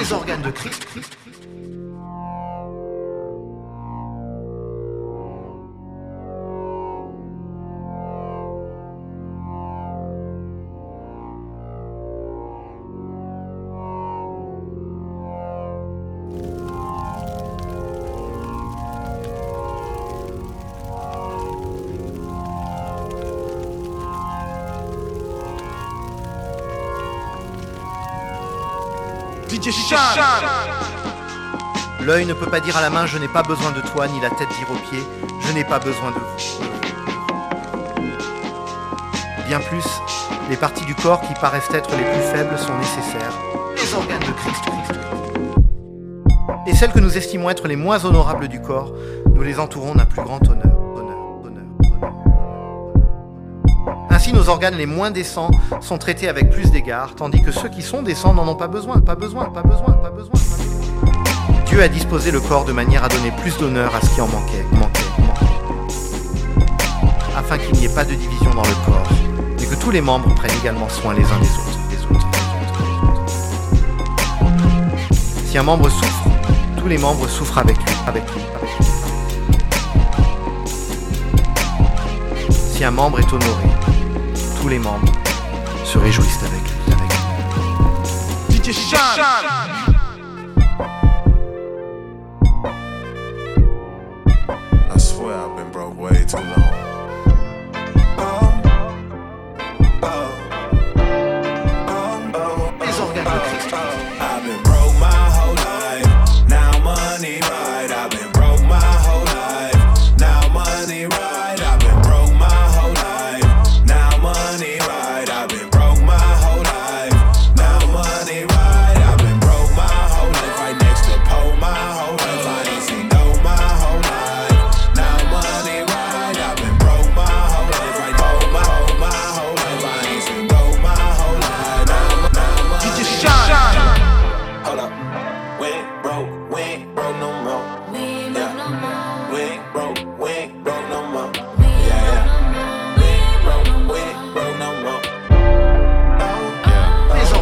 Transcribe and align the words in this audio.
Les 0.00 0.14
organes 0.14 0.40
de 0.40 0.50
Christ. 0.50 0.86
L'œil 32.00 32.24
ne 32.26 32.32
peut 32.34 32.46
pas 32.46 32.60
dire 32.60 32.76
à 32.76 32.80
la 32.80 32.90
main 32.90 33.06
je 33.06 33.18
n'ai 33.18 33.28
pas 33.28 33.42
besoin 33.42 33.72
de 33.72 33.80
toi, 33.80 34.06
ni 34.08 34.20
la 34.20 34.30
tête 34.30 34.48
dire 34.58 34.70
aux 34.70 34.88
pieds 34.90 35.02
je 35.40 35.52
n'ai 35.52 35.64
pas 35.64 35.78
besoin 35.78 36.10
de 36.10 36.16
vous. 36.16 36.64
Bien 39.46 39.58
plus, 39.58 39.84
les 40.48 40.56
parties 40.56 40.84
du 40.84 40.94
corps 40.94 41.20
qui 41.22 41.34
paraissent 41.34 41.70
être 41.74 41.90
les 41.90 42.04
plus 42.04 42.22
faibles 42.32 42.56
sont 42.56 42.76
nécessaires. 42.78 43.34
Les 43.76 43.94
organes 43.94 44.20
de 44.20 44.32
Christ. 44.32 44.64
Et 46.66 46.74
celles 46.74 46.92
que 46.92 47.00
nous 47.00 47.16
estimons 47.16 47.50
être 47.50 47.66
les 47.66 47.76
moins 47.76 48.04
honorables 48.04 48.46
du 48.46 48.60
corps, 48.60 48.94
nous 49.34 49.42
les 49.42 49.58
entourons 49.58 49.96
d'un 49.96 50.06
plus 50.06 50.22
grand 50.22 50.40
honneur. 50.48 50.69
Organes 54.50 54.74
les 54.74 54.86
moins 54.86 55.12
décents 55.12 55.50
sont 55.80 55.96
traités 55.96 56.28
avec 56.28 56.50
plus 56.50 56.72
d'égard, 56.72 57.14
tandis 57.14 57.40
que 57.40 57.52
ceux 57.52 57.68
qui 57.68 57.82
sont 57.82 58.02
décents 58.02 58.34
n'en 58.34 58.48
ont 58.48 58.56
pas 58.56 58.66
besoin, 58.66 59.00
pas 59.00 59.14
besoin, 59.14 59.44
pas 59.44 59.62
besoin, 59.62 59.92
pas 59.92 60.10
besoin. 60.10 60.32
Dieu 61.66 61.80
a 61.80 61.86
disposé 61.86 62.32
le 62.32 62.40
corps 62.40 62.64
de 62.64 62.72
manière 62.72 63.04
à 63.04 63.08
donner 63.08 63.30
plus 63.30 63.56
d'honneur 63.58 63.94
à 63.94 64.00
ce 64.00 64.12
qui 64.12 64.20
en 64.20 64.26
manquait, 64.26 64.64
manquait, 64.72 65.04
manquait. 65.20 65.44
Afin 67.36 67.58
qu'il 67.58 67.74
n'y 67.78 67.84
ait 67.84 67.94
pas 67.94 68.04
de 68.04 68.12
division 68.12 68.50
dans 68.50 68.62
le 68.62 68.74
corps, 68.84 69.08
et 69.60 69.66
que 69.66 69.76
tous 69.76 69.92
les 69.92 70.00
membres 70.00 70.34
prennent 70.34 70.58
également 70.60 70.88
soin 70.88 71.14
les 71.14 71.22
uns 71.22 71.38
des 71.38 71.50
autres. 71.50 71.78
Des 71.88 72.02
autres. 72.12 72.26
Si 75.46 75.58
un 75.58 75.62
membre 75.62 75.88
souffre, 75.88 76.24
tous 76.76 76.88
les 76.88 76.98
membres 76.98 77.28
souffrent 77.28 77.58
avec 77.58 77.76
lui, 77.76 77.94
avec 78.08 78.24
lui, 78.34 78.42
avec 78.56 78.68
lui. 78.78 78.86
Si 82.72 82.82
un 82.82 82.90
membre 82.90 83.20
est 83.20 83.32
honoré, 83.32 83.68
tous 84.60 84.68
les 84.68 84.78
membres 84.78 85.12
se 85.84 85.96
réjouissent 85.96 86.42
avec 86.42 86.62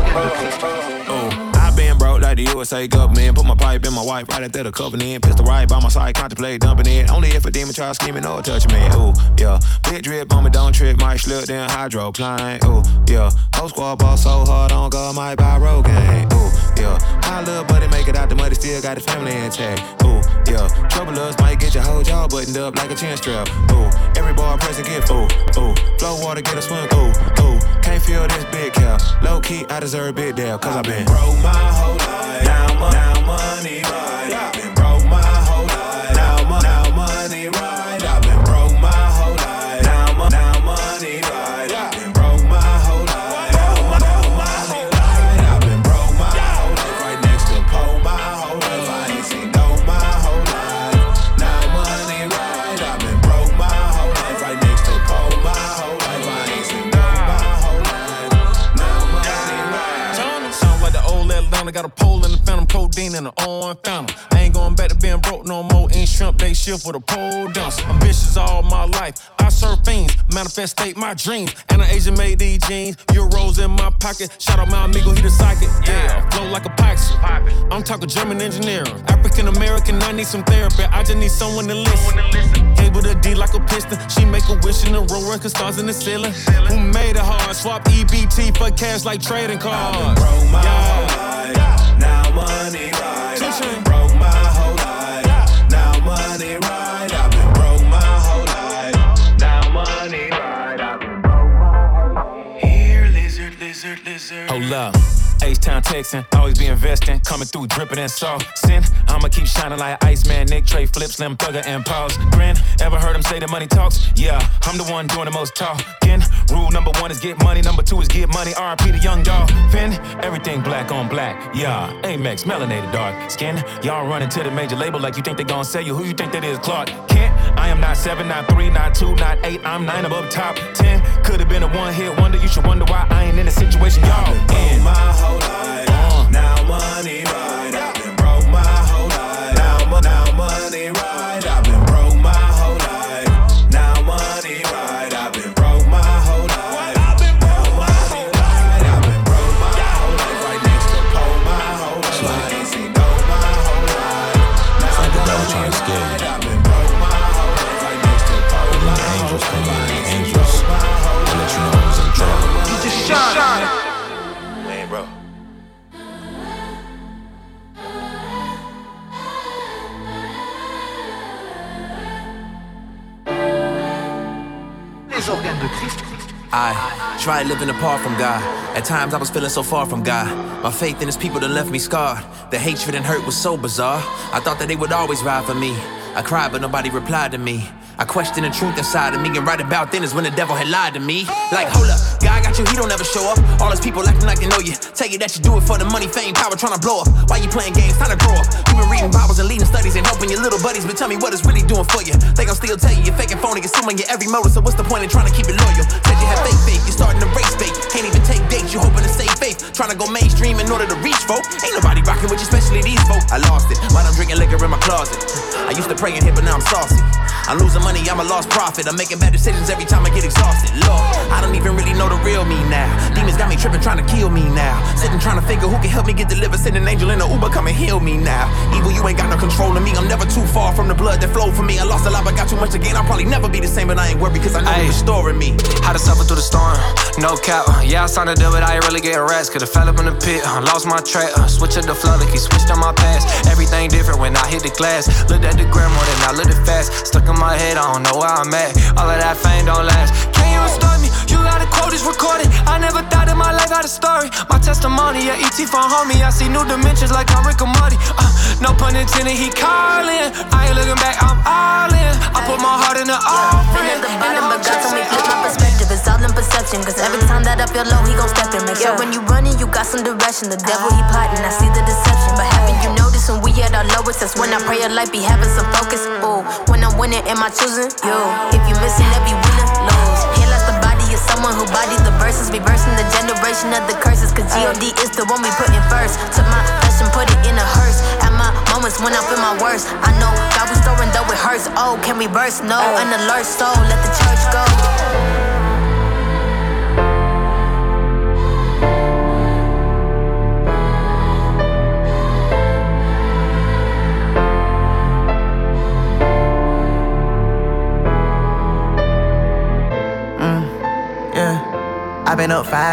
Ooh, 0.08 1.30
I 1.54 1.72
been 1.76 1.96
broke 1.98 2.22
like 2.22 2.36
the 2.36 2.44
USA 2.54 2.86
government. 2.88 3.36
Put 3.36 3.46
my 3.46 3.54
pipe 3.54 3.84
in 3.86 3.92
my 3.92 4.02
wife 4.02 4.28
right 4.28 4.42
into 4.42 4.62
the 4.62 4.72
covenant. 4.72 5.24
Pistol 5.24 5.44
right 5.44 5.68
by 5.68 5.80
my 5.80 5.88
side, 5.88 6.14
contemplate 6.14 6.60
dumping 6.60 6.86
it. 6.86 7.10
Only 7.10 7.28
if 7.30 7.44
a 7.44 7.50
demon 7.50 7.74
try 7.74 7.92
scheming 7.92 8.26
or 8.26 8.42
touching 8.42 8.72
me. 8.72 8.86
Ooh, 8.96 9.12
yeah. 9.38 9.58
Big 9.90 10.02
drip 10.02 10.32
on 10.32 10.44
me, 10.44 10.50
don't 10.50 10.72
trip. 10.72 10.98
Might 10.98 11.18
slip, 11.18 11.44
then 11.46 11.68
hydroplane. 11.68 12.60
Ooh, 12.64 12.82
yeah. 13.08 13.30
Whole 13.54 13.68
squad 13.68 13.98
ball 13.98 14.16
so 14.16 14.44
hard 14.44 14.72
on 14.72 14.90
God, 14.90 15.14
might 15.14 15.36
buy 15.36 15.58
Rogaine. 15.58 16.32
Ooh, 16.32 16.50
yeah. 16.78 16.98
My 17.22 17.42
little 17.42 17.64
buddy 17.64 17.88
make 17.88 18.08
it 18.08 18.16
out 18.16 18.28
the 18.28 18.34
muddy, 18.34 18.54
still 18.54 18.80
got 18.80 18.96
his 18.96 19.06
family 19.06 19.32
intact. 19.32 19.80
Ooh, 20.04 20.20
yeah. 20.50 20.68
Troublers 20.88 21.38
might 21.38 21.58
get 21.60 21.74
your 21.74 21.82
whole 21.82 22.02
jaw 22.02 22.26
buttoned 22.28 22.56
up 22.56 22.76
like 22.76 22.90
a 22.90 22.94
chin 22.94 23.16
strap. 23.16 23.48
Ooh, 23.72 23.90
every 24.16 24.32
bar 24.34 24.56
present 24.58 24.86
gift. 24.86 25.10
Ooh, 25.10 25.28
ooh. 25.60 25.74
Flow 25.98 26.20
water, 26.22 26.42
get 26.42 26.56
a 26.56 26.62
swim. 26.62 26.86
Ooh, 26.94 27.12
ooh. 27.42 27.58
Can't 27.82 28.02
feel 28.02 28.26
this 28.28 28.44
big 28.46 28.72
cow. 28.72 28.98
Low 29.22 29.40
key, 29.40 29.66
I 29.68 29.80
deserve 29.80 30.08
a 30.08 30.12
big 30.12 30.36
deal, 30.36 30.58
cause 30.58 30.76
I've 30.76 30.84
been 30.84 31.04
broke 31.04 31.38
my 31.42 31.50
whole 31.50 31.96
life. 31.96 32.44
Now, 32.44 32.90
now 32.90 33.26
money 33.26 33.80
right. 33.82 34.32
I've 34.32 34.57
Atlanta 61.68 61.82
got 61.82 61.98
a 61.98 62.04
pole 62.04 62.24
in 62.24 62.32
the 62.32 62.37
codeine 62.68 63.14
in 63.14 63.24
the 63.24 63.32
orange 63.46 63.78
fountain. 63.84 64.16
I 64.32 64.40
ain't 64.42 64.54
going 64.54 64.74
back 64.74 64.88
to 64.88 64.96
being 64.96 65.20
broke 65.20 65.46
no 65.46 65.62
more. 65.62 65.90
In 65.90 66.06
shrimp, 66.06 66.38
they 66.38 66.54
shift 66.54 66.86
with 66.86 66.96
a 66.96 67.00
pole 67.00 67.48
dance. 67.48 67.80
Ambitious 67.84 68.36
all 68.36 68.62
my 68.62 68.84
life. 68.84 69.30
I 69.38 69.48
serve 69.48 69.84
fiends, 69.84 70.14
manifestate 70.28 70.96
my 70.96 71.14
dreams. 71.14 71.54
And 71.70 71.82
an 71.82 71.88
Asian 71.90 72.14
made 72.14 72.38
these 72.38 72.60
jeans. 72.68 72.96
Euros 73.16 73.62
in 73.64 73.70
my 73.72 73.90
pocket. 74.00 74.34
Shout 74.38 74.58
out 74.58 74.68
my 74.68 74.84
amigo, 74.84 75.12
he 75.12 75.22
the 75.22 75.30
psychic. 75.30 75.68
Yeah, 75.86 76.28
flow 76.30 76.44
like 76.50 76.66
a 76.66 76.70
Pyxie. 76.70 77.14
I'm 77.72 77.82
talking 77.82 78.08
German 78.08 78.40
engineering. 78.40 78.92
African 79.08 79.48
American, 79.48 80.02
I 80.02 80.12
need 80.12 80.26
some 80.26 80.42
therapy. 80.44 80.84
I 80.84 81.02
just 81.02 81.18
need 81.18 81.30
someone 81.30 81.66
to 81.68 81.74
listen. 81.74 82.18
Cable 82.76 83.02
to 83.02 83.14
D 83.22 83.34
like 83.34 83.54
a 83.54 83.60
piston. 83.60 83.98
She 84.08 84.24
make 84.24 84.48
a 84.48 84.58
wish 84.62 84.84
in 84.86 84.92
the 84.92 85.00
room, 85.00 85.28
record 85.28 85.50
stars 85.50 85.78
in 85.78 85.86
the 85.86 85.92
ceiling. 85.92 86.32
Who 86.68 86.78
made 86.78 87.16
it 87.16 87.22
hard? 87.22 87.54
Swap 87.56 87.84
EBT 87.84 88.56
for 88.56 88.70
cash 88.76 89.04
like 89.04 89.20
trading 89.22 89.58
cards. 89.58 90.20
broke 90.20 90.50
my 90.50 90.62
Yeah. 90.62 90.84
whole 90.84 91.54
life. 91.54 91.87
Now 92.28 92.34
money 92.34 92.90
right. 92.90 93.40
I've 93.40 93.62
been 93.62 93.82
broke 93.84 94.14
my 94.16 94.26
whole 94.28 94.76
life. 94.76 95.70
Now 95.70 95.98
money 96.04 96.56
right. 96.56 97.08
I've 97.10 97.30
been 97.30 97.52
broke 97.54 97.82
my 97.88 98.04
whole 98.20 98.44
life. 98.44 99.38
Now 99.38 99.72
money 99.72 100.28
right. 100.30 100.78
I've 100.78 101.00
been 101.00 101.22
broke 101.22 101.52
my 101.54 101.88
whole 101.88 102.14
life. 102.14 102.60
Here, 102.62 103.06
lizard, 103.06 103.58
lizard, 103.58 104.04
lizard. 104.04 104.50
Hold 104.50 104.72
up. 104.72 104.94
H-Town 105.42 105.82
texting, 105.82 106.24
always 106.34 106.58
be 106.58 106.66
investing, 106.66 107.20
coming 107.20 107.46
through 107.46 107.66
dripping 107.68 107.98
and 107.98 108.10
soft. 108.10 108.58
Sin, 108.58 108.82
I'ma 109.08 109.28
keep 109.28 109.46
shining 109.46 109.78
like 109.78 110.02
an 110.02 110.08
Iceman, 110.08 110.46
Nick, 110.48 110.66
Trey, 110.66 110.86
Flip, 110.86 111.10
Slim, 111.10 111.36
Thugger, 111.36 111.64
and 111.66 111.84
Pause. 111.84 112.16
Grin, 112.32 112.56
ever 112.80 112.98
heard 112.98 113.16
him 113.16 113.22
say 113.22 113.38
the 113.38 113.48
money 113.48 113.66
talks? 113.66 114.10
Yeah, 114.16 114.40
I'm 114.62 114.76
the 114.76 114.84
one 114.84 115.06
doing 115.06 115.26
the 115.26 115.30
most 115.30 115.54
talking. 115.56 116.08
Rule 116.50 116.70
number 116.70 116.90
one 117.00 117.10
is 117.10 117.20
get 117.20 117.38
money, 117.42 117.60
number 117.60 117.82
two 117.82 118.00
is 118.00 118.08
get 118.08 118.28
money. 118.28 118.52
RP 118.52 118.92
the 118.92 118.98
young 118.98 119.22
dog. 119.22 119.50
Finn, 119.70 119.92
everything 120.24 120.62
black 120.62 120.90
on 120.90 121.08
black. 121.08 121.54
Yeah, 121.54 121.92
Amex, 122.02 122.44
melanated 122.44 122.90
dark 122.92 123.30
skin. 123.30 123.62
Y'all 123.82 124.06
running 124.06 124.28
to 124.30 124.42
the 124.42 124.50
major 124.50 124.76
label 124.76 124.98
like 124.98 125.16
you 125.16 125.22
think 125.22 125.36
they 125.36 125.44
gon' 125.44 125.64
sell 125.64 125.82
you. 125.82 125.94
Who 125.94 126.04
you 126.04 126.14
think 126.14 126.32
that 126.32 126.44
is, 126.44 126.58
Clark? 126.58 126.88
Kent, 127.08 127.34
I 127.58 127.68
am 127.68 127.80
not 127.80 127.96
seven, 127.96 128.28
not 128.28 128.48
three, 128.48 128.70
not 128.70 128.94
two, 128.94 129.14
not 129.16 129.38
eight. 129.44 129.60
I'm 129.64 129.84
nine 129.84 130.04
above 130.04 130.30
top 130.30 130.56
ten. 130.74 131.02
Could 131.24 131.40
have 131.40 131.48
been 131.48 131.62
a 131.62 131.68
one 131.68 131.92
hit 131.92 132.18
wonder. 132.18 132.38
You 132.38 132.48
should 132.48 132.66
wonder 132.66 132.84
why 132.86 133.06
I 133.10 133.24
ain't 133.24 133.38
in 133.38 133.46
the 133.46 133.52
situation 133.52 134.02
y'all 134.04 134.32
in. 134.32 134.82
my 134.82 134.92
life. 135.36 135.88
Uh. 135.90 136.28
Now 136.30 136.62
money 136.64 137.24
right. 137.24 137.57
Tried 177.28 177.46
living 177.46 177.68
apart 177.68 178.00
from 178.00 178.16
God. 178.16 178.42
At 178.74 178.86
times 178.86 179.12
I 179.12 179.18
was 179.18 179.28
feeling 179.28 179.50
so 179.50 179.62
far 179.62 179.84
from 179.84 180.02
God. 180.02 180.34
My 180.62 180.70
faith 180.70 181.02
in 181.02 181.08
his 181.08 181.18
people 181.18 181.38
done 181.38 181.52
left 181.52 181.70
me 181.70 181.78
scarred. 181.78 182.24
The 182.50 182.58
hatred 182.58 182.94
and 182.94 183.04
hurt 183.04 183.26
was 183.26 183.36
so 183.36 183.54
bizarre. 183.58 184.00
I 184.32 184.40
thought 184.40 184.58
that 184.60 184.66
they 184.66 184.76
would 184.76 184.92
always 184.92 185.22
ride 185.22 185.44
for 185.44 185.54
me. 185.54 185.76
I 186.14 186.22
cried, 186.24 186.52
but 186.52 186.62
nobody 186.62 186.88
replied 186.88 187.32
to 187.32 187.38
me. 187.38 187.68
I 187.98 188.06
question 188.06 188.46
the 188.46 188.50
truth 188.54 188.78
inside 188.78 189.10
of 189.10 189.18
me, 189.26 189.34
and 189.34 189.42
right 189.42 189.58
about 189.58 189.90
then 189.90 190.06
is 190.06 190.14
when 190.14 190.22
the 190.22 190.30
devil 190.30 190.54
had 190.54 190.70
lied 190.70 190.94
to 190.94 191.02
me. 191.02 191.26
Like, 191.50 191.66
hold 191.66 191.90
up, 191.90 191.98
God 192.22 192.46
got 192.46 192.54
you, 192.54 192.62
he 192.70 192.78
don't 192.78 192.94
ever 192.94 193.02
show 193.02 193.26
up. 193.26 193.42
All 193.58 193.74
his 193.74 193.82
people 193.82 194.06
acting 194.06 194.22
like 194.22 194.38
they 194.38 194.46
know 194.46 194.62
you. 194.62 194.78
Tell 194.94 195.10
you 195.10 195.18
that 195.18 195.34
you 195.34 195.42
do 195.42 195.58
it 195.58 195.66
for 195.66 195.82
the 195.82 195.88
money, 195.90 196.06
fame, 196.06 196.30
power, 196.30 196.54
trying 196.54 196.78
to 196.78 196.82
blow 196.82 197.02
up. 197.02 197.10
Why 197.26 197.42
you 197.42 197.50
playing 197.50 197.74
games? 197.74 197.98
Time 197.98 198.14
to 198.14 198.18
grow 198.22 198.38
up. 198.38 198.46
You 198.70 198.78
been 198.78 198.86
reading 198.86 199.10
Bibles 199.10 199.42
and 199.42 199.50
leading 199.50 199.66
studies 199.66 199.98
and 199.98 200.06
helping 200.06 200.30
your 200.30 200.38
little 200.38 200.62
buddies, 200.62 200.86
but 200.86 200.94
tell 200.94 201.10
me 201.10 201.18
what 201.18 201.34
it's 201.34 201.42
really 201.42 201.66
doing 201.66 201.82
for 201.90 201.98
you. 202.06 202.14
They 202.38 202.46
gon' 202.46 202.54
still 202.54 202.78
tell 202.78 202.94
you 202.94 203.02
you're 203.02 203.18
faking 203.18 203.42
phony, 203.42 203.66
assuming 203.66 203.98
your 203.98 204.06
every 204.14 204.30
motive. 204.30 204.54
So 204.54 204.62
what's 204.62 204.78
the 204.78 204.86
point 204.86 205.02
in 205.02 205.10
trying 205.10 205.26
to 205.26 205.34
keep 205.34 205.50
it 205.50 205.58
loyal? 205.58 205.82
Said 206.06 206.22
you 206.22 206.28
have 206.30 206.38
fake 206.46 206.62
faith, 206.70 206.82
you're 206.86 206.94
starting 206.94 207.18
to 207.18 207.26
race 207.34 207.50
bait. 207.58 207.74
Can't 207.90 208.06
even 208.06 208.22
take 208.22 208.46
dates, 208.46 208.70
you 208.70 208.78
hoping 208.78 209.02
to 209.02 209.10
save 209.10 209.34
faith. 209.42 209.58
Trying 209.74 209.90
to 209.90 209.98
go 209.98 210.06
mainstream 210.06 210.62
in 210.62 210.70
order 210.70 210.86
to 210.86 210.94
reach 211.02 211.18
folk. 211.26 211.42
Ain't 211.66 211.74
nobody 211.74 211.98
rocking 212.06 212.30
with 212.30 212.38
you, 212.38 212.46
especially 212.46 212.78
these 212.78 213.02
folk. 213.10 213.26
I 213.34 213.42
lost 213.50 213.74
it, 213.74 213.78
but 213.90 214.06
I'm 214.06 214.14
drinking 214.14 214.38
liquor 214.38 214.62
in 214.62 214.70
my 214.70 214.78
closet. 214.86 215.18
I 215.66 215.74
used 215.74 215.90
to 215.90 215.98
pray 215.98 216.14
and 216.14 216.22
hit, 216.22 216.38
but 216.38 216.46
now 216.46 216.54
I'm 216.54 216.64
saucy. 216.70 217.02
I'm 217.48 217.56
losing 217.56 217.80
money, 217.80 218.04
I'm 218.04 218.20
a 218.20 218.24
lost 218.24 218.50
profit. 218.50 218.86
I'm 218.86 218.96
making 218.96 219.18
bad 219.18 219.32
decisions 219.32 219.70
every 219.70 219.86
time 219.86 220.04
I 220.04 220.10
get 220.12 220.22
exhausted. 220.22 220.68
Lord, 220.84 221.00
I 221.32 221.40
don't 221.40 221.56
even 221.56 221.74
really 221.74 221.94
know 221.96 222.06
the 222.06 222.20
real 222.20 222.44
me 222.44 222.60
now. 222.68 222.92
Demons 223.16 223.38
got 223.40 223.48
me 223.48 223.56
tripping, 223.56 223.80
trying 223.80 223.96
to 223.96 224.04
kill 224.04 224.28
me 224.28 224.44
now. 224.52 224.76
Sitting 225.00 225.18
trying 225.18 225.40
to 225.40 225.46
figure 225.48 225.64
who 225.64 225.80
can 225.80 225.88
help 225.88 226.06
me 226.06 226.12
get 226.12 226.28
delivered. 226.28 226.60
Send 226.60 226.76
an 226.76 226.86
angel 226.86 227.08
in 227.08 227.22
an 227.22 227.30
Uber, 227.32 227.48
come 227.48 227.66
and 227.66 227.74
heal 227.74 228.00
me 228.00 228.18
now. 228.18 228.52
Evil, 228.76 228.92
you 228.92 229.00
ain't 229.08 229.16
got 229.16 229.30
no 229.32 229.40
control 229.40 229.74
of 229.74 229.82
me. 229.82 229.92
I'm 229.96 230.06
never 230.06 230.28
too 230.28 230.44
far 230.52 230.76
from 230.76 230.88
the 230.88 230.94
blood 230.94 231.22
that 231.22 231.32
flowed 231.32 231.56
for 231.56 231.62
me. 231.62 231.78
I 231.78 231.84
lost 231.84 232.04
a 232.06 232.10
lot, 232.10 232.24
but 232.24 232.36
got 232.36 232.50
too 232.52 232.60
much 232.60 232.72
to 232.72 232.78
gain. 232.78 232.94
I'll 232.96 233.08
probably 233.08 233.24
never 233.24 233.48
be 233.48 233.60
the 233.60 233.66
same, 233.66 233.88
but 233.88 233.98
I 233.98 234.12
ain't 234.12 234.20
worried 234.20 234.34
because 234.34 234.54
I 234.54 234.60
know 234.60 234.76
you're 234.76 234.92
restoring 234.92 235.38
me. 235.38 235.56
How 235.80 235.96
to 235.96 235.98
suffer 235.98 236.24
through 236.28 236.36
the 236.36 236.44
storm, 236.44 236.76
no 237.16 237.32
cap. 237.40 237.64
Yeah, 237.80 238.04
I 238.04 238.12
signed 238.12 238.28
a 238.28 238.34
deal, 238.34 238.52
but 238.52 238.62
I 238.62 238.76
ain't 238.76 238.84
really 238.84 239.00
getting 239.00 239.24
rest. 239.24 239.52
Could've 239.52 239.72
fell 239.72 239.88
up 239.88 239.98
in 239.98 240.04
the 240.04 240.12
pit, 240.20 240.44
lost 240.68 240.84
my 240.84 241.00
track. 241.00 241.32
Switch 241.48 241.80
up 241.80 241.88
the 241.88 241.94
flow 241.96 242.20
like 242.20 242.28
he 242.28 242.36
switched 242.36 242.68
on 242.68 242.78
my 242.78 242.92
past. 242.92 243.48
Everything 243.48 243.88
different 243.88 244.20
when 244.20 244.36
I 244.36 244.44
hit 244.52 244.62
the 244.68 244.72
glass. 244.76 245.08
Looked 245.32 245.48
at 245.48 245.56
the 245.56 245.64
gram 245.72 245.88
more 245.96 246.04
than 246.04 246.20
I 246.28 246.32
looked 246.36 246.52
it 246.52 246.60
fast. 246.68 246.92
Stuck 247.08 247.24
in 247.24 247.37
my 247.38 247.54
head, 247.54 247.78
I 247.78 247.94
don't 247.94 248.02
know 248.02 248.18
where 248.18 248.28
I'm 248.28 248.50
at. 248.50 248.74
All 248.98 249.06
of 249.06 249.18
that 249.22 249.38
fame 249.38 249.70
don't 249.70 249.86
last. 249.86 250.10
Can 250.34 250.50
you 250.50 250.60
restore 250.60 250.98
me? 250.98 251.08
You 251.30 251.38
got 251.46 251.62
a 251.62 251.68
quote, 251.70 251.94
it's 251.94 252.02
recorded. 252.02 252.50
I 252.66 252.82
never 252.82 253.00
thought 253.06 253.30
in 253.30 253.38
my 253.38 253.54
life 253.54 253.70
had 253.70 253.86
a 253.86 253.90
story. 253.90 254.28
My 254.50 254.58
testimony, 254.58 255.30
yeah, 255.30 255.38
ET 255.38 255.54
from 255.54 255.86
homie. 255.86 256.18
I 256.18 256.34
see 256.34 256.50
new 256.50 256.66
dimensions 256.66 257.14
like 257.14 257.30
I'm 257.30 257.46
Rick 257.46 257.62
and 257.62 257.70
Morty. 257.78 257.96
Uh, 258.18 258.26
no 258.58 258.74
pun 258.74 258.98
intended, 258.98 259.38
he 259.38 259.48
calling. 259.54 260.34
I 260.50 260.66
ain't 260.66 260.76
looking 260.76 260.98
back, 260.98 261.22
I'm 261.22 261.38
all 261.46 261.92
in. 261.94 262.14
I 262.34 262.42
put 262.42 262.58
my 262.58 262.74
heart 262.74 262.98
in 262.98 263.06
the 263.06 263.18
offering. 263.18 263.86
At 263.86 264.02
the 264.02 264.10
bottom, 264.18 264.44
but 264.50 264.60
God 264.66 264.78
told 264.82 264.94
me 264.98 265.02
flip 265.06 265.24
my 265.30 265.38
perspective. 265.46 265.67
Perception. 266.38 266.86
Cause 266.86 267.02
every 267.02 267.18
time 267.26 267.42
that 267.42 267.58
I 267.58 267.66
feel 267.66 267.82
low, 267.82 267.98
he 268.06 268.14
gon' 268.14 268.30
step 268.30 268.54
in. 268.54 268.62
Make 268.62 268.78
sure 268.78 268.94
when 268.94 269.10
you 269.10 269.18
running, 269.26 269.58
you 269.58 269.66
got 269.66 269.90
some 269.90 270.06
direction. 270.06 270.46
The 270.46 270.60
devil, 270.62 270.86
he 270.94 271.02
plotting. 271.10 271.42
I 271.42 271.50
see 271.50 271.66
the 271.74 271.82
deception. 271.82 272.30
But 272.38 272.46
haven't 272.46 272.78
you 272.78 272.94
noticed 272.94 273.26
when 273.26 273.42
we 273.42 273.50
at 273.58 273.74
our 273.74 273.82
lowest? 273.98 274.22
That's 274.22 274.38
when 274.38 274.54
I 274.54 274.62
pray 274.62 274.86
a 274.86 274.88
life 274.94 275.10
be 275.10 275.18
having 275.18 275.50
some 275.50 275.66
focus. 275.74 276.06
Ooh, 276.22 276.46
when 276.70 276.86
I'm 276.86 276.94
winning, 276.94 277.26
am 277.26 277.42
I 277.42 277.50
choosing? 277.50 277.90
You. 278.06 278.14
If 278.54 278.62
you 278.70 278.78
missing, 278.78 279.10
every 279.18 279.34
winner 279.34 279.66
lose. 279.82 280.22
Here 280.38 280.46
lies 280.46 280.62
the 280.62 280.78
body 280.78 281.10
of 281.10 281.18
someone 281.26 281.58
who 281.58 281.66
bodied 281.74 282.06
the 282.06 282.14
verses. 282.22 282.54
Reversing 282.54 282.94
the 282.94 283.06
generation 283.18 283.74
of 283.74 283.90
the 283.90 283.98
curses. 283.98 284.30
Cause 284.30 284.46
God 284.46 284.78
is 284.78 285.10
the 285.18 285.26
one 285.26 285.42
we 285.42 285.50
putting 285.58 285.82
first. 285.90 286.22
Took 286.38 286.46
my 286.54 286.62
flesh 286.62 287.02
and 287.02 287.10
put 287.10 287.26
it 287.26 287.40
in 287.50 287.58
a 287.58 287.66
hearse. 287.74 287.98
At 288.22 288.30
my 288.38 288.54
moments 288.70 289.02
when 289.02 289.10
I 289.10 289.26
feel 289.26 289.42
my 289.42 289.58
worst. 289.58 289.90
I 290.06 290.14
know 290.22 290.30
God 290.54 290.70
was 290.70 290.78
throwing 290.86 291.10
though 291.10 291.26
it 291.26 291.40
hurts. 291.42 291.66
Oh, 291.74 291.98
can 292.06 292.14
we 292.14 292.30
burst? 292.30 292.62
No, 292.62 292.78
oh. 292.78 293.02
an 293.02 293.10
alert 293.26 293.42
soul. 293.42 293.74
Let 293.90 293.98
the 294.06 294.12
church 294.14 294.42
go. 294.54 295.47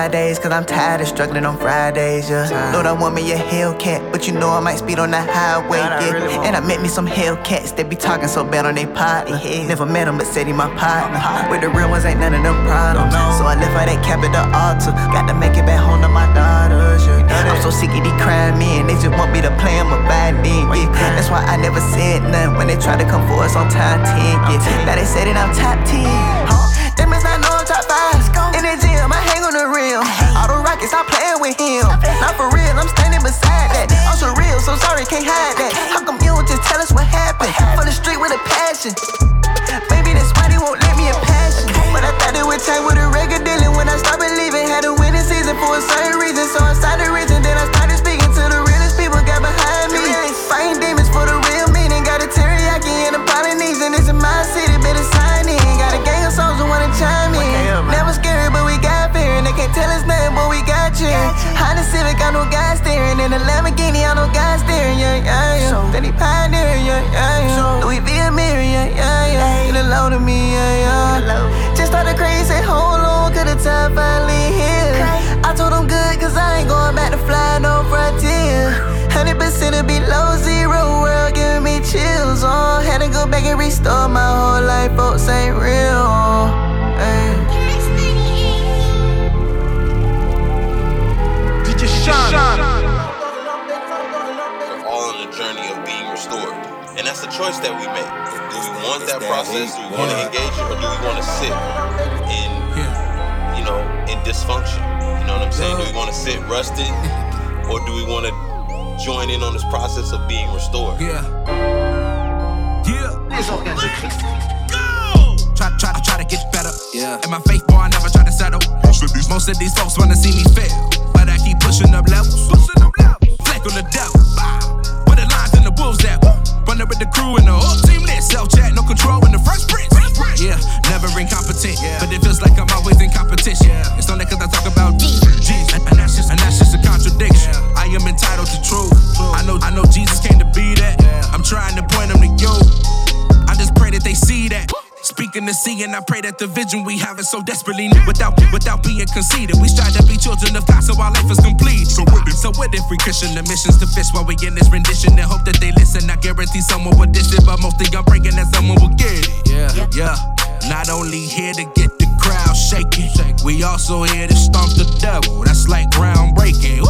Been 0.05 0.11
up 0.11 0.11
five 0.11 0.11
days 0.11 0.39
cause 0.39 0.51
I'm 0.51 0.65
tired 0.65 1.01
of 1.01 1.07
struggling 1.07 1.45
on 1.45 1.57
Fridays, 1.57 2.29
yeah. 2.29 2.71
Know 2.71 2.83
that 2.83 2.99
want 2.99 3.15
me 3.15 3.31
a 3.31 3.37
Hellcat, 3.37 4.11
but 4.11 4.27
you 4.27 4.33
know 4.33 4.49
I 4.49 4.59
might 4.59 4.77
speed 4.77 4.99
on 4.99 5.11
that 5.11 5.29
highway, 5.29 5.79
yeah. 5.79 6.45
And 6.45 6.55
I 6.55 6.59
met 6.59 6.81
me 6.81 6.87
some 6.87 7.07
Hellcats 7.07 7.75
that 7.75 7.89
be 7.89 7.95
talking 7.95 8.27
so 8.27 8.43
bad 8.43 8.65
on 8.65 8.75
they 8.75 8.85
partner. 8.85 9.39
Yeah. 9.43 9.67
Never 9.67 9.85
met 9.85 10.07
him, 10.07 10.17
but 10.17 10.27
said 10.27 10.47
he 10.47 10.53
my 10.53 10.69
partner. 10.77 11.19
With 11.49 11.61
the 11.61 11.69
real 11.69 11.89
ones, 11.89 12.05
ain't 12.05 12.19
none 12.19 12.33
of 12.33 12.43
them 12.43 12.55
problems. 12.65 13.13
So 13.37 13.45
I 13.45 13.55
left 13.55 13.73
for 13.73 13.85
that 13.85 13.99
cap 14.03 14.21
at 14.21 14.31
the 14.31 14.43
altar. 14.53 14.93
Got 15.11 15.27
to 15.27 15.33
make 15.33 15.57
it 15.57 15.65
back 15.65 15.81
home 15.81 16.01
to 16.01 16.09
my 16.09 16.27
daughters, 16.33 17.05
yeah. 17.05 17.49
I'm 17.49 17.61
so 17.61 17.69
sick 17.69 17.89
of 17.89 18.03
these 18.03 18.19
crime 18.21 18.57
men, 18.59 18.87
they 18.87 18.97
just 19.01 19.13
want 19.17 19.31
me 19.31 19.41
to 19.41 19.51
play 19.57 19.77
them 19.77 19.91
a 19.93 19.99
bad 20.05 20.37
yeah. 20.45 21.15
That's 21.15 21.29
why 21.29 21.43
I 21.45 21.57
never 21.57 21.79
said 21.79 22.23
nothing 22.29 22.57
when 22.57 22.67
they 22.67 22.77
try 22.77 22.97
to 22.97 23.05
come 23.05 23.25
for 23.27 23.43
us 23.43 23.55
on 23.55 23.69
time 23.69 24.03
10, 24.05 24.13
yeah. 24.53 24.85
Now 24.85 24.95
they 24.95 25.05
say 25.05 25.25
that 25.25 25.37
I'm 25.37 25.53
top 25.55 25.79
10. 25.85 26.05
Huh? 26.49 26.93
They 26.97 27.05
must 27.05 27.25
not 27.25 27.41
know 27.41 27.49
I'm 27.51 27.65
top 27.65 27.83
5. 27.85 28.34
In 28.75 28.83
the 28.83 28.91
gym, 28.91 29.07
I 29.07 29.23
hang 29.31 29.39
on 29.47 29.55
the 29.55 29.71
rim. 29.71 30.03
All 30.35 30.51
the 30.51 30.59
rockets, 30.59 30.91
stop 30.91 31.07
playing 31.07 31.39
with 31.39 31.55
him. 31.55 31.87
Not 32.19 32.35
for 32.35 32.51
real, 32.51 32.75
I'm 32.75 32.91
standing 32.91 33.23
beside 33.23 33.71
that. 33.71 33.87
I'm 34.03 34.19
so 34.19 34.35
real, 34.35 34.59
so 34.59 34.75
sorry, 34.75 35.07
can't 35.07 35.23
hide 35.23 35.55
that. 35.63 35.71
How 35.95 36.03
come 36.03 36.19
you 36.19 36.35
don't 36.35 36.43
just 36.43 36.59
tell 36.67 36.83
us 36.83 36.91
what 36.91 37.07
happened? 37.07 37.55
For 37.79 37.87
the 37.87 37.95
street 37.95 38.19
with 38.19 38.35
a 38.35 38.41
passion. 38.43 38.91
Maybe 39.87 40.11
that's 40.11 40.35
why 40.35 40.51
they 40.51 40.59
won't 40.59 40.83
let 40.83 40.91
me 40.99 41.07
a 41.07 41.15
passion. 41.23 41.71
But 41.95 42.03
I 42.03 42.11
thought 42.19 42.35
it 42.35 42.43
would 42.43 42.59
change 42.59 42.83
with 42.83 42.99
a 42.99 43.07
regular 43.15 43.39
dealing 43.47 43.71
when 43.79 43.87
I 43.87 43.95
start 43.95 44.19
believing. 44.19 44.67
Had 44.67 44.83
a 44.83 44.91
winning 44.91 45.23
season 45.23 45.55
for 45.55 45.79
a 45.79 45.83
certain 45.95 46.19
reason, 46.19 46.43
so 46.51 46.59
I 46.59 46.75
started 46.75 47.07
reaching. 47.15 47.39
Then 47.39 47.55
I 47.55 47.71
started 47.71 47.95
speaking 47.95 48.27
to 48.27 48.43
the 48.51 48.59
realest 48.59 48.99
people 48.99 49.23
got 49.23 49.39
behind 49.39 49.95
me. 49.95 50.03
Fighting 50.51 50.83
demons 50.83 51.07
for 51.07 51.23
the 51.23 51.39
real 51.47 51.71
meaning. 51.71 52.03
Got 52.03 52.19
a 52.19 52.27
teriyaki 52.27 53.07
and 53.07 53.15
a 53.15 53.23
Polynesian. 53.23 53.95
This 53.95 54.11
is 54.11 54.19
my 54.19 54.43
city, 54.51 54.75
better 54.83 55.07
sign 55.15 55.47
in. 55.47 55.63
Got 55.79 55.95
a 55.95 56.03
gang 56.03 56.27
of 56.27 56.35
souls 56.35 56.59
who 56.59 56.67
wanna 56.67 56.91
chime 56.99 57.31
in. 57.39 57.87
Never 57.87 58.04
tell 59.75 59.91
us 59.91 60.07
nothing, 60.07 60.33
but 60.33 60.47
we 60.47 60.63
got 60.63 60.95
you. 61.03 61.11
Honda 61.59 61.83
Civic, 61.83 62.15
I 62.23 62.31
know 62.31 62.47
God 62.47 62.79
steering. 62.79 63.19
And 63.19 63.35
the 63.35 63.41
Lamborghini, 63.43 64.07
I 64.07 64.15
know 64.15 64.31
God 64.31 64.63
steering. 64.63 64.97
Yeah, 64.97 65.19
yeah, 65.19 65.67
yeah. 65.67 65.91
Then 65.91 66.07
he 66.07 66.11
pioneering, 66.15 66.87
yeah, 66.87 67.03
yeah, 67.11 67.51
yeah. 67.51 67.83
Louis 67.83 67.99
V. 67.99 68.09
Amiri, 68.23 68.71
yeah, 68.71 68.87
yeah, 68.95 69.35
yeah. 69.35 69.67
Get 69.67 69.85
alone 69.85 70.15
to 70.15 70.19
me, 70.19 70.55
yeah, 70.55 71.19
yeah. 71.19 71.75
Just 71.75 71.91
started 71.91 72.15
crazy, 72.15 72.55
hold 72.63 73.03
on, 73.03 73.35
cause 73.35 73.43
the 73.51 73.59
time 73.59 73.91
finally 73.93 74.55
here. 74.55 74.95
I 75.43 75.51
told 75.53 75.75
them 75.75 75.85
good, 75.91 76.13
cause 76.23 76.39
I 76.39 76.63
ain't 76.63 76.69
going 76.71 76.95
back 76.95 77.11
to 77.11 77.19
fly 77.27 77.59
no 77.59 77.83
frontier. 77.91 78.71
100% 79.11 79.79
of 79.79 79.85
below 79.85 80.39
zero 80.39 81.03
world 81.03 81.35
giving 81.35 81.63
me 81.63 81.83
chills. 81.83 82.47
Oh, 82.47 82.79
had 82.79 83.03
to 83.03 83.09
go 83.11 83.27
back 83.27 83.43
and 83.43 83.59
restore 83.59 84.07
my 84.07 84.23
whole 84.39 84.63
life, 84.63 84.95
folks 84.95 85.27
ain't 85.27 85.55
real. 85.59 86.07
Uh. 86.07 86.95
Ay. 86.97 87.44
DJ 92.05 92.13
Shan. 92.29 92.61
We're 94.69 94.85
all 94.85 95.09
on 95.09 95.25
the 95.25 95.31
journey 95.33 95.65
of 95.73 95.81
being 95.89 96.05
restored. 96.13 96.53
And 96.93 97.01
that's 97.01 97.21
the 97.25 97.33
choice 97.33 97.57
that 97.65 97.73
we 97.73 97.89
make. 97.97 98.05
Do 98.53 98.61
we 98.61 98.69
want 98.85 99.09
that 99.09 99.25
process? 99.25 99.73
Do 99.73 99.81
we 99.89 99.97
want 99.97 100.13
to 100.13 100.29
engage 100.29 100.53
it? 100.53 100.65
Or 100.69 100.77
do 100.77 100.85
we 100.85 100.99
want 101.01 101.17
to 101.17 101.25
sit 101.25 101.49
in, 102.29 102.49
you 103.57 103.65
know, 103.65 103.81
in 104.05 104.21
dysfunction? 104.21 104.77
You 105.17 105.25
know 105.25 105.41
what 105.41 105.49
I'm 105.49 105.51
saying? 105.51 105.81
Do 105.81 105.83
we 105.89 105.97
want 105.97 106.13
to 106.13 106.17
sit 106.17 106.37
rusted? 106.45 106.85
Or 107.73 107.81
do 107.89 107.97
we 107.97 108.05
want 108.05 108.29
to 108.29 108.33
join 109.03 109.33
in 109.33 109.41
on 109.41 109.53
this 109.53 109.65
process 109.73 110.13
of 110.13 110.29
being 110.29 110.45
restored? 110.53 111.01
Yeah. 111.01 111.25
Yeah. 112.85 113.17
Les 113.33 113.49
organes 113.49 113.81
de 113.81 113.89
Try, 115.57 115.73
try, 115.79 115.91
I 115.95 115.99
try 116.05 116.21
to 116.21 116.27
get 116.29 116.51
better. 116.53 116.69
Yeah. 116.93 117.17
And 117.23 117.31
my 117.31 117.39
faith, 117.49 117.65
boy, 117.65 117.81
I 117.81 117.89
never 117.89 118.09
try 118.09 118.23
to 118.23 118.31
settle. 118.31 118.61
Most 118.85 119.01
of 119.01 119.11
these, 119.11 119.27
most 119.27 119.49
of 119.49 119.57
these 119.57 119.73
folks 119.73 119.97
wanna 119.97 120.15
see 120.15 120.35
me 120.37 120.43
fail, 120.53 120.69
but 121.25 121.33
I 121.33 121.37
keep 121.41 121.59
pushing 121.59 121.93
up 121.93 122.07
levels. 122.07 122.47
Pushing 122.47 122.81
up 122.85 122.93
levels. 123.01 123.37
Fleck 123.45 123.65
on 123.65 123.73
the 123.73 123.85
devil. 123.89 124.21
Where 125.09 125.17
the 125.17 125.25
lions 125.25 125.53
and 125.57 125.65
the 125.65 125.73
wolves 125.73 126.05
at? 126.05 126.21
Running 126.69 126.87
with 126.87 126.99
the 127.01 127.09
crew 127.09 127.37
and 127.37 127.47
the 127.47 127.53
whole 127.53 127.77
team 127.89 128.05
lit. 128.05 128.21
Self 128.21 128.49
chat, 128.53 128.73
no 128.73 128.83
control 128.85 129.25
in 129.25 129.31
the 129.33 129.41
first 129.41 129.67
prince. 129.69 129.89
Yeah, 130.39 130.59
never 130.91 131.07
incompetent, 131.19 131.79
but 131.99 132.11
it 132.11 132.21
feels 132.21 132.41
like 132.41 132.54
And 145.83 145.95
I 145.95 146.01
pray 146.01 146.21
that 146.21 146.37
the 146.37 146.47
vision 146.47 146.83
we 146.83 146.97
have 146.99 147.19
is 147.19 147.29
so 147.29 147.41
desperately 147.41 147.87
need. 147.87 148.05
Without 148.07 148.39
without 148.53 148.83
being 148.83 149.05
conceited, 149.11 149.59
we 149.59 149.67
strive 149.67 149.93
to 149.93 150.03
be 150.07 150.15
children 150.15 150.55
of 150.55 150.65
God, 150.65 150.83
so 150.83 150.95
our 151.01 151.11
life 151.11 151.29
is 151.29 151.39
complete. 151.39 151.85
So 151.85 152.03
what 152.11 152.27
if, 152.27 152.35
so 152.35 152.51
what 152.55 152.73
if 152.73 152.83
we 152.89 152.97
Christian 152.97 153.35
the 153.35 153.43
missions 153.43 153.77
to 153.79 153.87
fish 153.87 154.13
while 154.13 154.25
we 154.25 154.35
in 154.45 154.55
this 154.55 154.69
rendition 154.71 155.13
and 155.19 155.27
hope 155.27 155.43
that 155.45 155.59
they 155.59 155.71
listen? 155.73 156.09
I 156.09 156.15
guarantee 156.15 156.61
someone 156.61 156.97
will 156.97 157.11
dish 157.11 157.33
it, 157.33 157.45
but 157.45 157.59
mostly 157.59 157.87
I'm 157.91 158.05
praying 158.05 158.35
that 158.39 158.47
someone 158.53 158.79
will 158.79 158.95
get 158.95 159.11
it. 159.11 159.27
Yeah, 159.45 159.87
yeah. 159.91 160.15
Not 160.69 160.89
only 160.89 161.19
here 161.19 161.53
to 161.53 161.65
get 161.75 161.91
the 161.99 162.04
crowd 162.19 162.55
shaking. 162.55 163.09
We 163.43 163.63
also 163.63 164.03
here 164.03 164.27
to 164.27 164.35
stomp 164.35 164.73
the 164.75 164.85
devil. 164.99 165.43
That's 165.43 165.67
like 165.67 165.89
groundbreaking. 165.91 166.81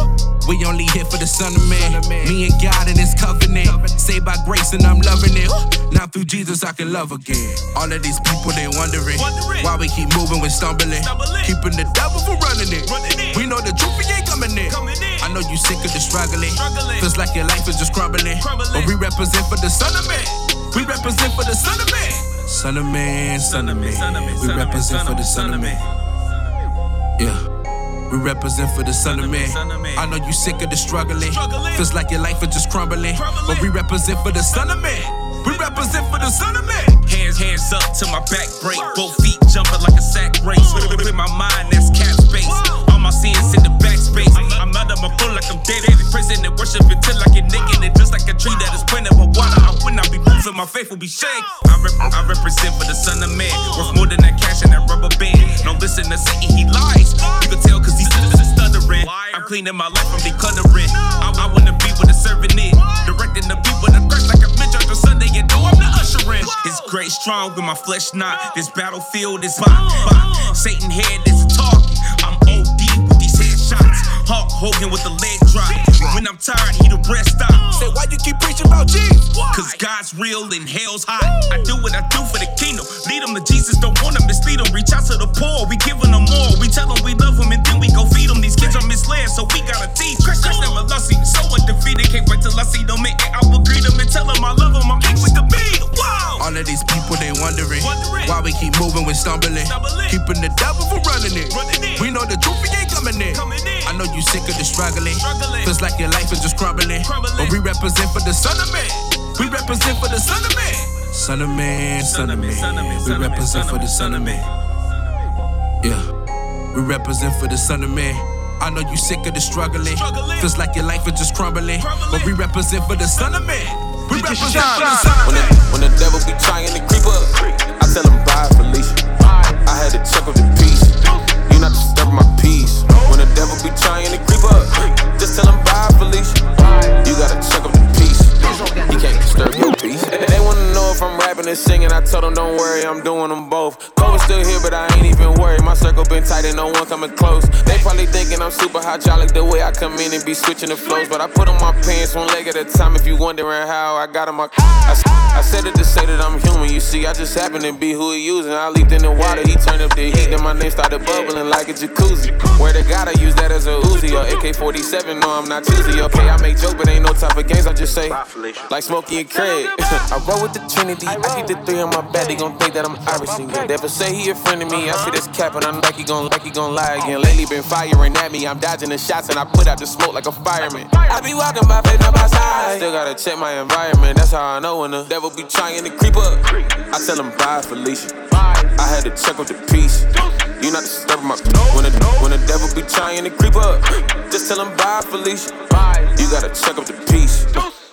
We 0.46 0.62
only 0.64 0.86
here 0.94 1.04
for 1.04 1.18
the 1.18 1.26
son 1.26 1.50
of 1.50 1.64
man. 1.66 2.00
Me 2.30 2.46
and 2.46 2.54
God 2.62 2.86
in 2.86 2.96
his 2.96 3.14
covenant. 3.18 3.66
Saved 3.90 4.24
by 4.24 4.38
grace 4.46 4.72
and 4.72 4.86
I'm 4.86 5.02
loving 5.02 5.34
it. 5.34 5.50
Now 5.90 6.06
through 6.06 6.30
Jesus 6.30 6.62
I 6.62 6.72
can 6.72 6.92
love 6.92 7.10
again. 7.10 7.50
All 7.74 7.90
of 7.90 8.00
these 8.02 8.20
people 8.22 8.54
they 8.54 8.70
wondering 8.70 9.18
why 9.66 9.76
we 9.76 9.90
keep 9.90 10.06
moving 10.14 10.40
when 10.40 10.50
stumbling. 10.50 11.02
Keeping 11.42 11.74
the 11.74 11.86
devil 11.98 12.22
from 12.22 12.38
running 12.46 12.70
it. 12.70 12.86
We 13.34 13.46
know 13.46 13.58
the 13.58 13.74
truth 13.74 13.98
he 13.98 14.06
ain't 14.14 14.26
coming 14.26 14.54
in. 14.54 14.70
I 15.20 15.28
know 15.34 15.42
you 15.50 15.58
sick 15.58 15.82
of 15.82 15.90
the 15.90 16.00
struggling. 16.00 16.54
Feels 17.02 17.18
like 17.18 17.34
your 17.34 17.46
life 17.46 17.66
is 17.66 17.76
just 17.76 17.92
crumbling. 17.92 18.38
But 18.46 18.86
we 18.86 18.94
represent 18.94 19.44
for 19.50 19.58
the 19.58 19.68
son 19.68 19.90
of 19.98 20.06
man. 20.06 20.26
We 20.78 20.86
represent 20.86 21.34
for 21.34 21.42
the 21.42 21.58
son 21.58 21.74
of 21.82 21.90
man. 21.90 22.25
Son 22.46 22.76
of 22.76 22.84
man, 22.86 23.40
son 23.40 23.68
of 23.68 23.76
man. 23.76 24.40
We 24.40 24.54
represent 24.54 25.08
for 25.08 25.14
the 25.14 25.24
son 25.24 25.52
of 25.52 25.60
man. 25.60 25.76
Yeah. 27.18 27.34
We 28.12 28.18
represent 28.18 28.70
for 28.70 28.84
the 28.84 28.92
son 28.92 29.18
of 29.18 29.28
man. 29.28 29.50
I 29.98 30.06
know 30.06 30.24
you 30.24 30.32
sick 30.32 30.62
of 30.62 30.70
the 30.70 30.76
struggling. 30.76 31.32
Feels 31.74 31.92
like 31.92 32.10
your 32.10 32.20
life 32.20 32.40
is 32.44 32.50
just 32.54 32.70
crumbling. 32.70 33.16
But 33.46 33.60
we 33.60 33.68
represent 33.68 34.20
for 34.22 34.30
the 34.30 34.42
son 34.42 34.70
of 34.70 34.80
man. 34.80 35.02
We 35.44 35.56
represent 35.58 36.06
for 36.06 36.18
the 36.18 36.30
son 36.30 36.54
of 36.54 36.64
man. 36.66 37.02
Hands, 37.10 37.36
hands 37.36 37.72
up 37.72 37.82
to 37.98 38.06
my 38.06 38.20
back 38.30 38.46
break. 38.62 38.78
Both 38.94 39.18
feet 39.22 39.38
jumping 39.50 39.82
like 39.82 39.98
a 39.98 40.02
sack 40.02 40.38
race. 40.46 40.70
With 40.74 41.14
my 41.14 41.26
mind, 41.34 41.72
that's 41.72 41.90
cap 41.90 42.14
space. 42.14 42.46
All 42.94 43.00
my 43.00 43.10
sins 43.10 43.54
in 43.58 43.62
the 43.66 43.74
backspace. 43.82 44.45
Out 44.86 44.94
of 44.94 45.02
my 45.02 45.10
full 45.18 45.34
like 45.34 45.50
I'm 45.50 45.58
dead. 45.66 45.82
Prison 46.14 46.46
and 46.46 46.54
worship 46.54 46.86
until 46.86 47.18
I 47.18 47.26
get 47.34 47.50
naked. 47.50 47.82
And 47.82 47.90
just 47.98 48.14
like 48.14 48.22
a 48.30 48.34
tree 48.38 48.54
that 48.54 48.70
is 48.70 48.86
planted 48.86 49.18
by 49.18 49.26
water, 49.26 49.58
I 49.58 49.74
will 49.82 49.90
not 49.90 50.06
be 50.14 50.22
moving. 50.22 50.54
My 50.54 50.62
faith 50.62 50.94
will 50.94 51.02
be 51.02 51.10
shake. 51.10 51.26
I, 51.66 51.74
rep- 51.82 51.98
I 51.98 52.22
represent 52.22 52.70
for 52.78 52.86
the 52.86 52.94
son 52.94 53.18
of 53.18 53.34
man. 53.34 53.50
Worth 53.74 53.98
more 53.98 54.06
than 54.06 54.22
that 54.22 54.38
cash 54.38 54.62
and 54.62 54.70
that 54.70 54.86
rubber 54.86 55.10
band. 55.18 55.42
No, 55.66 55.74
listen 55.82 56.06
to 56.06 56.14
Satan, 56.14 56.54
he 56.54 56.70
lies. 56.70 57.18
You 57.18 57.50
can 57.50 57.58
tell 57.66 57.82
cause 57.82 57.98
he's 57.98 58.06
stuttering. 58.06 59.02
I'm 59.34 59.42
cleaning 59.42 59.74
my 59.74 59.90
life 59.90 60.06
from 60.06 60.22
decluttering. 60.22 60.86
I, 60.94 61.34
I 61.34 61.50
wanna 61.50 61.74
be 61.82 61.90
with 61.98 62.06
a 62.06 62.14
servant 62.14 62.54
in. 62.54 62.70
Directing 63.10 63.50
the 63.50 63.58
people 63.66 63.90
to 63.90 63.98
crush 64.06 64.30
like 64.30 64.46
a 64.46 64.50
bitch 64.54 64.70
on 64.70 64.94
Sunday. 64.94 65.34
And 65.34 65.50
know 65.50 65.66
I'm 65.66 65.74
the 65.82 65.90
ushering. 65.98 66.46
His 66.62 66.78
grace 66.86 67.18
strong 67.18 67.58
with 67.58 67.66
my 67.66 67.74
flesh 67.74 68.14
not. 68.14 68.54
This 68.54 68.70
battlefield 68.70 69.42
is 69.42 69.58
mine. 69.66 70.54
Satan 70.54 70.94
head 70.94 71.26
is 71.26 71.42
talking. 71.50 71.98
I'm 72.22 72.38
OD 72.46 73.10
with 73.10 73.18
these 73.18 73.34
headshots. 73.34 74.05
Hulk 74.26 74.50
Hogan 74.50 74.90
with 74.90 75.04
the 75.04 75.10
leg 75.10 75.38
drop. 75.52 75.95
When 76.16 76.24
I'm 76.24 76.40
tired, 76.40 76.72
he 76.80 76.88
the 76.88 76.96
rest 77.12 77.36
stop. 77.36 77.52
Say, 77.76 77.92
why 77.92 78.08
you 78.08 78.16
keep 78.16 78.40
preaching 78.40 78.64
about 78.72 78.88
Jesus? 78.88 79.36
Cause 79.52 79.76
God's 79.76 80.16
real 80.16 80.48
and 80.48 80.64
hell's 80.64 81.04
hot. 81.04 81.20
I 81.52 81.60
do 81.60 81.76
what 81.84 81.92
I 81.92 82.00
do 82.08 82.24
for 82.32 82.40
the 82.40 82.48
kingdom. 82.56 82.88
Lead 83.04 83.20
them 83.20 83.36
to 83.36 83.44
Jesus, 83.44 83.76
don't 83.84 83.92
want 84.00 84.16
them 84.16 84.24
mislead 84.24 84.56
them. 84.56 84.72
Reach 84.72 84.96
out 84.96 85.04
to 85.12 85.20
the 85.20 85.28
poor, 85.28 85.68
we 85.68 85.76
giving 85.84 86.16
them 86.16 86.24
more. 86.24 86.56
We 86.56 86.72
tell 86.72 86.88
them 86.88 86.96
we 87.04 87.12
love 87.20 87.36
them 87.36 87.52
and 87.52 87.60
then 87.68 87.84
we 87.84 87.92
go 87.92 88.08
feed 88.08 88.32
them. 88.32 88.40
These 88.40 88.56
kids 88.56 88.72
are 88.72 88.86
misled, 88.88 89.28
so 89.28 89.44
we 89.52 89.60
gotta 89.68 89.92
teach. 89.92 90.16
Crush 90.24 90.40
them 90.40 90.56
a 90.56 90.88
lussy, 90.88 91.20
so 91.20 91.44
undefeated. 91.52 92.08
Can't 92.08 92.24
wait 92.32 92.40
till 92.40 92.56
I 92.56 92.64
see 92.64 92.80
them 92.80 93.04
and 93.04 93.12
I 93.36 93.44
will 93.52 93.60
greet 93.60 93.84
them 93.84 94.00
and 94.00 94.08
tell 94.08 94.24
them 94.24 94.40
I 94.40 94.56
love 94.56 94.72
them. 94.72 94.88
I'm 94.88 95.20
with 95.20 95.36
the 95.36 95.44
beat. 95.52 95.84
Wow. 96.00 96.48
All 96.48 96.56
of 96.56 96.64
these 96.64 96.80
people, 96.88 97.20
they 97.20 97.36
wondering, 97.44 97.84
why 98.24 98.40
we 98.40 98.56
keep 98.56 98.72
moving 98.80 99.04
when 99.04 99.12
stumbling. 99.12 99.68
Keeping 100.08 100.40
the 100.40 100.48
devil 100.56 100.88
from 100.88 101.04
running 101.04 101.36
it. 101.36 101.52
We 102.00 102.08
know 102.08 102.24
the 102.24 102.40
truth, 102.40 102.56
he 102.64 102.72
ain't 102.72 102.88
coming 102.88 103.20
in. 103.20 103.36
I 103.84 103.92
know 103.92 104.08
you 104.16 104.24
sick 104.24 104.48
of 104.48 104.56
the 104.56 104.64
struggling. 104.64 105.16
Feels 105.64 105.80
like 105.84 106.00
your 106.06 106.14
life 106.14 106.30
is 106.30 106.40
just 106.40 106.56
crumbling. 106.56 107.02
But 107.02 107.50
we 107.50 107.58
represent 107.58 108.10
for 108.14 108.22
the 108.22 108.32
son 108.32 108.54
of 108.62 108.70
man. 108.70 108.90
We 109.42 109.50
represent 109.50 109.98
for 109.98 110.08
the 110.08 110.22
son 110.22 110.38
of 110.46 110.54
man. 110.54 110.74
Son 111.12 111.42
of 111.42 111.50
man, 111.50 112.04
son 112.04 112.30
of 112.30 112.38
man. 112.38 113.02
We 113.04 113.16
represent 113.16 113.68
for 113.68 113.78
the 113.78 113.86
son 113.88 114.14
of 114.14 114.22
man. 114.22 114.38
Yeah. 115.82 115.98
We 116.76 116.82
represent 116.82 117.34
for 117.40 117.48
the 117.48 117.56
son 117.58 117.82
of 117.82 117.90
man. 117.90 118.14
I 118.62 118.70
know 118.70 118.80
you 118.88 118.96
sick 118.96 119.26
of 119.26 119.34
the 119.34 119.40
struggling. 119.40 119.96
Feels 120.40 120.56
like 120.56 120.76
your 120.76 120.84
life 120.84 121.06
is 121.08 121.18
just 121.18 121.34
crumbling. 121.34 121.80
But 122.10 122.24
we 122.24 122.32
represent 122.32 122.84
for 122.86 122.94
the 122.96 123.06
son 123.06 123.34
of 123.34 123.44
man. 123.44 123.66
We 124.08 124.20
represent 124.22 124.62
for 124.78 124.86
the 124.86 124.96
son 125.02 125.12
of 125.12 125.26
When 125.26 125.34
the, 125.34 125.42
man. 125.42 125.72
when 125.72 125.80
the 125.82 125.92
devil 125.98 126.20
be 126.22 126.32
trying 126.38 126.70
to 126.70 126.80
creep 126.86 127.04
up, 127.06 127.26
I 127.82 127.90
tell 127.92 128.06
him 128.06 128.22
bye, 128.24 128.48
Felicia. 128.54 128.94
I 129.66 129.74
had 129.82 129.90
to 129.90 129.98
check 130.06 130.26
up 130.28 130.34
the 130.34 130.46
peace. 130.62 130.95
You 131.56 131.62
not 131.62 131.72
disturbing 131.72 132.16
my 132.16 132.36
peace. 132.38 132.82
When 133.08 133.18
the 133.18 133.32
devil 133.34 133.56
be 133.64 133.74
trying 133.80 134.12
to 134.12 134.18
creep 134.28 134.44
up, 134.44 134.68
just 135.18 135.40
tell 135.40 135.50
him 135.50 135.56
bye, 135.64 135.88
Felicia. 135.96 136.36
You 137.08 137.16
gotta 137.16 137.40
check 137.40 137.64
up 137.64 137.72
the 137.72 137.80
peace. 137.96 138.20
He 138.92 139.00
can't 139.00 139.18
disturb 139.22 139.54
peace. 139.54 139.65
They 139.82 140.40
wanna 140.40 140.72
know 140.72 140.90
if 140.94 141.02
I'm 141.02 141.18
rapping 141.18 141.46
and 141.48 141.56
singing. 141.56 141.92
I 141.92 142.00
told 142.00 142.24
them 142.24 142.34
don't 142.34 142.56
worry, 142.56 142.84
I'm 142.84 143.02
doing 143.02 143.28
them 143.28 143.50
both. 143.50 143.94
COVID's 143.96 144.22
still 144.24 144.44
here, 144.44 144.58
but 144.62 144.72
I 144.72 144.86
ain't 144.96 145.06
even 145.06 145.34
worried. 145.34 145.62
My 145.62 145.74
circle 145.74 146.04
been 146.04 146.24
tight 146.24 146.44
and 146.44 146.56
no 146.56 146.66
one 146.68 146.86
coming 146.86 147.10
close. 147.10 147.44
They 147.64 147.78
probably 147.78 148.06
thinking 148.06 148.40
I'm 148.40 148.50
super 148.50 148.80
hydraulic 148.80 149.32
the 149.32 149.44
way 149.44 149.62
I 149.62 149.72
come 149.72 149.94
in 149.98 150.12
and 150.12 150.24
be 150.24 150.34
switching 150.34 150.70
the 150.70 150.76
flows. 150.76 151.08
But 151.08 151.20
I 151.20 151.26
put 151.26 151.48
on 151.48 151.60
my 151.60 151.72
pants 151.82 152.14
one 152.14 152.26
leg 152.28 152.48
at 152.48 152.56
a 152.56 152.64
time. 152.64 152.96
If 152.96 153.06
you 153.06 153.16
wondering 153.16 153.66
how 153.66 153.96
I 153.96 154.06
got 154.06 154.28
on 154.28 154.36
my. 154.36 154.48
I, 154.58 155.32
I 155.36 155.42
said 155.42 155.66
it 155.66 155.74
to 155.74 155.84
say 155.84 156.06
that 156.06 156.20
I'm 156.20 156.40
human. 156.40 156.72
You 156.72 156.80
see, 156.80 157.06
I 157.06 157.12
just 157.12 157.34
happen 157.34 157.60
to 157.62 157.72
be 157.72 157.92
who 157.92 158.12
he 158.12 158.24
using. 158.24 158.52
I 158.52 158.68
leaped 158.68 158.92
in 158.92 159.02
the 159.02 159.10
water, 159.10 159.42
he 159.46 159.54
turned 159.54 159.82
up 159.82 159.94
the 159.94 160.04
heat, 160.10 160.30
then 160.30 160.42
my 160.42 160.52
name 160.52 160.70
started 160.70 161.04
bubbling 161.04 161.48
like 161.48 161.68
a 161.68 161.74
jacuzzi. 161.74 162.32
Where 162.58 162.72
to 162.72 162.82
God, 162.88 163.08
I 163.08 163.20
use 163.20 163.34
that 163.36 163.52
as 163.52 163.66
a 163.66 163.76
Uzi 163.80 164.12
or 164.12 164.24
AK-47. 164.36 165.20
No, 165.20 165.30
I'm 165.30 165.48
not 165.48 165.64
choosy. 165.64 166.00
Okay, 166.00 166.28
I 166.28 166.40
make 166.40 166.56
jokes, 166.58 166.74
but 166.74 166.88
ain't 166.88 167.04
no 167.04 167.12
time 167.12 167.30
for 167.32 167.42
games. 167.42 167.66
I 167.66 167.72
just 167.72 167.94
say 167.94 168.08
like 168.70 168.82
Smokey 168.82 169.18
and 169.18 169.30
Craig. 169.30 169.65
I 169.68 170.22
roll 170.26 170.42
with 170.42 170.52
the 170.54 170.62
Trinity. 170.70 171.06
I 171.06 171.16
keep 171.34 171.46
the 171.46 171.56
three 171.64 171.80
on 171.80 171.90
my 171.90 172.00
back. 172.00 172.28
They 172.28 172.36
gon' 172.36 172.56
think 172.58 172.74
that 172.74 172.84
I'm 172.84 172.96
Irish. 173.08 173.68
Never 173.68 173.88
say 173.88 174.14
he 174.14 174.30
a 174.30 174.34
friend 174.34 174.62
of 174.62 174.70
me. 174.70 174.88
I 174.90 174.96
see 175.04 175.10
this 175.10 175.26
cap 175.28 175.54
and 175.54 175.64
I'm 175.64 175.80
like 175.80 175.94
he 175.94 176.04
gon' 176.04 176.28
like 176.28 176.42
he 176.42 176.50
gon' 176.50 176.74
lie 176.74 176.96
again. 176.96 177.20
Lately 177.20 177.46
been 177.46 177.62
firing 177.62 178.16
at 178.16 178.32
me. 178.32 178.46
I'm 178.46 178.58
dodging 178.58 178.90
the 178.90 178.98
shots 178.98 179.28
and 179.28 179.38
I 179.38 179.44
put 179.44 179.66
out 179.66 179.78
the 179.78 179.86
smoke 179.86 180.14
like 180.14 180.26
a 180.26 180.32
fireman. 180.32 180.88
I 180.92 181.20
be 181.20 181.34
walking 181.34 181.66
by 181.68 181.82
faith, 181.82 182.00
not 182.00 182.14
by 182.14 182.26
sight. 182.26 182.76
Still 182.76 182.92
gotta 182.92 183.14
check 183.14 183.38
my 183.38 183.60
environment. 183.60 184.16
That's 184.16 184.32
how 184.32 184.56
I 184.56 184.60
know 184.60 184.80
when 184.80 184.92
the 184.92 185.04
devil 185.04 185.30
be 185.30 185.42
trying 185.44 185.84
to 185.84 185.90
creep 185.90 186.16
up. 186.16 186.38
I 186.92 187.00
tell 187.04 187.18
him 187.18 187.36
bye, 187.38 187.62
Felicia. 187.62 188.26
I 188.32 188.86
had 188.88 189.04
to 189.04 189.10
check 189.10 189.38
up 189.38 189.46
the 189.46 189.54
peace. 189.72 190.04
You 190.62 190.72
not 190.72 190.82
disturbing 190.82 191.26
my 191.26 191.36
when 191.74 191.84
the 191.84 191.90
when 192.22 192.30
the 192.30 192.42
devil 192.46 192.68
be 192.74 192.82
trying 192.82 193.24
to 193.24 193.30
creep 193.30 193.56
up. 193.56 193.82
Just 194.30 194.48
tell 194.48 194.60
him 194.64 194.76
bye, 194.76 195.02
Felicia. 195.04 195.52
You 196.18 196.30
gotta 196.30 196.48
check 196.54 196.78
up 196.78 196.86
the 196.86 196.94
peace. 197.10 197.46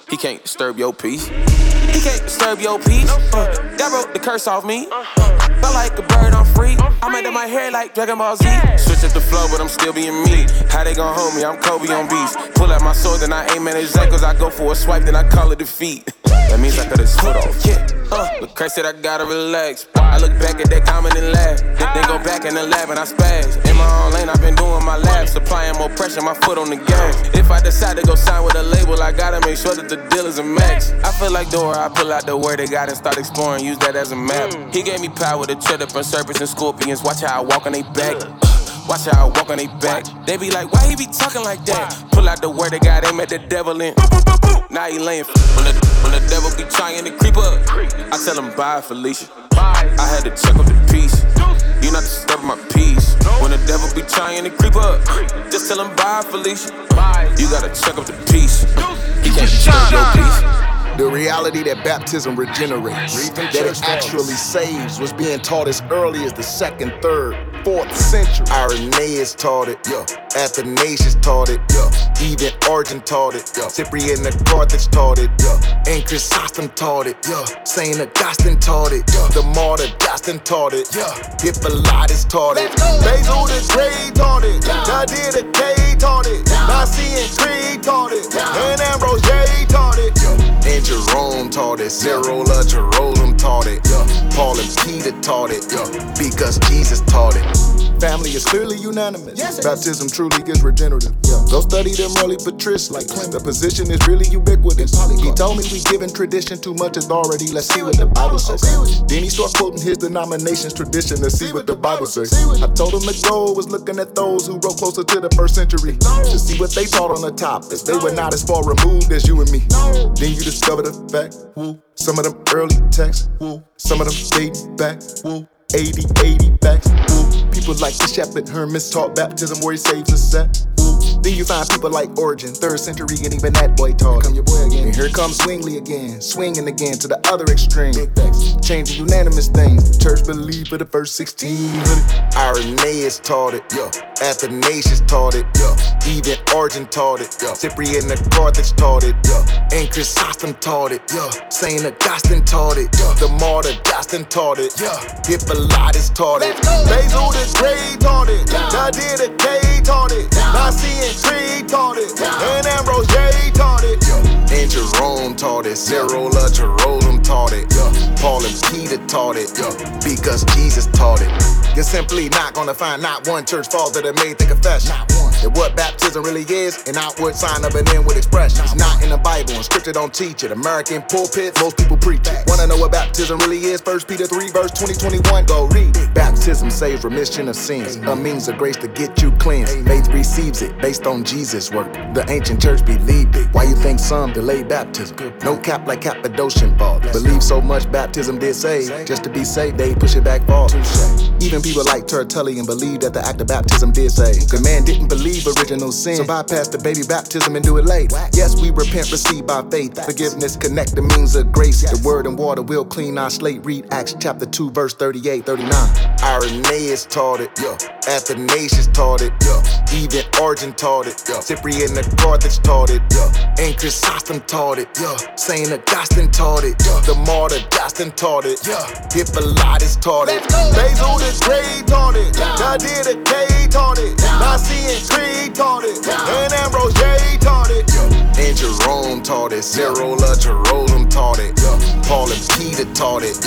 He 0.09 0.17
can't 0.17 0.41
disturb 0.41 0.77
your 0.77 0.93
peace. 0.93 1.27
He 1.27 1.99
can't 1.99 2.21
disturb 2.23 2.59
your 2.59 2.79
peace. 2.79 3.09
Uh, 3.33 3.45
that 3.77 3.91
wrote 3.91 4.13
the 4.13 4.19
curse 4.19 4.47
off 4.47 4.65
me. 4.65 4.85
Felt 4.85 5.73
like 5.73 5.97
a 5.97 6.01
bird, 6.03 6.33
I'm 6.33 6.45
free. 6.53 6.75
I 7.01 7.09
made 7.09 7.25
up 7.25 7.33
my 7.33 7.45
hair 7.45 7.71
like 7.71 7.95
Dragon 7.95 8.17
Ball 8.17 8.35
Z. 8.35 8.45
Switch 8.77 9.03
up 9.03 9.13
the 9.13 9.21
flow, 9.21 9.47
but 9.49 9.61
I'm 9.61 9.69
still 9.69 9.93
being 9.93 10.23
me. 10.23 10.45
How 10.69 10.83
they 10.83 10.93
gon' 10.93 11.15
hold 11.17 11.35
me? 11.35 11.43
I'm 11.43 11.59
Kobe 11.61 11.91
on 11.93 12.07
beats. 12.07 12.35
Pull 12.55 12.71
out 12.71 12.81
my 12.81 12.93
sword, 12.93 13.21
then 13.21 13.33
I 13.33 13.47
aim 13.55 13.67
at 13.67 13.75
his 13.75 13.95
ankles. 13.95 14.23
I 14.23 14.37
go 14.37 14.49
for 14.49 14.73
a 14.73 14.75
swipe, 14.75 15.03
then 15.03 15.15
I 15.15 15.27
call 15.27 15.51
it 15.51 15.59
defeat. 15.59 16.11
That 16.23 16.59
means 16.59 16.77
I 16.77 16.87
cut 16.87 16.99
his 16.99 17.15
foot 17.19 17.35
off. 17.35 17.65
Yeah. 17.65 17.87
Uh, 18.11 18.29
but 18.41 18.53
Christ 18.53 18.75
said 18.75 18.85
I 18.85 18.93
gotta 18.93 19.25
relax. 19.25 19.87
I 19.95 20.19
look 20.19 20.37
back 20.37 20.61
at 20.61 20.69
that 20.69 20.85
comment 20.85 21.15
and 21.17 21.33
laugh. 21.33 21.57
Then, 21.61 21.89
then 21.95 22.05
go 22.05 22.21
back 22.21 22.45
in 22.45 22.53
the 22.53 22.61
lab 22.61 22.91
and 22.91 22.99
I 22.99 23.05
spaz. 23.05 23.57
In 23.65 23.75
my 23.75 23.89
own 24.05 24.13
lane, 24.13 24.29
I've 24.29 24.41
been 24.41 24.53
doing 24.53 24.85
my 24.85 24.97
lab. 24.97 25.27
Supplying 25.27 25.73
more 25.79 25.89
pressure, 25.89 26.21
my 26.21 26.35
foot 26.35 26.59
on 26.59 26.69
the 26.69 26.75
gas. 26.75 27.17
If 27.33 27.49
I 27.49 27.59
decide 27.59 27.97
to 27.97 28.03
go 28.05 28.13
sign 28.13 28.43
with 28.45 28.53
a 28.55 28.61
label, 28.61 29.01
I 29.01 29.11
gotta 29.11 29.41
make 29.47 29.57
sure 29.57 29.73
that 29.73 29.89
the 29.89 29.92
deal 30.09 30.25
is 30.25 30.39
a 30.39 30.43
match. 30.43 30.83
I 31.03 31.11
feel 31.11 31.31
like 31.31 31.49
Dora, 31.49 31.77
I 31.77 31.89
pull 31.89 32.11
out 32.11 32.25
the 32.25 32.37
word 32.37 32.59
of 32.59 32.69
God 32.69 32.89
and 32.89 32.97
start 32.97 33.17
exploring, 33.17 33.65
use 33.65 33.77
that 33.79 33.95
as 33.95 34.11
a 34.11 34.15
map. 34.15 34.51
He 34.73 34.83
gave 34.83 35.01
me 35.01 35.09
power 35.09 35.45
to 35.45 35.55
tread 35.55 35.81
up 35.81 35.95
on 35.95 36.03
serpents 36.03 36.39
and 36.39 36.49
scorpions. 36.49 37.03
Watch 37.03 37.21
how 37.21 37.41
I 37.41 37.43
walk 37.43 37.65
on 37.65 37.73
they 37.73 37.83
back. 37.83 38.15
Watch 38.87 39.05
how 39.05 39.25
I 39.25 39.37
walk 39.37 39.49
on 39.49 39.57
they 39.57 39.67
back. 39.67 40.05
They 40.25 40.37
be 40.37 40.51
like, 40.51 40.71
why 40.71 40.87
he 40.87 40.95
be 40.95 41.05
talking 41.07 41.43
like 41.43 41.63
that? 41.65 42.05
Pull 42.11 42.27
out 42.27 42.41
the 42.41 42.49
word 42.49 42.73
of 42.73 42.81
God, 42.81 43.05
aim 43.05 43.19
at 43.19 43.29
the 43.29 43.39
devil 43.39 43.79
in. 43.81 43.93
Now 44.69 44.87
he 44.89 44.99
laying. 44.99 45.25
When 45.25 45.65
the, 45.65 45.73
when 46.03 46.11
the 46.11 46.23
devil 46.29 46.49
be 46.57 46.63
trying 46.69 47.03
to 47.05 47.11
creep 47.17 47.37
up, 47.37 47.61
I 48.11 48.17
tell 48.23 48.37
him 48.37 48.55
bye, 48.57 48.81
Felicia. 48.81 49.27
I 49.55 50.07
had 50.09 50.23
to 50.23 50.31
check 50.31 50.55
up 50.55 50.65
the 50.65 50.75
peace. 50.91 51.23
You 51.83 51.91
not 51.91 52.01
disturbing 52.01 52.47
my 52.47 52.57
peace. 52.73 53.15
When 53.41 53.51
the 53.51 53.61
devil 53.67 53.87
be 53.93 54.01
trying 54.07 54.43
to 54.45 54.49
creep 54.49 54.75
up, 54.75 55.03
just 55.51 55.67
tell 55.67 55.79
him 55.79 55.95
bye, 55.95 56.23
Felicia. 56.25 56.73
You 57.37 57.49
gotta 57.49 57.69
check 57.69 57.97
up 57.97 58.05
the 58.05 58.13
peace. 58.31 58.65
He 59.33 59.39
can't 59.39 59.49
disturb 59.49 60.13
peace. 60.13 60.97
The 60.97 61.09
reality 61.11 61.63
that 61.63 61.83
baptism 61.83 62.35
regenerates, 62.35 63.29
that 63.31 63.55
it 63.55 63.81
actually 63.83 64.35
saves, 64.35 64.99
was 64.99 65.11
being 65.11 65.39
taught 65.39 65.67
as 65.67 65.81
early 65.89 66.23
as 66.23 66.33
the 66.33 66.43
second, 66.43 66.93
third, 67.01 67.35
fourth 67.63 67.95
century. 67.97 68.45
Irenaeus 68.51 69.33
taught 69.33 69.69
it, 69.69 69.79
yeah. 69.89 70.05
Athanasius 70.35 71.15
taught 71.15 71.49
it, 71.49 71.59
yeah. 71.71 72.02
Even 72.21 72.51
Origen 72.69 73.01
taught 73.01 73.35
it, 73.35 73.51
yeah. 73.57 73.67
Cyprian 73.67 74.23
the 74.23 74.31
Carthage 74.49 74.87
taught 74.89 75.19
it, 75.19 75.29
yeah. 75.39 75.83
And 75.87 76.05
Chrysostom 76.05 76.69
taught 76.69 77.07
it, 77.07 77.17
yeah. 77.27 77.45
Saint 77.63 77.99
Augustine 77.99 78.59
taught 78.59 78.91
it, 78.91 79.03
yeah. 79.13 79.27
The 79.29 79.43
martyr 79.53 79.91
Justin 79.99 80.39
taught 80.39 80.73
it, 80.73 80.87
yeah. 80.95 81.13
Hippolytus 81.41 82.25
taught 82.25 82.57
it. 82.57 82.75
Basil 82.77 83.45
the 83.45 83.59
Great 83.73 84.15
taught 84.15 84.43
it. 84.43 84.63
Nadir 84.65 85.31
the 85.31 85.43
K 85.53 85.95
taught 85.99 86.27
it. 86.27 86.47
Nicene 86.49 87.29
Creed 87.37 87.83
taught 87.83 88.11
it. 88.11 88.25
And 88.33 88.81
Ambrose 88.81 89.21
J 89.21 89.65
taught 89.67 89.99
it, 89.99 90.17
yeah. 90.23 90.71
And 90.71 90.85
Jerome 90.85 91.49
taught 91.49 91.81
it. 91.81 91.91
Cyril 91.91 92.49
of 92.49 92.67
Jerusalem 92.67 93.37
taught 93.37 93.67
it. 93.67 93.79
Yeah. 93.85 94.29
Paul 94.33 94.57
and 94.59 94.69
Peter 94.85 95.03
Peter 95.03 95.19
taught 95.21 95.51
it, 95.51 95.65
yeah, 95.69 96.13
because 96.17 96.59
Jesus 96.69 97.01
taught 97.01 97.35
it. 97.35 97.72
Family 98.03 98.31
is 98.35 98.43
clearly 98.43 98.75
unanimous. 98.75 99.39
Yes, 99.39 99.63
Baptism 99.63 100.09
truly 100.11 100.43
is 100.51 100.61
regenerative. 100.61 101.15
Yeah. 101.23 101.39
Go 101.47 101.61
study 101.61 101.95
them 101.95 102.11
early 102.19 102.35
patrists. 102.35 102.91
Like 102.91 103.07
the 103.07 103.39
position 103.39 103.89
is 103.89 104.03
really 104.11 104.27
ubiquitous. 104.27 104.91
He 105.23 105.31
told 105.31 105.55
me 105.55 105.63
we 105.71 105.79
giving 105.87 106.11
tradition 106.11 106.59
too 106.59 106.73
much 106.75 106.97
authority. 106.97 107.47
Let's 107.55 107.71
see 107.71 107.81
what 107.81 107.95
the 107.95 108.05
Bible 108.05 108.39
says. 108.39 108.59
Then 109.07 109.23
he 109.23 109.29
starts 109.31 109.55
quoting 109.55 109.79
his 109.79 109.99
denomination's 110.03 110.73
tradition. 110.73 111.23
Let's 111.23 111.39
see 111.39 111.53
what 111.55 111.65
the 111.65 111.79
Bible 111.79 112.05
says. 112.05 112.35
I 112.59 112.67
told 112.75 112.91
him 112.91 113.07
the 113.07 113.15
goal 113.23 113.55
was 113.55 113.71
looking 113.71 113.97
at 113.99 114.15
those 114.15 114.47
who 114.47 114.59
wrote 114.59 114.83
closer 114.83 115.07
to 115.07 115.19
the 115.23 115.31
first 115.31 115.55
century 115.55 115.95
to 115.95 116.35
see 116.35 116.59
what 116.59 116.75
they 116.75 116.83
taught 116.83 117.15
on 117.15 117.23
the 117.23 117.31
top, 117.31 117.71
as 117.71 117.87
they 117.87 117.95
were 117.95 118.11
not 118.11 118.33
as 118.33 118.43
far 118.43 118.67
removed 118.67 119.15
as 119.15 119.23
you 119.25 119.39
and 119.39 119.47
me. 119.47 119.63
Then 120.19 120.35
you 120.35 120.43
discover 120.43 120.83
the 120.83 120.91
fact. 121.07 121.39
Woo. 121.55 121.79
Some 121.95 122.19
of 122.19 122.27
them 122.27 122.35
early 122.51 122.75
texts. 122.91 123.31
Woo. 123.39 123.63
Some 123.79 124.03
of 124.03 124.11
them 124.11 124.19
date 124.35 124.59
back. 124.75 124.99
80, 125.71 126.03
80 126.19 126.51
backs. 126.59 126.91
Ooh. 127.15 127.32
People 127.63 127.79
like 127.79 127.95
the 127.95 128.07
shepherd 128.07 128.49
Hermas 128.49 128.89
taught 128.89 129.15
baptism 129.15 129.63
where 129.63 129.71
he 129.71 129.77
saves 129.77 130.11
a 130.11 130.17
set. 130.17 130.67
Then 131.23 131.33
you 131.33 131.45
find 131.45 131.65
people 131.69 131.89
like 131.89 132.19
Origen, 132.19 132.53
third 132.53 132.77
century, 132.77 133.15
and 133.23 133.33
even 133.33 133.53
that 133.53 133.77
boy 133.77 133.93
taught. 133.93 134.23
Come 134.23 134.33
your 134.33 134.43
boy 134.43 134.67
again. 134.67 134.87
And 134.87 134.93
here 134.93 135.07
comes 135.07 135.37
Zwingli 135.37 135.77
again, 135.77 136.19
swinging 136.19 136.67
again 136.67 136.99
to 136.99 137.07
the 137.07 137.25
other 137.31 137.45
extreme. 137.45 137.93
Big. 137.93 138.52
Changing 138.61 139.05
unanimous 139.05 139.47
things. 139.47 139.97
The 139.97 140.03
church 140.03 140.25
believed 140.25 140.69
for 140.69 140.77
the 140.77 140.85
first 140.85 141.19
1600. 141.19 142.35
Irenaeus 142.35 143.19
taught 143.19 143.53
it, 143.53 143.63
yeah. 143.75 143.91
Athanasius 144.21 145.01
taught 145.01 145.35
it, 145.35 145.45
yeah. 145.55 145.75
Even 146.07 146.37
Origen 146.55 146.85
taught 146.87 147.21
it, 147.21 147.35
yeah. 147.41 147.53
Cyprian 147.53 148.11
of 148.11 148.19
Carthage 148.29 148.71
taught 148.73 149.03
it, 149.03 149.15
yeah. 149.25 149.69
And 149.71 149.89
Chrysostom 149.91 150.53
taught 150.55 150.91
it, 150.91 151.01
yeah. 151.13 151.29
Saint 151.49 151.85
Augustine 151.85 152.43
taught 152.45 152.77
it, 152.77 152.89
yeah. 152.99 153.13
The 153.19 153.29
martyr 153.39 153.73
Justin 153.85 154.25
taught 154.25 154.59
it, 154.59 154.73
yeah. 154.79 154.97
Hippolytus 155.25 156.09
taught 156.09 156.41
it. 156.41 156.55
Basil 156.63 157.29
the 157.31 157.43
Great 157.59 157.99
taught 158.01 158.29
it. 158.29 158.51
Yeah. 158.51 158.91
Didache 158.91 159.83
taught 159.83 160.11
it. 160.11 160.27
Yeah. 160.35 160.51
Nicene 160.53 161.13
Creed 161.23 161.67
taught 161.69 161.97
it, 161.97 162.19
and 162.19 162.67
Ambrose 162.67 163.07
J 163.07 163.51
taught 163.53 163.83
it, 163.83 163.99
and 164.53 164.69
Jerome 164.71 165.35
taught 165.35 165.65
it, 165.65 165.75
Cyril 165.77 166.27
of 166.37 166.53
Jerusalem 166.53 167.21
taught 167.21 167.53
it, 167.53 167.65
Yeah. 167.73 168.15
Paul 168.17 168.45
and 168.45 168.61
Peter 168.71 168.97
taught 169.07 169.35
it, 169.35 169.51
Yeah. 169.57 169.73
because 170.03 170.43
Jesus 170.55 170.87
taught 170.93 171.21
it. 171.21 171.29
You're 171.75 171.83
simply 171.83 172.29
not 172.29 172.53
gonna 172.53 172.73
find 172.73 173.01
not 173.01 173.27
one 173.27 173.45
church 173.45 173.67
father 173.67 174.01
that 174.01 174.15
made 174.15 174.37
the 174.37 174.45
confession. 174.45 174.93
That 175.43 175.57
what 175.57 175.75
baptism 175.75 176.23
really 176.23 176.45
is, 176.47 176.87
an 176.87 176.95
outward 176.95 177.35
sign 177.35 177.65
of 177.65 177.75
an 177.75 177.83
inward 177.93 178.15
expression. 178.15 178.63
It's 178.63 178.75
not 178.75 179.03
in 179.03 179.09
the 179.09 179.17
Bible, 179.17 179.51
and 179.51 179.65
scripture 179.65 179.91
don't 179.91 180.13
teach 180.13 180.45
it. 180.45 180.53
American 180.53 181.01
pulpits, 181.01 181.59
most 181.59 181.75
people 181.75 181.97
preach 181.97 182.25
it. 182.27 182.47
Wanna 182.47 182.67
know 182.67 182.77
what 182.77 182.93
baptism 182.93 183.39
really 183.39 183.59
is? 183.59 183.81
First 183.81 184.07
Peter 184.07 184.25
3, 184.25 184.51
verse 184.51 184.71
20, 184.71 184.93
21, 184.93 185.45
go 185.45 185.67
read. 185.67 185.91
Baptism 186.13 186.69
saves 186.71 187.03
remission 187.03 187.49
of 187.49 187.57
sins, 187.57 187.97
a 187.97 188.15
means 188.15 188.47
of 188.47 188.57
grace 188.57 188.77
to 188.77 188.87
get 188.87 189.21
you 189.21 189.31
cleansed. 189.33 189.85
Faith 189.85 190.07
receives 190.13 190.61
it 190.61 190.77
based 190.77 191.05
on 191.05 191.25
Jesus' 191.25 191.71
work. 191.71 191.91
The 192.13 192.23
ancient 192.29 192.61
church 192.61 192.85
believed 192.85 193.35
it. 193.35 193.47
Why 193.51 193.63
you 193.63 193.75
think 193.75 193.99
some 193.99 194.31
delayed 194.31 194.69
baptism? 194.69 195.17
No 195.43 195.57
cap 195.57 195.85
like 195.85 195.99
Cappadocian 195.99 196.77
fall. 196.77 197.01
Believe 197.11 197.43
so 197.43 197.59
much 197.59 197.91
baptism 197.91 198.39
did 198.39 198.55
save. 198.55 199.05
Just 199.05 199.25
to 199.25 199.29
be 199.29 199.43
saved, 199.43 199.77
they 199.77 199.93
push 199.93 200.15
it 200.15 200.23
back 200.23 200.47
far. 200.47 200.69
Even 201.41 201.61
people 201.61 201.83
like 201.83 202.07
Tertullian 202.07 202.65
believe 202.65 203.01
that 203.01 203.11
the 203.11 203.25
act 203.25 203.41
of 203.41 203.47
baptism 203.47 203.91
did 203.91 204.09
save. 204.09 204.47
The 204.47 204.61
man 204.61 204.85
didn't 204.85 205.09
believe 205.09 205.32
original 205.41 205.91
sin, 205.91 206.17
so 206.17 206.25
bypass 206.25 206.67
the 206.67 206.77
baby 206.77 207.01
baptism 207.07 207.55
and 207.55 207.63
do 207.63 207.77
it 207.77 207.85
late. 207.85 208.11
Yes, 208.33 208.59
we 208.61 208.69
repent, 208.69 209.11
receive 209.11 209.45
by 209.45 209.61
faith. 209.69 209.93
Forgiveness 210.05 210.57
connect 210.57 210.95
the 210.95 211.01
means 211.01 211.35
of 211.35 211.51
grace. 211.51 211.81
The 211.81 212.01
word 212.07 212.27
and 212.27 212.37
water 212.37 212.61
will 212.61 212.85
clean 212.85 213.17
our 213.17 213.29
slate. 213.29 213.65
Read 213.65 213.87
Acts 213.91 214.15
chapter 214.19 214.45
2, 214.45 214.71
verse 214.71 214.93
38, 214.93 215.45
39. 215.45 215.71
Irenaeus 216.23 217.05
taught 217.05 217.41
it, 217.41 217.51
yeah. 217.61 217.77
Athanasius 218.07 218.87
taught 218.87 219.21
it, 219.21 219.33
yeah. 219.43 219.61
Even 219.93 220.23
Origen 220.41 220.73
taught 220.73 221.07
it, 221.07 221.21
yeah. 221.27 221.39
Cyprian 221.39 221.97
of 221.97 222.15
Carthage 222.17 222.59
taught 222.59 222.89
it, 222.89 223.01
yeah. 223.11 223.55
And 223.59 223.77
Chrysostom 223.77 224.41
taught 224.41 224.79
it, 224.79 224.87
yeah. 224.99 225.17
Saint 225.35 225.71
Augustine 225.71 226.31
taught 226.31 226.63
it, 226.63 226.75
yeah. 226.85 227.01
The 227.01 227.15
martyr 227.25 227.59
Justin 227.69 228.11
taught 228.11 228.45
it, 228.45 228.59
yeah. 228.67 228.83
Hippolytus 229.11 229.95
taught 229.97 230.29
it. 230.29 230.41
Basil 230.49 231.17
the 231.17 231.33
Great 231.45 231.87
taught 231.87 232.15
it. 232.15 232.37
Yeah. 232.37 232.55
Didache 232.77 233.69
taught 233.69 233.99
it. 233.99 234.19
Yeah. 234.21 234.39
Nicene 234.39 235.07
Creed 235.09 235.22
taught 235.53 235.83
it. 235.83 235.97
And 236.07 236.53
Ambrose 236.53 236.93
J 236.95 237.37
taught 237.39 237.69
it. 237.69 237.85
And 238.37 238.57
Jerome 238.57 239.21
taught 239.21 239.53
it. 239.53 239.63
Cyril 239.63 240.21
of 240.23 240.39
Jerusalem 240.39 241.07
taught 241.09 241.39
it. 241.39 241.55
Paul 242.07 242.31
and 242.31 242.43
Peter 242.57 242.85
taught 242.93 243.23
it. 243.23 243.37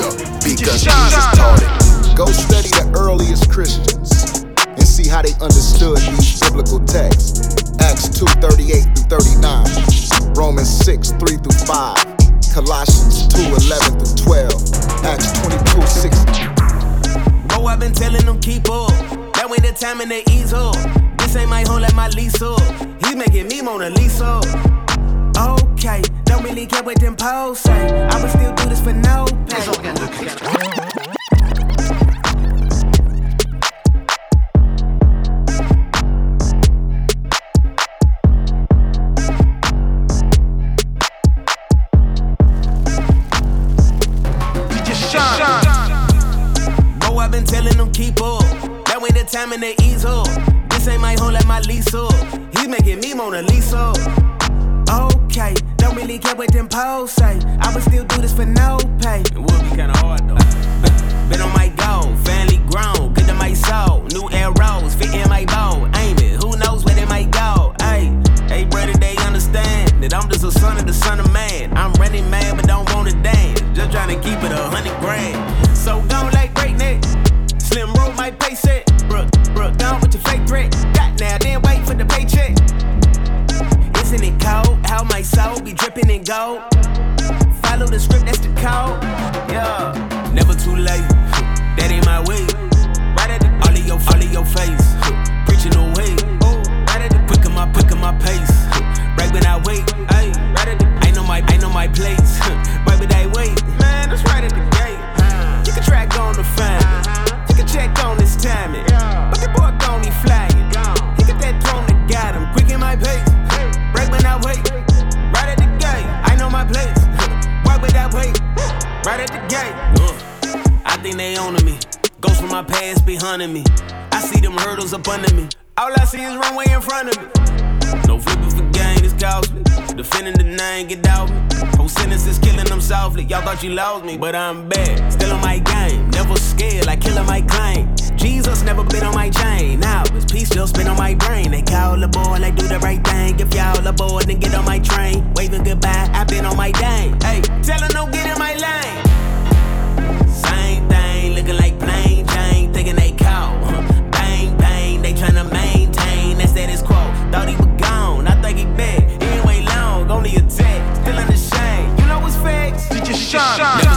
Because 0.44 0.82
Jesus 0.82 1.26
taught 1.34 1.62
it. 1.62 2.16
Go 2.16 2.26
study 2.26 2.68
the 2.70 2.90
earliest 2.96 3.50
Christians 3.50 4.44
and 4.64 4.82
see 4.82 5.08
how 5.08 5.20
they 5.20 5.34
understood 5.40 5.98
these 5.98 6.40
biblical 6.40 6.80
texts. 6.80 7.60
Acts 7.80 8.08
2 8.18 8.24
38 8.40 8.82
through 8.96 9.20
39, 9.20 10.34
Romans 10.34 10.70
6 10.84 11.10
3 11.12 11.36
through 11.36 11.66
5, 11.68 11.96
Colossians 12.54 13.28
2 13.28 13.40
11 13.68 14.00
through 14.00 14.48
12, 14.48 15.04
Acts 15.04 15.32
22 15.44 15.86
6. 15.86 16.16
Bro, 17.48 17.66
I've 17.66 17.80
been 17.80 17.92
telling 17.92 18.24
them 18.24 18.40
keep 18.40 18.70
up. 18.70 18.88
That 19.36 19.48
ain't 19.50 19.62
the 19.62 19.76
time 19.78 20.00
and 20.00 20.10
they 20.10 20.24
ease 20.30 20.54
up. 20.54 20.74
Ain't 21.37 21.51
my 21.51 21.62
home, 21.62 21.83
like 21.83 21.94
my 21.94 22.09
lease 22.09 22.40
up. 22.40 22.61
He's 23.05 23.14
making 23.14 23.49
me 23.49 23.61
Mona 23.61 23.90
Lisa. 23.90 24.40
Okay, 25.38 26.01
don't 26.25 26.42
really 26.42 26.66
care 26.66 26.83
what 26.83 26.99
them 26.99 27.14
posts 27.14 27.64
say. 27.64 28.07
I 28.09 28.22
would 28.22 28.31
still 28.31 28.55
do 28.55 28.68
this 28.70 28.81
for 28.81 28.94
no 28.94 29.27
pay. 29.46 29.61
Shine 45.11 45.88
No, 47.01 47.18
I've 47.18 47.31
been 47.31 47.44
telling 47.44 47.77
them 47.77 47.92
keep 47.92 48.20
up. 48.22 48.42
That 48.87 49.01
way 49.03 49.11
the 49.11 49.25
time 49.31 49.53
and 49.53 49.62
they 49.62 49.75
ease 49.83 50.05
up. 50.05 50.56
Ain't 50.88 51.01
my 51.01 51.14
home, 51.14 51.33
like 51.33 51.46
my 51.46 51.61
lease 51.61 51.92
up. 51.94 52.14
Making 52.68 53.01
me 53.01 53.14
Mona 53.14 53.42
Lisa. 53.42 53.92
Okay, 54.90 55.55
don't 55.77 55.94
really 55.96 56.18
care 56.18 56.35
what 56.35 56.53
them 56.53 56.68
posts 56.68 57.16
say. 57.16 57.40
I 57.61 57.72
would 57.72 57.83
still 57.83 58.05
do 58.05 58.20
this 58.20 58.33
for 58.33 58.44
no 58.44 58.79
pay. 59.01 59.20
It 59.20 59.38
would 59.38 59.62
be 59.62 59.70
kinda 59.70 59.96
hard 59.99 60.29
though. 60.29 60.35
Been 61.31 61.40
on 61.40 61.53
my 61.55 61.68
go, 61.77 62.14
family 62.25 62.59
grown, 62.70 63.14
good 63.14 63.27
to 63.29 63.35
my 63.35 63.55
soul. 63.55 64.03
New 64.12 64.29
arrows 64.31 64.94
fit 64.96 65.14
in 65.14 65.29
my 65.29 65.44
bow. 65.46 65.88
Aim 65.96 66.16
it, 66.18 66.42
who 66.42 66.57
knows 66.57 66.85
where 66.85 66.94
they 66.94 67.07
might 67.07 67.31
go? 67.31 67.75
Hey, 67.81 68.12
hey, 68.49 68.64
brother, 68.64 68.94
they 68.94 69.16
understand 69.18 70.03
that 70.03 70.12
I'm 70.12 70.29
just 70.29 70.44
a 70.44 70.51
son 70.51 70.77
of 70.77 70.87
the 70.87 70.92
son 70.92 71.20
of 71.20 71.33
man. 71.33 71.77
I'm 71.77 71.92
running 71.94 72.29
man, 72.31 72.57
but 72.57 72.66
don't 72.66 72.92
wanna 72.92 73.12
dance. 73.22 73.61
Just 73.75 73.92
trying 73.92 74.09
to 74.09 74.22
keep 74.22 74.42
it 74.42 74.53
a 74.53 74.64
hundred 74.68 74.99
grand. 75.01 75.38
So 75.77 76.05
don't 76.09 76.33
like 76.35 76.53
breakneck. 76.55 77.03
Slim 77.59 77.92
roll 77.94 78.12
my 78.12 78.33
pace 78.33 78.64
it. 78.66 78.86
Brook, 79.88 80.03
with 80.03 80.14
your 80.14 80.22
fake 80.25 80.46
threat. 80.49 80.72
Got 80.94 81.20
now, 81.20 81.38
then 81.38 81.62
wait 81.62 81.87
for 81.87 81.94
the 81.94 82.05
paycheck. 82.07 82.53
Isn't 84.03 84.25
it 84.25 84.40
cold? 84.40 84.85
How 84.85 85.05
my 85.05 85.22
soul 85.22 85.61
be 85.61 85.72
dripping 85.72 86.11
in 86.11 86.25
gold? 86.25 86.62
Follow 87.62 87.87
the 87.87 87.99
script, 88.01 88.27
that's 88.27 88.40
the 88.40 88.49
code. 88.59 88.99
Yeah, 89.51 89.94
never 90.35 90.55
too 90.55 90.77
late. 90.77 91.07
That 91.77 91.92
ain't 91.92 92.07
my 92.07 92.20
way. 92.25 92.40
Right 93.20 93.31
at 93.37 93.44
the 93.44 93.53
all 93.62 93.77
of 93.77 93.85
your, 93.87 94.01
all 94.01 94.16
of 94.16 94.33
your 94.33 94.46
face. 94.49 94.87
Preaching 95.46 95.77
away. 95.77 96.16
Right 96.88 97.05
at 97.05 97.12
the 97.12 97.22
quick 97.29 97.44
of 97.44 97.53
my, 97.53 97.70
quick 97.70 97.92
of 97.92 97.99
my 97.99 98.16
pace. 98.18 98.57
Right 99.16 99.31
when 99.33 99.44
I 99.46 99.61
wait. 99.64 99.85
Ay, 100.09 100.33
right 100.57 100.68
at 100.68 100.79
the, 100.79 100.87
I 101.07 101.11
know 101.12 101.22
my, 101.22 101.44
I 101.46 101.57
know 101.59 101.70
my 101.70 101.87
place. 101.87 102.40
Right 102.88 102.99
when 102.99 103.12
I 103.12 103.27
wait. 103.37 103.62
Man, 103.79 104.09
that's 104.09 104.25
right 104.25 104.42
at 104.42 104.51
the 104.57 104.64
gate. 104.81 104.99
You 105.68 105.72
can 105.75 105.83
track 105.85 106.18
on 106.18 106.35
the 106.35 106.44
fan. 106.44 106.81
You 107.51 107.55
can 107.55 107.68
check 107.68 108.03
on 108.03 108.16
this 108.16 108.37
timing. 108.37 108.95
My 116.57 116.64
place. 116.64 117.01
Why 117.66 117.77
would 117.77 117.95
I 117.95 118.07
wait? 118.16 118.40
Right 119.05 119.21
at 119.21 119.31
the 119.37 119.42
gate. 119.53 119.77
Uh, 120.01 120.81
I 120.87 120.97
think 121.03 121.16
they 121.16 121.37
owning 121.37 121.64
me. 121.66 121.79
Ghosts 122.23 122.40
from 122.40 122.49
my 122.49 122.62
past 122.62 123.05
be 123.05 123.16
hunting 123.16 123.53
me. 123.53 123.62
I 124.11 124.21
see 124.23 124.40
them 124.40 124.57
hurdles 124.57 124.95
up 124.95 125.07
under 125.07 125.33
me. 125.35 125.49
All 125.77 125.92
I 125.92 126.05
see 126.07 126.23
is 126.23 126.35
runway 126.35 126.64
in 126.71 126.81
front 126.81 127.11
of 127.11 127.16
me. 127.21 127.29
No 128.09 128.19
flipping 128.19 128.51
for 128.57 128.64
costly. 129.18 129.62
Defending 129.96 130.35
the 130.35 130.44
name, 130.44 130.88
get 130.88 131.07
out 131.07 131.31
me. 131.31 131.40
Whole 131.76 131.87
is 131.87 132.38
killing 132.38 132.66
them 132.66 132.81
softly. 132.81 133.24
Y'all 133.24 133.42
thought 133.42 133.62
you 133.62 133.70
lost 133.70 134.05
me, 134.05 134.16
but 134.16 134.35
I'm 134.35 134.68
back. 134.68 135.12
Still 135.12 135.33
on 135.33 135.40
my 135.40 135.59
game, 135.59 136.11
never 136.11 136.37
scared, 136.37 136.87
like 136.87 137.00
killing 137.00 137.26
my 137.26 137.40
claim. 137.42 137.94
Jesus 138.16 138.62
never 138.62 138.85
been 138.85 139.05
on 139.05 139.14
my 139.14 139.31
chain. 139.31 139.81
Now 139.81 140.05
it's 140.14 140.31
peace 140.31 140.48
still 140.48 140.66
spin 140.66 140.88
on 140.88 140.96
my 140.96 141.14
brain. 141.14 141.50
They 141.50 141.62
call 141.62 141.98
the 141.98 142.09
boy, 142.09 142.38
they 142.38 142.50
do 142.50 142.66
the 142.66 142.79
right 142.81 143.02
thing. 143.07 143.38
If 143.40 143.55
y'all 143.55 143.87
aboard, 143.87 144.24
then 144.24 144.38
get 144.40 144.55
on 144.55 144.64
my 144.64 144.79
train. 144.79 145.33
Waving 145.35 145.64
goodbye, 145.64 146.11
i 146.12 146.24
been 146.24 146.44
on 146.44 146.57
my 146.57 146.72
day. 146.72 147.12
Hey, 147.22 147.40
tell 147.62 147.81
her 147.81 147.88
no, 147.94 148.07
get 148.11 148.26
in 148.26 148.38
my 148.38 148.55
lane. 148.55 150.29
Same 150.29 150.88
thing, 150.88 151.35
looking 151.35 151.57
like 151.57 151.79
plain 151.79 152.26
Jane, 152.26 152.72
thinking 152.72 152.96
they 152.96 153.12
call. 153.12 153.59
Bang, 154.11 154.57
bang, 154.59 155.02
they 155.02 155.12
tryna 155.12 155.50
maintain 155.52 156.38
that 156.38 156.50
status 156.50 156.83
quo. 156.83 156.96
Thought 157.31 157.48
he 157.48 157.57
would 157.57 157.75
shine. 163.38 163.95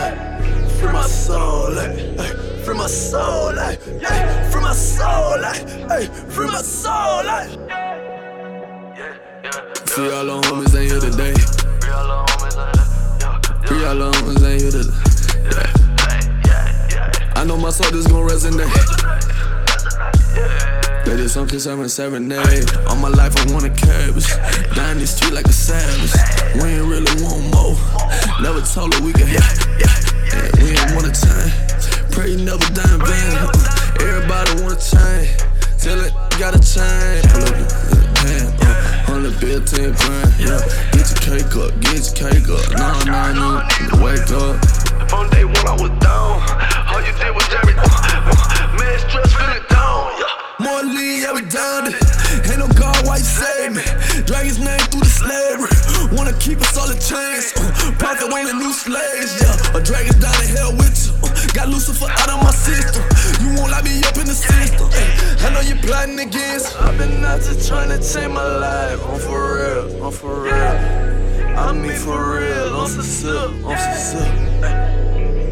Streets. 0.00 0.80
Free 0.80 0.92
my 0.92 1.06
soul, 1.06 1.72
like, 1.74 2.16
like, 2.16 2.36
free 2.64 2.74
my 2.74 2.86
soul, 2.86 3.54
like, 3.54 3.86
like, 3.86 4.50
free 4.50 4.62
my 4.62 4.72
soul, 4.72 5.40
like, 5.40 5.68
hey, 5.90 6.06
free 6.28 6.46
my 6.46 6.62
soul, 6.62 7.24
like. 7.24 7.50
Free 9.88 10.10
all 10.12 10.24
the 10.24 10.40
homies 10.46 10.74
ain't 10.78 10.90
here 10.90 11.00
today. 11.00 11.34
Free 13.66 13.84
all 13.84 13.96
the 13.96 14.10
homies 14.12 14.42
ain't 14.48 14.62
here 14.62 14.70
today. 14.70 14.96
I 17.36 17.44
know 17.44 17.56
my 17.56 17.70
soul 17.70 17.94
is 17.94 18.06
gon' 18.06 18.28
resonate. 18.28 18.70
That 21.04 21.18
is 21.18 21.32
something 21.32 21.58
seven 21.58 21.88
serenade. 21.88 22.70
All 22.88 22.96
my 22.96 23.08
life 23.08 23.34
I 23.36 23.52
wanna 23.52 23.70
cabbage. 23.70 24.28
Down 24.74 24.98
the 24.98 25.06
street 25.06 25.32
like 25.32 25.46
a 25.46 25.52
savage. 25.52 26.12
We 26.60 26.76
ain't 26.76 26.86
really 26.86 27.10
want 27.24 27.48
more. 27.50 27.76
Never 28.40 28.60
told 28.60 28.94
her 28.94 29.02
we 29.02 29.12
could 29.12 29.28
have. 29.28 29.56
Yeah, 29.80 29.90
we 30.60 30.76
ain't 30.76 30.92
wanna 30.94 31.12
change. 31.12 31.52
Pray 32.12 32.36
you 32.36 32.44
never 32.44 32.66
die 32.76 32.94
in 32.94 33.00
vain. 33.00 33.32
Everybody 34.04 34.62
wanna 34.62 34.76
change. 34.76 35.32
Tell 35.80 36.00
it 36.04 36.12
gotta 36.38 36.60
change. 36.60 37.24
Pull 37.32 37.48
up 37.48 38.00
hand. 38.20 38.52
Hundred 39.08 39.34
uh, 39.34 39.40
bill, 39.40 39.60
ten 39.64 39.92
grand. 39.96 40.28
Yeah, 40.36 40.60
get 40.92 41.08
your 41.08 41.20
cake 41.24 41.56
up, 41.56 41.72
get 41.80 41.96
your 41.96 42.16
cake 42.28 42.48
up. 42.52 42.64
Nah, 42.76 43.00
nah, 43.04 43.32
nah, 43.32 43.68
to 43.88 43.96
wake 44.04 44.30
up. 44.36 44.60
From 45.08 45.28
day 45.30 45.44
one 45.44 45.66
I 45.66 45.74
was 45.80 45.90
down. 46.04 46.44
All 46.92 47.00
you 47.00 47.12
did 47.16 47.34
was 47.34 47.46
jam 47.48 47.64
me. 47.66 47.72
Uh, 47.76 47.88
uh. 47.88 48.76
Man, 48.78 48.98
stress 49.08 49.32
feeling. 49.32 49.69
More 50.60 50.84
lean, 50.84 51.22
yeah, 51.24 51.32
we 51.32 51.40
down. 51.48 51.88
Ain't 51.88 52.58
no 52.60 52.68
God, 52.76 53.00
why 53.08 53.16
you 53.16 53.24
save 53.24 53.72
me? 53.72 53.82
Drag 54.28 54.44
his 54.44 54.58
name 54.58 54.78
through 54.92 55.00
the 55.00 55.08
slavery. 55.08 55.72
Wanna 56.12 56.36
keep 56.36 56.60
us 56.60 56.76
all 56.76 56.90
in 56.92 57.00
chains. 57.00 57.56
Uh, 57.56 57.96
profit 57.96 58.28
when 58.30 58.44
the 58.44 58.52
new 58.52 58.72
slaves, 58.72 59.40
yeah. 59.40 59.72
Or 59.72 59.80
drag 59.80 60.04
us 60.12 60.16
down 60.20 60.36
to 60.36 60.46
hell 60.52 60.76
with 60.76 60.92
you. 61.00 61.16
Uh, 61.24 61.32
got 61.54 61.68
Lucifer 61.70 62.04
out 62.12 62.28
of 62.28 62.44
my 62.44 62.52
system. 62.52 63.00
You 63.40 63.56
won't 63.56 63.72
let 63.72 63.84
me 63.84 64.04
up 64.04 64.16
in 64.20 64.26
the 64.28 64.36
system. 64.36 64.84
Uh, 64.92 65.46
I 65.46 65.48
know 65.48 65.60
you're 65.64 65.80
plotting 65.80 66.20
against. 66.20 66.76
I've 66.76 66.98
been 66.98 67.24
out 67.24 67.40
to 67.40 67.56
trying 67.66 67.88
to 67.88 67.96
change 67.96 68.28
my 68.28 68.44
life. 68.44 69.00
I'm 69.08 69.18
for 69.18 69.40
real, 69.56 70.04
I'm 70.04 70.12
for 70.12 70.44
real. 70.44 71.56
I'm 71.56 71.80
me 71.80 71.94
for 71.96 72.36
real, 72.36 72.76
on 72.76 72.88
some 72.88 73.00
sip, 73.00 73.64
on 73.64 73.78
some 73.80 73.96
sip. 73.96 74.28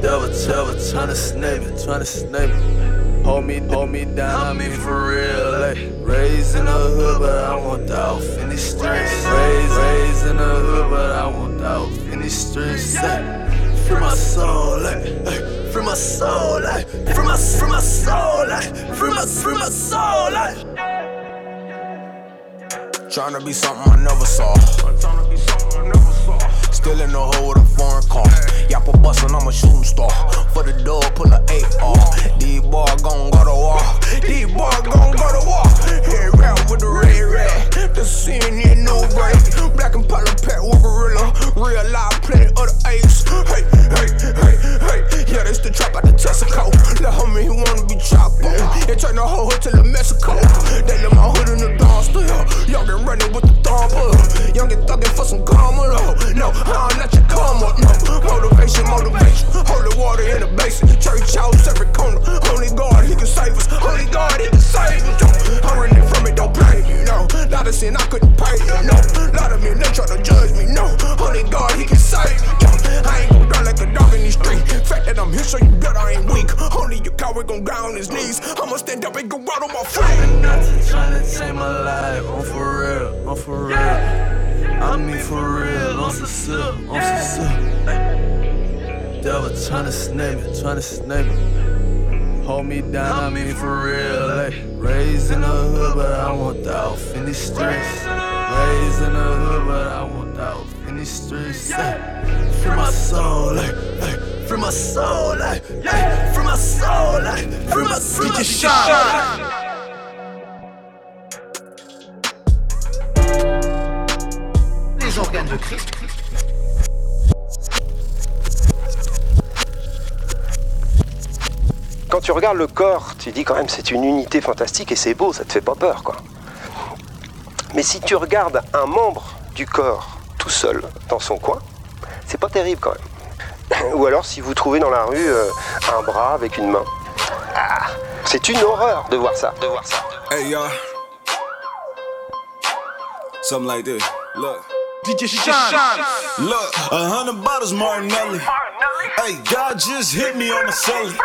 Devil, 0.04 0.28
devil, 0.28 0.74
tryna 0.76 1.16
snake 1.16 1.62
me, 1.62 1.72
tryna 1.80 2.04
snake 2.04 2.52
me. 2.52 2.87
Hold 3.28 3.44
me, 3.44 3.58
hold 3.58 3.90
me 3.90 4.06
down, 4.06 4.40
I 4.46 4.52
mean 4.54 4.70
for 4.72 5.10
real. 5.10 5.60
Like, 5.60 5.78
raised 6.00 6.56
in 6.56 6.64
the 6.64 6.72
hood, 6.72 7.20
but 7.20 7.44
I 7.44 7.56
want 7.56 7.90
out 7.90 8.22
in 8.22 8.48
these 8.48 8.70
streets. 8.70 9.26
Raised, 9.26 9.76
raised 9.76 10.26
in 10.28 10.38
the 10.38 10.44
hood, 10.44 10.90
but 10.90 11.10
I 11.10 11.26
want 11.26 11.60
out 11.60 11.92
in 12.10 12.22
these 12.22 12.48
streets. 12.48 12.94
Like, 12.94 13.52
free 13.86 14.00
my 14.00 14.14
soul, 14.14 14.80
like, 14.80 15.04
like, 15.26 15.72
free 15.72 15.82
my 15.82 15.92
soul, 15.92 16.62
like, 16.62 16.88
free 16.88 17.24
my, 17.26 17.36
free 17.36 17.68
my 17.68 17.80
soul, 17.80 18.48
like, 18.48 18.96
free 18.96 19.10
my, 19.10 19.26
free 19.26 19.54
my 19.54 19.68
soul, 19.68 20.32
like. 20.32 20.56
Tryna 23.12 23.44
be 23.44 23.52
something 23.52 23.92
I 23.92 23.96
never 23.96 24.24
saw. 24.24 24.54
Still 26.88 27.02
in 27.02 27.12
the 27.12 27.20
hole 27.20 27.48
with 27.48 27.58
a 27.58 27.64
foreign 27.76 28.02
car. 28.08 28.24
Yappa 28.72 28.96
bustin', 29.02 29.34
I'm 29.34 29.46
a 29.46 29.52
shooting 29.52 29.84
star. 29.84 30.08
For 30.54 30.62
the 30.62 30.72
door, 30.72 31.02
pull 31.14 31.30
a 31.30 31.44
eight 31.52 31.68
off. 31.82 32.16
Boys 32.64 33.02
gon' 33.02 33.30
go 33.30 33.44
to 33.44 33.52
war. 33.52 33.76
Boys 34.56 34.80
gon' 34.88 35.12
go 35.12 35.28
to 35.36 35.42
war. 35.44 35.68
Head 36.08 36.32
round 36.40 36.57
with 36.70 36.80
the 36.80 36.88
red 36.88 37.24
rat. 37.32 37.72
The 37.72 38.04
need 38.52 38.84
no 38.84 39.00
break. 39.16 39.40
Black 39.74 39.94
and 39.94 40.06
purple 40.06 40.36
pet 40.44 40.60
with 40.60 40.82
gorilla. 40.82 41.32
Real 41.56 41.82
life, 41.90 42.20
plenty 42.22 42.52
of 42.52 42.68
the 42.68 42.76
apes. 42.86 43.24
Hey, 43.48 43.64
hey, 43.96 44.08
hey, 44.36 44.56
hey. 44.84 45.00
Yeah, 45.26 45.44
this 45.44 45.58
the 45.58 45.70
trap 45.72 45.96
out 45.96 46.04
the 46.04 46.12
Texaco. 46.12 46.70
Let 47.00 47.14
homie, 47.16 47.42
he 47.42 47.50
wanna 47.50 47.84
be 47.88 47.96
chopped. 47.96 48.44
They 48.86 48.94
turn 48.94 49.16
the 49.16 49.24
whole 49.24 49.50
hood 49.50 49.62
to 49.62 49.70
the 49.70 49.84
Mexico. 49.84 50.36
They 50.84 51.00
let 51.02 51.12
my 51.12 51.32
hood 51.32 51.48
in 51.48 51.58
the 51.58 51.76
dawn 51.80 52.04
still. 52.04 52.24
Young 52.68 52.88
and 52.88 53.02
running 53.06 53.32
with 53.32 53.48
the 53.48 53.54
thumb 53.64 53.90
up. 53.96 54.18
Young 54.54 54.70
and 54.72 54.84
thuggin' 54.84 55.12
for 55.16 55.24
some 55.24 55.44
karma 55.44 55.88
though. 55.88 56.14
No, 56.36 56.48
uh, 56.52 56.68
I 56.68 56.92
don't 56.92 56.98
let 57.00 57.10
you 57.14 57.24
come 57.26 57.64
up. 57.64 57.80
No, 57.80 57.90
motivation, 58.28 58.84
motivation. 58.86 59.48
Holy 59.66 59.92
water 59.96 60.26
in 60.28 60.40
the 60.44 60.50
basin. 60.56 60.88
Church 61.00 61.34
house 61.34 61.66
every 61.66 61.88
corner. 61.96 62.20
Only 62.52 62.68
God, 62.76 63.04
he 63.08 63.14
can 63.16 63.26
save 63.26 63.56
us. 63.56 63.66
Only 63.80 64.06
God, 64.12 64.36
he 64.40 64.48
can 64.48 64.60
save 64.60 65.02
us. 65.02 65.18
I'm 65.64 65.78
running 65.78 66.06
from 66.08 66.26
it, 66.26 66.36
don't 66.36 66.57
blame 66.58 66.84
me. 66.90 67.04
No, 67.06 67.26
lot 67.50 67.66
of 67.66 67.74
sin 67.74 67.96
I 67.96 68.04
couldn't 68.10 68.36
pay 68.36 68.58
you. 68.58 68.74
No, 68.82 68.96
lot 69.38 69.52
of 69.52 69.62
men 69.62 69.78
they 69.78 69.90
try 69.94 70.06
to 70.06 70.18
judge 70.22 70.52
me. 70.58 70.66
No, 70.66 70.90
only 71.22 71.42
God, 71.48 71.72
he 71.78 71.84
can 71.86 71.96
save 71.96 72.34
me. 72.42 72.48
Yo, 72.60 72.68
I 73.06 73.22
ain't 73.22 73.30
gon' 73.30 73.48
die 73.48 73.62
like 73.62 73.80
a 73.80 73.88
dog 73.94 74.12
in 74.14 74.22
the 74.26 74.32
street. 74.32 74.62
Fact 74.86 75.06
that 75.06 75.18
I'm 75.18 75.32
here, 75.32 75.44
so 75.44 75.58
you 75.58 75.70
bet 75.78 75.96
I 75.96 76.18
ain't 76.18 76.26
weak. 76.26 76.50
Only 76.74 76.98
your 77.00 77.14
coward 77.14 77.46
gon' 77.46 77.64
die 77.64 77.78
on 77.78 77.96
his 77.96 78.10
knees. 78.10 78.40
I'ma 78.60 78.76
stand 78.76 79.04
up 79.04 79.16
and 79.16 79.30
go 79.30 79.38
out 79.38 79.62
on 79.62 79.72
my 79.72 79.82
feet. 79.84 80.04
I'm 80.04 80.42
not 80.42 80.60
trying 80.86 81.14
to 81.16 81.22
take 81.24 81.54
my 81.54 81.72
life. 81.80 82.24
I'm 82.26 82.42
for 82.42 82.66
real. 82.80 83.30
I'm 83.30 83.36
for 83.36 83.66
real. 83.66 84.38
I'm 84.80 85.06
me 85.06 85.18
for 85.18 85.60
real, 85.60 86.10
sip, 86.10 86.56
on 86.88 87.02
some 87.02 87.18
sip. 87.18 87.50
Devil 89.22 89.50
tryna 89.50 89.90
snake 89.90 90.36
me, 90.36 90.42
tryna 90.52 90.82
snake 90.82 91.26
me. 91.26 91.67
Hold 92.48 92.64
me 92.64 92.80
down, 92.80 93.24
I 93.24 93.28
mean 93.28 93.54
for 93.54 93.84
real. 93.84 94.26
Like, 94.26 94.54
raised 94.78 95.30
in 95.30 95.42
the 95.42 95.46
hood, 95.46 95.96
but 95.96 96.12
I 96.18 96.32
want 96.32 96.64
the 96.64 96.74
out 96.74 96.98
in 97.14 97.26
these 97.26 97.36
streets. 97.36 98.06
Raised 98.06 99.02
in 99.02 99.12
the 99.12 99.28
hood, 99.36 99.66
but 99.66 99.86
I 99.88 100.02
want 100.04 100.34
the 100.34 100.44
out 100.44 100.66
in 100.86 100.96
these 100.96 101.10
streets. 101.10 101.70
Like, 101.70 102.00
free 102.62 102.74
my 102.74 102.90
soul, 102.90 103.52
like, 103.54 103.76
like, 104.00 104.18
free 104.48 104.56
my 104.56 104.70
soul, 104.70 105.36
like, 105.38 105.62
like, 105.84 106.34
free 106.34 106.44
my 106.44 106.56
soul, 106.56 107.22
like, 107.22 107.50
free 107.70 107.84
my, 107.84 107.98
free 108.00 108.30
my 108.30 108.42
soul. 108.42 108.94
Les 115.00 115.18
organes 115.18 115.50
de 115.50 115.58
Christ. 115.58 116.17
Quand 122.10 122.20
tu 122.20 122.32
regardes 122.32 122.56
le 122.56 122.66
corps, 122.66 123.12
tu 123.18 123.32
dis 123.32 123.44
quand 123.44 123.54
même 123.54 123.68
c'est 123.68 123.90
une 123.90 124.02
unité 124.02 124.40
fantastique 124.40 124.92
et 124.92 124.96
c'est 124.96 125.12
beau, 125.12 125.32
ça 125.34 125.44
te 125.44 125.52
fait 125.52 125.60
pas 125.60 125.74
peur 125.74 126.02
quoi. 126.02 126.16
Mais 127.74 127.82
si 127.82 128.00
tu 128.00 128.16
regardes 128.16 128.62
un 128.72 128.86
membre 128.86 129.34
du 129.54 129.66
corps 129.66 130.16
tout 130.38 130.48
seul 130.48 130.82
dans 131.10 131.18
son 131.18 131.36
coin, 131.36 131.58
c'est 132.26 132.40
pas 132.40 132.48
terrible 132.48 132.80
quand 132.80 132.92
même. 132.92 133.94
Ou 133.94 134.06
alors 134.06 134.24
si 134.24 134.40
vous 134.40 134.54
trouvez 134.54 134.78
dans 134.78 134.88
la 134.88 135.04
rue 135.04 135.28
euh, 135.28 135.50
un 135.98 136.02
bras 136.02 136.32
avec 136.32 136.56
une 136.56 136.70
main. 136.70 136.84
Ah, 137.54 137.88
c'est 138.24 138.48
une 138.48 138.62
horreur 138.62 139.06
de 139.10 139.16
voir 139.18 139.36
ça, 139.36 139.52
de 139.60 139.66
voir 139.66 139.84
ça. 139.84 139.96
Hey 140.30 140.48
y'all. 140.48 140.70
Something 143.42 143.68
like 143.68 143.84
this. 143.84 144.02
Look. 144.34 144.64
DJ 145.04 145.26
Shine. 145.26 145.52
Look, 146.38 146.74
a 146.90 147.08
hundred 147.08 147.42
bottles 147.42 147.72
Martinelli. 147.72 148.40
Hey, 149.16 149.36
God 149.44 149.78
just 149.78 150.14
hit 150.14 150.36
me 150.36 150.50
on 150.50 150.66
my 150.66 150.72
celly. 150.72 151.16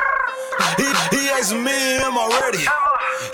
He, 0.77 0.87
he 1.15 1.29
asked 1.29 1.53
me, 1.55 1.97
am 1.97 2.17
I 2.17 2.39
ready? 2.41 2.65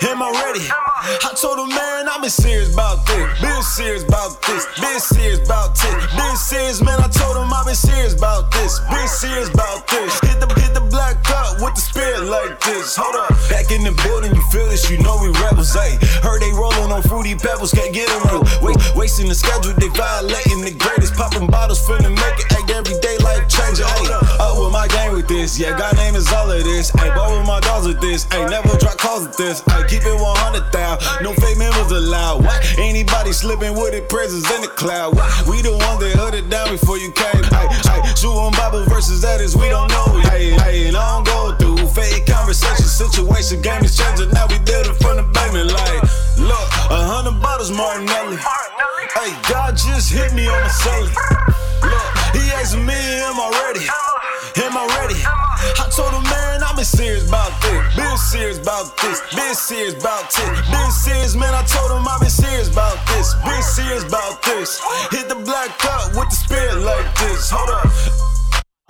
Am 0.02 0.22
I 0.22 0.28
ready? 0.44 0.66
I 0.68 1.32
told 1.32 1.58
him, 1.58 1.68
man, 1.68 2.08
I've 2.08 2.20
been 2.20 2.30
serious 2.30 2.72
about 2.72 3.06
this. 3.06 3.40
Been 3.40 3.62
serious 3.62 4.04
about 4.04 4.40
this. 4.42 4.66
Been 4.80 5.00
serious 5.00 5.40
about 5.44 5.74
this. 5.74 5.94
Been 6.12 6.36
serious, 6.36 6.82
man. 6.82 7.00
I 7.00 7.08
told 7.08 7.36
him 7.36 7.52
I've 7.52 7.66
been 7.66 7.74
serious 7.74 8.14
about 8.14 8.50
this. 8.52 8.80
Been 8.90 9.08
serious 9.08 9.48
about 9.48 9.88
this. 9.88 10.20
Hit 10.20 10.40
the 10.40 10.48
hit 10.60 10.74
the 10.74 10.84
black 10.90 11.22
cup 11.24 11.60
with 11.60 11.74
the 11.74 11.80
spirit 11.80 12.28
like 12.28 12.60
this. 12.60 12.96
Hold 12.96 13.16
up, 13.16 13.32
back 13.48 13.70
in 13.70 13.84
the 13.84 13.94
building, 14.04 14.34
you 14.34 14.42
feel 14.52 14.68
this? 14.68 14.90
You 14.90 14.98
know 15.00 15.16
we 15.22 15.32
rebels. 15.40 15.72
Hey, 15.72 15.96
heard 16.20 16.42
they 16.42 16.52
rolling 16.52 16.92
on 16.92 17.02
fruity 17.02 17.34
pebbles, 17.34 17.72
can't 17.72 17.94
get 17.94 18.08
real. 18.28 18.44
Wait, 18.60 18.76
wasting 18.94 19.28
the 19.28 19.34
schedule, 19.34 19.72
they 19.78 19.88
violating 19.96 20.60
the 20.60 20.74
greatest. 20.76 21.14
Popping 21.14 21.46
bottles, 21.46 21.80
finna 21.86 22.12
make 22.12 22.38
it. 22.40 22.52
Act 22.52 22.70
everyday 22.70 23.16
life 23.24 23.48
changer. 23.48 23.86
Hey, 23.86 24.12
up 24.40 24.60
with 24.60 24.72
my 24.72 24.88
game 24.88 25.12
with 25.12 25.28
this. 25.28 25.58
Yeah, 25.58 25.76
God 25.76 25.96
name 25.96 26.14
is 26.14 26.28
all 26.32 26.50
of 26.50 26.64
this. 26.64 26.90
Hey, 26.90 27.08
ball 27.14 27.36
with 27.38 27.46
my 27.46 27.60
dogs 27.60 27.86
with 27.86 28.00
this. 28.00 28.26
Ain't 28.32 28.50
never 28.50 28.76
drop 28.76 28.98
calls 28.98 29.24
with 29.24 29.36
this. 29.36 29.62
I 29.70 29.86
keep 29.86 30.02
it 30.02 30.18
100 30.18 30.72
thou. 30.72 30.98
No 31.22 31.32
fake 31.34 31.58
members 31.58 31.90
allowed. 31.90 32.44
Why 32.44 32.58
anybody 32.78 33.32
slipping 33.32 33.74
with 33.74 33.94
it? 33.94 34.08
Presents 34.08 34.50
in 34.54 34.62
the 34.62 34.68
cloud. 34.68 35.16
Why? 35.16 35.26
We 35.48 35.62
the 35.62 35.72
ones 35.72 36.00
that 36.02 36.12
held 36.14 36.34
it 36.34 36.50
down 36.50 36.70
before 36.70 36.98
you 36.98 37.12
came. 37.12 37.42
Hey, 37.48 37.66
hey, 37.86 38.00
shooting 38.18 38.52
Bible 38.58 38.84
verses 38.86 39.22
that 39.22 39.40
is 39.40 39.56
we 39.56 39.68
don't 39.68 39.88
know. 39.90 40.18
Hey, 40.30 40.52
hey, 40.66 40.88
and 40.88 40.96
I 40.96 41.06
don't 41.14 41.26
go 41.26 41.54
through 41.56 41.86
fake 41.88 42.26
conversation, 42.26 42.86
situation, 42.86 43.62
game 43.62 43.82
is 43.82 43.96
changing. 43.96 44.30
Now 44.30 44.46
we 44.50 44.58
did 44.66 44.86
it 44.86 44.96
from 44.98 45.16
the 45.16 45.26
basement. 45.30 45.72
Like, 45.72 46.02
look, 46.38 46.68
a 46.90 47.00
hundred 47.06 47.40
bottles 47.40 47.70
Martinelli. 47.70 48.36
Hey, 49.14 49.34
God 49.48 49.76
just 49.76 50.12
hit 50.12 50.32
me 50.34 50.46
on 50.46 50.60
the 50.62 50.72
celly. 50.82 51.12
Look, 51.82 52.08
he 52.34 52.50
asked 52.52 52.76
me, 52.76 52.98
am 53.24 53.38
I 53.38 53.48
ready? 53.66 53.86
Am 54.64 54.76
I 54.76 54.84
ready? 55.00 55.49
I 55.78 55.86
told 55.94 56.12
him, 56.12 56.22
man, 56.24 56.62
I've 56.62 56.76
been 56.76 56.84
serious 56.84 57.28
about 57.28 57.52
this. 57.62 57.96
Been 57.96 58.16
serious 58.16 58.58
about 58.58 58.96
this. 58.98 59.20
Been 59.34 59.54
serious 59.54 59.94
about 59.94 60.30
this. 60.32 60.70
Been 60.70 60.90
serious, 60.90 61.34
man. 61.36 61.54
I 61.54 61.62
told 61.64 61.90
him 61.90 62.06
I've 62.08 62.20
been 62.20 62.30
serious 62.30 62.70
about 62.72 62.98
this. 63.08 63.34
Been 63.44 63.62
serious 63.62 64.04
about 64.04 64.42
this. 64.42 64.80
Hit 65.10 65.28
the 65.28 65.36
black 65.36 65.78
cup 65.78 66.14
with 66.16 66.28
the 66.30 66.36
spirit 66.36 66.78
like 66.82 67.06
this. 67.18 67.50
Hold 67.50 67.70
up. 67.70 68.39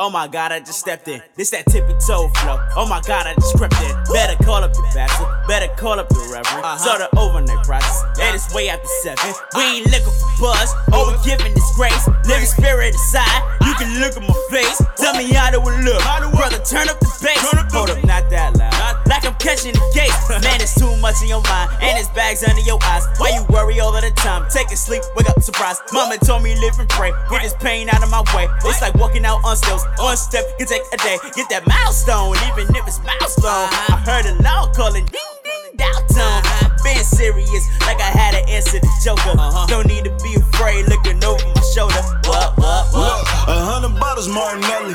Oh 0.02 0.08
my 0.08 0.26
god, 0.26 0.50
I 0.50 0.60
just 0.60 0.80
stepped 0.80 1.08
in. 1.08 1.20
This 1.36 1.50
that 1.50 1.66
tippy 1.66 1.92
toe 2.08 2.32
flow. 2.40 2.56
Oh 2.72 2.88
my 2.88 3.02
god, 3.04 3.26
I 3.26 3.34
just 3.34 3.54
crept 3.54 3.76
in. 3.84 3.92
Better 4.10 4.32
call 4.42 4.64
up 4.64 4.72
your 4.72 4.88
pastor. 4.96 5.28
Better 5.46 5.68
call 5.76 6.00
up 6.00 6.08
your 6.10 6.24
reverend. 6.32 6.64
Uh-huh. 6.64 6.96
The 6.96 7.20
overnight 7.20 7.60
process. 7.66 8.00
And 8.16 8.34
it's 8.34 8.48
way 8.54 8.70
after 8.70 8.88
seven. 9.04 9.28
We 9.54 9.60
ain't 9.60 9.92
looking 9.92 10.08
for 10.08 10.32
buzz. 10.40 10.72
All 10.96 11.04
we 11.04 11.20
giving 11.20 11.52
is 11.52 11.70
grace. 11.76 12.08
Living 12.24 12.48
spirit 12.48 12.94
aside. 12.94 13.44
You 13.60 13.74
can 13.76 14.00
look 14.00 14.16
at 14.16 14.24
my 14.24 14.32
face. 14.48 14.80
Tell 14.96 15.12
me 15.20 15.28
how 15.36 15.52
do 15.52 15.60
it 15.60 15.84
look. 15.84 16.00
Brother, 16.32 16.64
turn 16.64 16.88
up 16.88 16.96
the 16.96 17.12
bass. 17.20 17.36
Hold 17.76 17.90
up, 17.90 18.00
not 18.02 18.24
that 18.32 18.56
loud. 18.56 18.79
Like 19.10 19.26
I'm 19.26 19.34
catching 19.42 19.74
the 19.74 19.82
gate. 19.90 20.14
Man, 20.30 20.62
it's 20.62 20.78
too 20.78 20.94
much 21.02 21.18
in 21.20 21.28
your 21.28 21.42
mind. 21.50 21.74
And 21.82 21.98
it's 21.98 22.08
bags 22.14 22.46
under 22.46 22.62
your 22.62 22.78
eyes. 22.86 23.02
Why 23.18 23.34
you 23.34 23.42
worry 23.50 23.82
all 23.82 23.90
of 23.90 24.00
the 24.06 24.14
time? 24.14 24.46
Take 24.54 24.70
a 24.70 24.78
sleep, 24.78 25.02
wake 25.18 25.28
up 25.28 25.42
surprised. 25.42 25.82
Mama 25.92 26.16
told 26.22 26.46
me 26.46 26.54
live 26.54 26.78
and 26.78 26.88
pray. 26.88 27.10
Get 27.28 27.42
this 27.42 27.54
pain 27.58 27.90
out 27.90 28.06
of 28.06 28.10
my 28.10 28.22
way. 28.38 28.46
It's 28.64 28.80
like 28.80 28.94
walking 28.94 29.26
out 29.26 29.42
on 29.42 29.56
stills. 29.56 29.82
One 29.98 30.16
step 30.16 30.46
can 30.58 30.68
take 30.70 30.86
a 30.94 30.96
day. 31.02 31.18
Get 31.34 31.50
that 31.50 31.66
milestone, 31.66 32.38
even 32.46 32.70
if 32.70 32.86
it's 32.86 33.02
milestone. 33.02 33.66
I 33.90 33.98
heard 34.06 34.30
a 34.30 34.38
law 34.46 34.70
calling 34.70 35.04
ding 35.10 35.34
ding 35.42 35.74
downtown. 35.74 36.46
Been 36.86 37.02
serious, 37.02 37.66
like 37.82 37.98
I 37.98 38.14
had 38.14 38.38
to 38.38 38.42
answer 38.48 38.78
the 38.78 38.88
Joker. 39.02 39.34
Uh-huh. 39.34 39.66
Don't 39.66 39.90
need 39.90 40.04
to 40.06 40.14
be 40.22 40.38
afraid, 40.38 40.86
looking 40.86 41.18
over 41.26 41.42
my 41.50 41.62
shoulder. 41.74 41.98
What, 42.30 42.56
what, 42.62 42.94
what? 42.94 42.94
Look, 42.94 43.26
a 43.50 43.58
hundred 43.58 43.98
bottles, 43.98 44.28
Martinelli. 44.28 44.94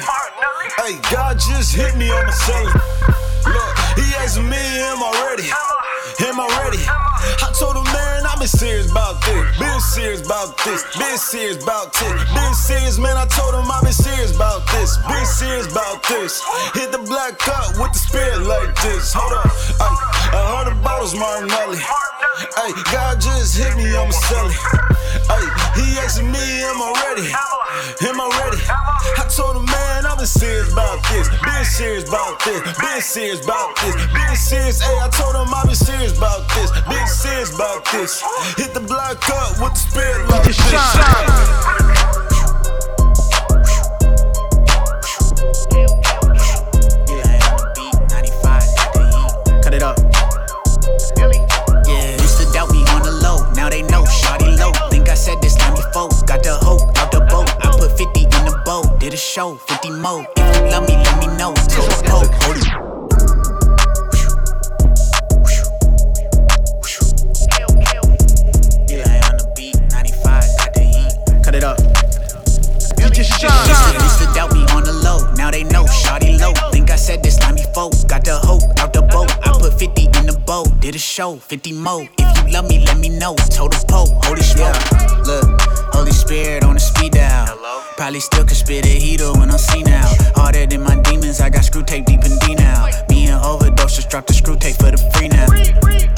Hey, 0.79 0.95
God 1.11 1.35
just 1.35 1.75
hit 1.75 1.95
me 1.99 2.09
on 2.09 2.25
the 2.25 2.31
celly. 2.31 2.73
Look, 3.45 3.84
he 3.95 4.15
asked 4.15 4.39
me, 4.39 4.57
am 4.57 5.01
I 5.03 5.11
ready? 5.27 5.49
Am 6.27 6.39
I 6.39 6.47
ready? 6.63 6.83
I 6.87 7.51
told 7.57 7.75
him, 7.77 7.83
man, 7.85 8.25
I've 8.25 8.39
been 8.39 8.47
serious 8.47 8.91
about 8.91 9.21
this. 9.23 9.64
Serious 9.95 10.25
about 10.25 10.57
this. 10.65 10.83
Been 10.97 11.17
serious 11.17 11.63
about 11.63 11.93
this. 11.93 12.11
Been 12.35 12.53
serious, 12.53 12.99
man. 12.99 13.15
I 13.15 13.25
told 13.27 13.55
him 13.55 13.63
I've 13.71 13.81
been 13.81 13.93
serious 13.93 14.35
about 14.35 14.67
this. 14.75 14.97
Been 15.07 15.25
serious 15.25 15.71
about 15.71 16.03
this. 16.03 16.43
Hit 16.75 16.91
the 16.91 16.99
black 16.99 17.39
cup 17.39 17.79
with 17.79 17.93
the 17.95 17.99
spirit 17.99 18.43
like 18.43 18.75
this. 18.83 19.13
Hold 19.15 19.31
up. 19.39 19.47
A 19.47 20.41
hundred 20.51 20.83
bottles, 20.83 21.15
Martinelli. 21.15 21.79
Hey, 21.79 22.75
God 22.91 23.23
just 23.23 23.55
hit 23.55 23.71
me 23.79 23.87
on 23.95 24.11
my 24.11 24.19
celly. 24.27 24.51
Hey, 25.31 25.47
he 25.79 25.95
asked 26.03 26.19
me, 26.19 26.43
am 26.67 26.75
I 26.83 26.91
ready? 27.07 27.31
Am 28.03 28.19
I 28.19 28.27
ready? 28.43 28.59
I 28.67 29.23
told 29.31 29.55
him, 29.55 29.63
man, 29.63 30.03
I've 30.03 30.19
been 30.19 30.27
serious 30.27 30.71
about 30.75 30.99
this. 31.07 31.31
Been 31.39 31.63
serious 31.63 32.03
about 32.03 32.35
this. 32.43 32.59
Been 32.75 32.99
serious 32.99 33.39
about 33.47 33.71
this. 33.79 33.95
Been 34.11 34.35
serious. 34.35 34.83
Hey, 34.83 34.99
I 34.99 35.07
told 35.07 35.39
him 35.39 35.47
I've 35.55 35.71
been 35.71 35.79
serious 35.79 36.17
about 36.17 36.43
this. 36.51 36.67
Been 36.83 37.07
serious 37.07 37.55
about 37.55 37.87
this. 37.95 38.19
Hit 38.59 38.75
the 38.75 38.83
block 38.83 39.23
up 39.31 39.55
with 39.63 39.71
the 39.71 39.84
spirit 39.95 40.27
like 40.29 40.43
this. 40.43 40.57
Cut 49.63 49.73
it 49.73 49.81
up. 49.81 49.97
Yeah, 51.87 52.11
used 52.11 52.37
to 52.39 52.51
doubt 52.51 52.71
me 52.71 52.83
on 52.91 53.03
the 53.03 53.11
low. 53.23 53.37
Now 53.53 53.69
they 53.69 53.83
know, 53.83 54.03
shawty 54.03 54.57
low. 54.59 54.71
Think 54.89 55.07
I 55.07 55.15
said 55.15 55.41
this 55.41 55.55
time 55.55 55.75
before. 55.75 56.09
Got 56.27 56.43
the 56.43 56.55
hope 56.61 56.81
out 56.97 57.11
the 57.11 57.21
boat. 57.31 57.49
I 57.63 57.71
put 57.79 57.97
50 57.97 58.23
in 58.23 58.29
the 58.29 58.61
boat. 58.65 58.99
Did 58.99 59.13
a 59.13 59.17
show, 59.17 59.55
50 59.55 59.91
more. 59.91 60.27
If 60.35 60.55
you 60.57 60.71
love 60.71 60.87
me, 60.89 60.95
let 60.95 61.19
me 61.19 61.27
know. 61.37 61.53
Told 61.71 61.89
the 61.91 61.95
I 76.95 76.97
said 76.97 77.21
this 77.21 77.35
time 77.35 77.55
before. 77.55 77.91
Got 78.07 78.23
the 78.23 78.39
hope 78.39 78.63
out 78.79 78.93
the 78.93 79.01
boat. 79.01 79.27
I 79.43 79.51
put 79.59 79.77
50 79.77 80.15
in 80.15 80.31
the 80.31 80.41
boat. 80.47 80.79
Did 80.79 80.95
a 80.95 80.97
show, 80.97 81.35
50 81.35 81.73
more. 81.73 82.07
If 82.17 82.47
you 82.47 82.53
love 82.53 82.69
me, 82.69 82.85
let 82.85 82.97
me 82.97 83.09
know. 83.09 83.35
Told 83.51 83.73
the 83.73 83.83
Pope, 83.91 84.15
holy 84.23 84.39
smoke. 84.39 84.71
Yeah. 84.71 85.27
Look, 85.27 85.43
Holy 85.91 86.13
Spirit 86.13 86.63
on 86.63 86.75
the 86.75 86.79
speed 86.79 87.11
dial. 87.11 87.51
Probably 87.97 88.21
still 88.21 88.45
could 88.45 88.55
spit 88.55 88.85
a 88.85 88.95
heater 88.95 89.29
when 89.33 89.51
I'm 89.51 89.57
seen 89.57 89.89
out. 89.89 90.07
Harder 90.39 90.65
than 90.67 90.83
my 90.83 90.95
demons, 91.01 91.41
I 91.41 91.49
got 91.49 91.65
screw 91.65 91.83
tape 91.83 92.05
deep 92.05 92.23
in 92.23 92.31
D 92.39 92.55
now. 92.55 92.87
Me 93.09 93.27
and 93.27 93.43
overdose, 93.43 93.97
just 93.97 94.09
drop 94.09 94.25
the 94.27 94.33
screw 94.33 94.55
tape 94.55 94.77
for 94.77 94.91
the 94.91 94.97
free 95.11 95.27
now. 95.27 95.51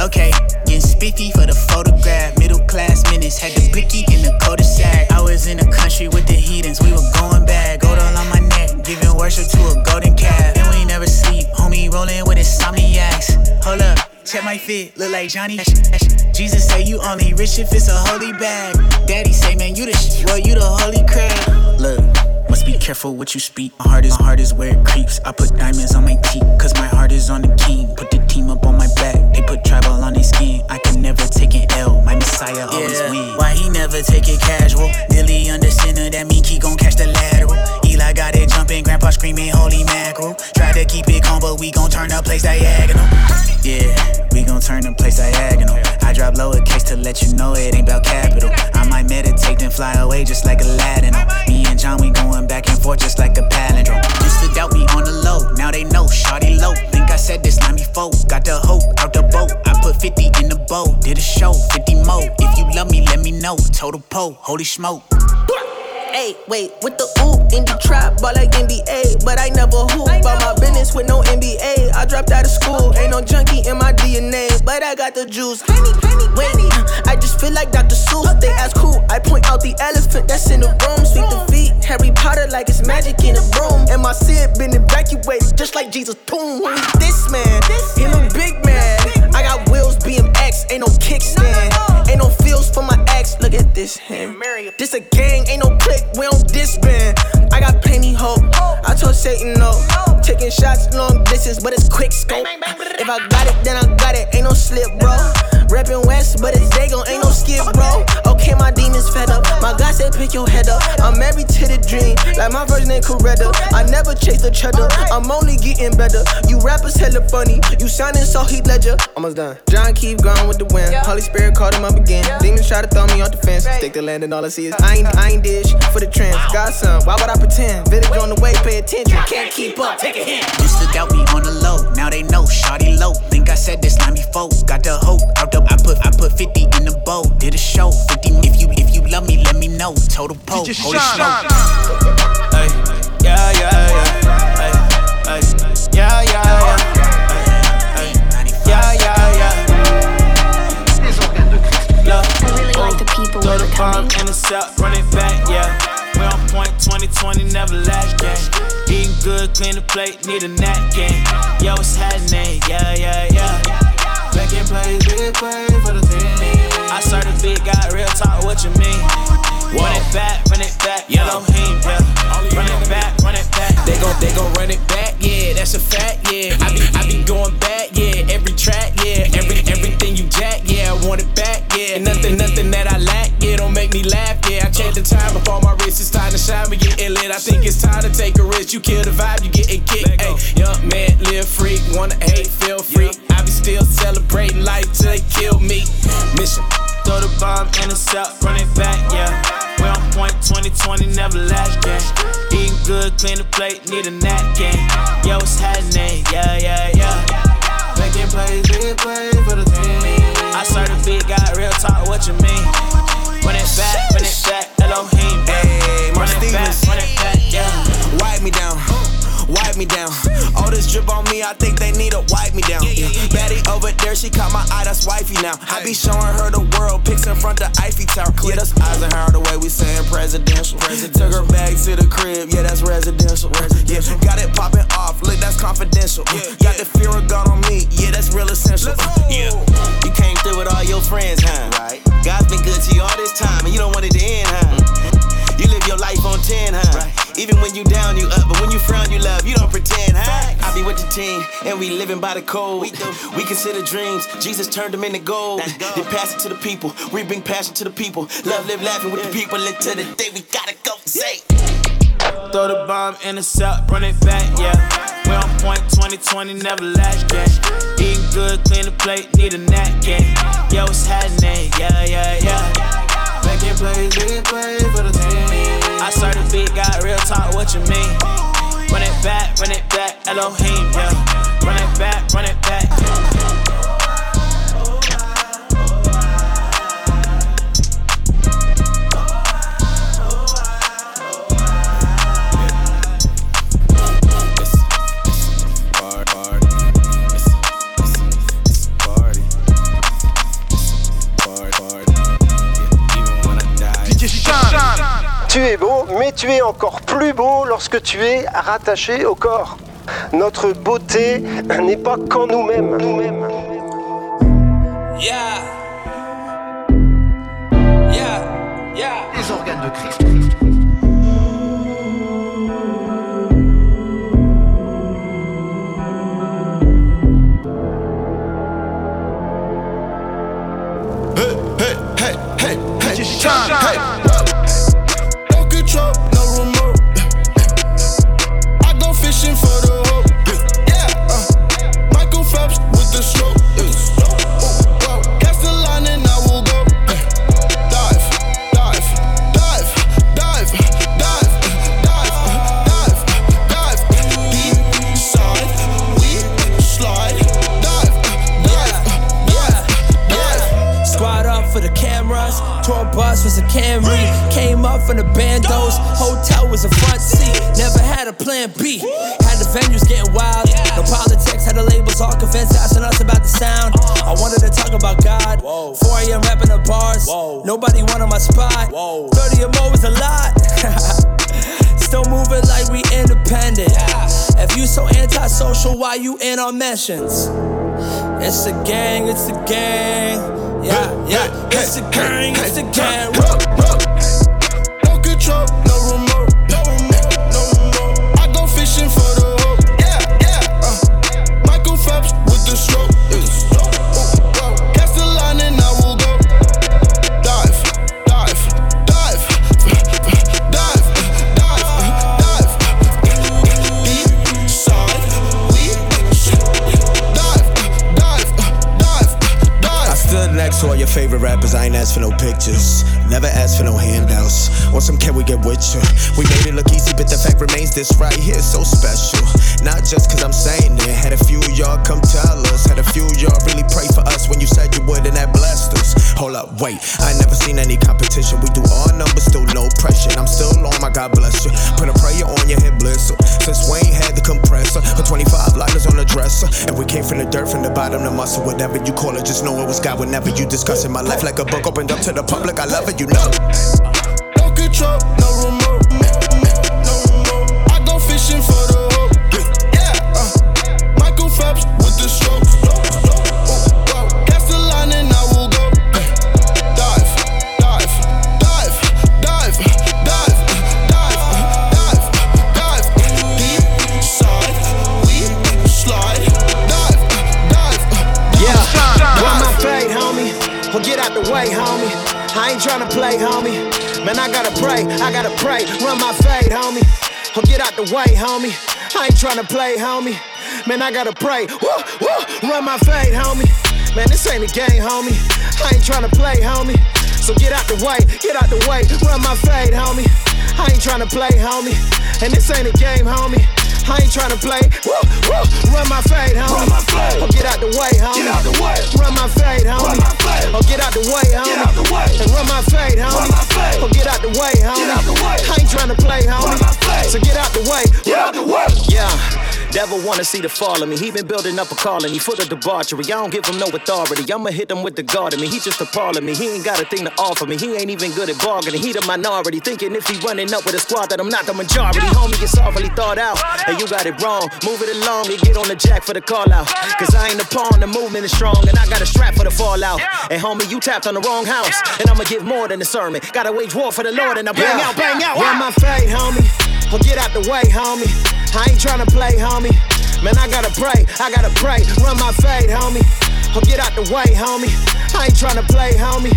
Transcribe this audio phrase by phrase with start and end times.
[0.05, 0.29] Okay,
[0.69, 2.37] getting spiffy for the photograph.
[2.37, 5.09] Middle class minutes, had the blicky in the cul-de-sac.
[5.09, 7.81] I was in the country with the heathens, we were going bad.
[7.81, 8.36] Gold all on my
[8.83, 10.57] giving worship to a golden calf.
[10.57, 13.63] And we never sleep, homie rolling with insomniacs.
[13.63, 15.57] Hold up, check my fit, look like Johnny.
[16.33, 18.75] Jesus say you only rich if it's a holy bag.
[19.07, 21.79] Daddy say, man, you the sh- well, you the holy crab.
[21.79, 21.99] Look.
[22.49, 23.73] Must be careful what you speak.
[23.79, 25.19] My heart is my heart is where it creeps.
[25.25, 27.93] I put diamonds on my teeth, cause my heart is on the king.
[27.95, 29.33] Put the team up on my back.
[29.33, 30.61] They put tribal on their skin.
[30.69, 32.01] I can never take an L.
[32.03, 33.35] My messiah always win.
[33.37, 34.89] Why he never take it casual?
[35.09, 37.76] Dilly under center, that mean he gon' catch the lateral.
[37.97, 40.35] Eli got it jumping, grandpa screaming, holy mackerel.
[40.53, 43.01] Try to keep it calm, but we gon' turn the place diagonal.
[43.65, 43.89] Yeah,
[44.33, 45.73] we gon' turn the place diagonal.
[46.05, 48.51] I drop lowercase to let you know it ain't about capital.
[48.75, 51.13] I might meditate then fly away just like Aladdin.
[51.47, 54.05] Me and John, we going back and forth just like a palindrome.
[54.21, 56.75] Used to doubt me on the low, now they know, shawty low.
[56.93, 59.49] Think I said this line before, got the hope out the boat.
[59.65, 62.21] I put 50 in the boat, did a show, 50 more.
[62.21, 63.57] If you love me, let me know.
[63.73, 65.01] Total po, holy smoke.
[66.17, 70.09] Hey, wait, with the ooh in the trap, ball like NBA, but I never hoop.
[70.09, 71.93] About my business with no NBA.
[71.93, 75.27] I dropped out of school, ain't no junkie in my DNA, but I got the
[75.27, 75.61] juice.
[76.33, 76.57] Wait,
[77.05, 77.93] I just feel like Dr.
[77.93, 78.41] Seuss.
[78.41, 81.05] They ask who, I point out the elephant that's in the room.
[81.05, 83.85] Sweep the feet, Harry Potter like it's magic in a broom.
[83.93, 86.65] And my Sid been evacuated just like Jesus' tomb.
[86.65, 87.61] Who is this man?
[87.93, 89.16] He look big man.
[89.37, 92.09] I got wheels, BMX, ain't no kickstand.
[92.09, 93.39] Ain't no feels for my ex.
[93.39, 94.41] Look at this hand.
[94.79, 97.19] This a gang, ain't no click, we don't disband.
[97.53, 98.41] I got plenty hope.
[98.89, 99.71] I told Satan no.
[100.23, 102.47] Taking shots long distance, but it's quick scope.
[102.47, 104.27] If I got it, then I got it.
[104.33, 105.13] Ain't no slip, bro.
[105.67, 108.05] Reppin' West, but it's Dago, ain't no skip, bro.
[108.25, 109.43] Okay, my demons fed up.
[109.61, 110.81] My God said, pick your head up.
[110.99, 113.51] I'm married to the dream, like my version ain't Coretta.
[113.73, 116.23] I never chase the cheddar, I'm only getting better.
[116.47, 118.95] You rappers hella funny, you sounding so Heath Ledger.
[119.15, 119.57] Almost done.
[119.69, 120.95] John keep going with the wind.
[121.03, 122.23] Holy Spirit called him up again.
[122.39, 123.67] Demons try to throw me off the fence.
[123.67, 126.07] Stick the land and all I see is I ain't, I ain't dish for the
[126.07, 126.37] trends.
[126.53, 127.89] Got some, why would I pretend?
[127.89, 129.19] Village on the way, pay attention.
[129.27, 130.47] Can't keep up, take a hint.
[130.63, 133.13] Used to doubt me on the low, now they know, shawty low.
[133.27, 135.71] Think I said this line before, got the hope out the dope.
[135.71, 137.91] I put I put 50 in the bowl, did a show.
[137.91, 139.93] 50 if you if you love me, let me know.
[140.09, 140.95] Total pole, hold it slow.
[142.53, 142.69] Hey,
[143.23, 144.09] yeah, yeah, yeah.
[145.27, 145.41] Hey,
[145.93, 146.77] yeah, yeah, yeah.
[147.97, 148.11] Hey,
[148.67, 149.53] yeah, yeah, yeah.
[152.05, 155.69] Love, really like the people throw the bomb, intercept, run it back, yeah.
[156.15, 158.43] We on point 2020, never last game.
[158.89, 161.13] Eating good, clean the plate, need a napkin.
[161.63, 163.86] Yo, it's happening, yeah, yeah, yeah.
[164.37, 166.37] Making plays, big play for the team.
[166.93, 169.01] I started big guy, real talk, what you mean?
[169.73, 171.25] Run it back, run it back, yeah.
[171.25, 171.99] Elohim, yeah.
[172.53, 173.73] Run it back, run it back.
[173.85, 175.53] They gon' they gon' run it back, yeah.
[175.53, 176.55] That's a fact, yeah.
[176.61, 178.29] I be I be going back, yeah.
[178.29, 179.27] Every track, yeah.
[179.33, 180.93] Every everything you jack, yeah.
[180.93, 181.97] I want it back, yeah.
[181.97, 183.57] Nothing nothing that I lack, yeah.
[183.57, 184.37] Don't make me laugh,
[184.77, 185.97] change the time before my wrist.
[185.97, 187.33] It's time to shine, we getting lit.
[187.33, 188.73] I think it's time to take a risk.
[188.73, 190.21] You kill the vibe, you getting kicked.
[190.21, 193.09] Hey, young man, live free, wanna hate, feel free.
[193.33, 195.81] I be still celebrating life till they kill me.
[196.37, 196.61] Mission.
[197.09, 199.33] Throw the bomb, intercept, run it back, yeah.
[199.81, 202.03] We on point 2020, never last game.
[202.53, 204.77] Eating good, clean the plate, need a napkin.
[205.25, 206.21] Yo, what's happening?
[206.29, 207.17] Yeah, yeah, yeah.
[207.97, 209.97] Making plays, big play for the team.
[210.53, 210.65] I
[211.05, 212.63] big guy, real talk, what you mean?
[213.41, 214.16] Run it back,
[221.47, 222.83] I think they need to wipe me down.
[222.83, 223.07] Yeah.
[223.31, 225.55] Betty over there, she caught my eye, that's wifey now.
[225.71, 228.35] I be showing her the world, pics in front of Eiffel Tower.
[228.43, 230.75] Yeah, that's Eisenhower, the way we saying presidential.
[231.15, 233.47] Took her back to the crib, yeah, that's residential.
[233.87, 236.27] Yeah, got it popping off, look, that's confidential.
[236.59, 238.91] Got the fear of God on me, yeah, that's real essential.
[239.31, 239.55] Yeah,
[240.03, 241.71] you came through with all your friends, huh?
[241.79, 242.03] Right.
[242.27, 243.66] God's been good to you all this time,
[251.17, 252.81] 19, and we living by the code.
[252.81, 252.91] We,
[253.35, 254.27] we consider dreams.
[254.39, 255.61] Jesus turned them into gold.
[255.61, 256.93] They Then pass it to the people.
[257.11, 258.23] We bring passion to the people.
[258.45, 260.93] Love, live, laughing with the people until the day we gotta go.
[261.05, 261.39] Say.
[262.51, 264.77] Throw the bomb, in the intercept, run it back, yeah.
[265.25, 267.45] We on point 2020, never last yeah.
[267.99, 270.21] Eating good, clean the plate, need a napkin.
[270.69, 271.71] Yeah, what's happening?
[271.79, 273.41] Yeah, yeah, yeah.
[273.45, 275.49] Making plays, big plays for the team.
[275.99, 278.46] I certified, got real talk, what you mean?
[278.91, 281.59] Run it back, run it back, Elohim, yeah.
[281.63, 283.36] Run it back, run it back.
[305.57, 309.79] Tu es beau, mais tu es encore plus beau lorsque tu es rattaché au corps.
[310.31, 311.39] Notre beauté
[311.81, 312.95] n'est pas qu'en nous-mêmes.
[312.97, 313.47] Nous-mêmes.
[315.19, 315.33] Yeah.
[318.11, 318.43] Yeah.
[318.95, 319.15] Yeah.
[319.35, 320.21] Les organes de Christ.
[331.35, 334.06] Hey, hey, hey, hey, hey,
[363.17, 364.21] bus was a Camry.
[364.53, 365.97] Came up from the bandos.
[366.21, 367.57] Hotel was a front seat.
[367.75, 368.99] Never had a plan B.
[369.41, 370.69] Had the venues getting wild.
[370.93, 371.65] No politics.
[371.65, 373.95] Had the labels all convinced, asking us about the sound.
[374.21, 375.65] I wanted to talk about God.
[375.65, 375.97] 4
[376.29, 376.41] a.m.
[376.45, 377.25] rapping the bars.
[377.65, 378.93] Nobody wanted my spot.
[378.93, 380.53] 30 or more was a lot.
[381.97, 383.91] Still moving like we independent.
[384.61, 387.49] If you so antisocial, why you in our mentions?
[388.45, 390.66] It's a gang, it's a gang.
[390.87, 393.96] Yeah, yeah, it's a gang, it's a gang.
[421.47, 421.73] Rappers.
[421.73, 423.03] I ain't asked for no pictures.
[423.29, 424.71] Never asked for no handouts.
[424.91, 426.01] Want some can we get with you?
[426.39, 429.43] We made it look easy, but the fact remains this right here is so special.
[429.83, 431.11] Not just cause I'm saying it.
[431.11, 432.87] Had a few y'all come tell us.
[432.87, 435.51] Had a few y'all really pray for us when you said you would, and that
[435.51, 436.15] blessed us.
[436.39, 437.03] Hold up, wait.
[437.19, 438.63] I never seen any competition.
[438.63, 440.31] We do all numbers, still no pressure.
[440.39, 441.71] I'm still on my God bless you.
[441.99, 443.37] Put a prayer on your head, bless her.
[443.67, 446.71] Since Wayne had the compressor, put 25 lighters on the dresser.
[446.87, 449.43] And we came from the dirt, from the bottom, the muscle, whatever you call it.
[449.43, 452.21] Just know it was God whenever you discussing my life like a book opened up
[452.21, 452.79] to the public.
[452.79, 453.49] I love it, you know.
[454.55, 455.46] Don't control, no
[483.17, 483.81] play, homie.
[484.23, 485.85] Man, I gotta pray, I gotta pray.
[486.05, 487.01] Run my fade, homie.
[487.57, 488.77] Or get out the way, homie.
[489.17, 490.37] I ain't tryna play, homie.
[490.85, 491.65] Man, I gotta pray.
[491.65, 493.65] Woo, woo, run my fade, homie.
[494.15, 495.33] Man, this ain't a game, homie.
[495.81, 496.99] I ain't tryna play, homie.
[497.41, 499.01] So get out the way, get out the way.
[499.25, 500.29] Run my fade, homie.
[500.77, 501.97] I ain't tryna play, homie.
[502.43, 503.65] And this ain't a game, homie.
[504.07, 504.79] I ain't tryna play.
[505.03, 505.19] Woo,
[505.51, 506.87] woo, run my fade, homie.
[507.43, 508.39] Oh, get out the way, homie.
[508.39, 508.95] Get out the way.
[509.19, 510.15] Run my fade, homie.
[510.71, 511.67] Oh, get out the way, homie.
[511.67, 512.27] Get out the way.
[512.39, 513.51] And run my fade, homie.
[513.99, 514.95] Oh, get out the way, homie.
[514.95, 515.59] Get out the way.
[515.59, 516.79] I ain't tryna play, homie.
[517.27, 518.03] So get out the way.
[518.23, 518.87] Get out the way.
[519.11, 519.66] Yeah.
[519.97, 521.17] Devil wanna see the fall of me.
[521.17, 523.25] He been building up a colony full of debauchery.
[523.33, 524.45] I don't give him no authority.
[524.53, 525.65] I'ma hit him with the guard of me.
[525.67, 526.53] He just a part of me.
[526.53, 527.77] He ain't got a thing to offer me.
[527.77, 529.01] He ain't even good at bargaining.
[529.01, 529.79] He the minority.
[529.79, 532.19] Thinking if he running up with a squad that I'm not the majority.
[532.37, 533.57] Homie, it's awfully thought out.
[533.87, 534.69] And you got it wrong.
[534.85, 536.85] Move it along and get on the jack for the call out.
[537.17, 538.87] Cause I ain't the pawn, the movement is strong.
[538.87, 540.21] And I got a strap for the fallout.
[540.51, 541.97] And homie, you tapped on the wrong house.
[542.19, 543.41] And I'ma give more than a sermon.
[543.51, 545.57] Gotta wage war for the Lord and I bang out, bang out.
[545.57, 546.96] Run my fade, homie.
[547.13, 548.27] Or get out the way, homie.
[548.75, 549.95] I ain't tryna play, homie.
[550.43, 552.03] Man, I gotta pray, I gotta pray.
[552.19, 553.23] Run my fade, homie.
[553.71, 554.91] Or get out the way, homie.
[555.33, 556.51] I ain't tryna play, homie.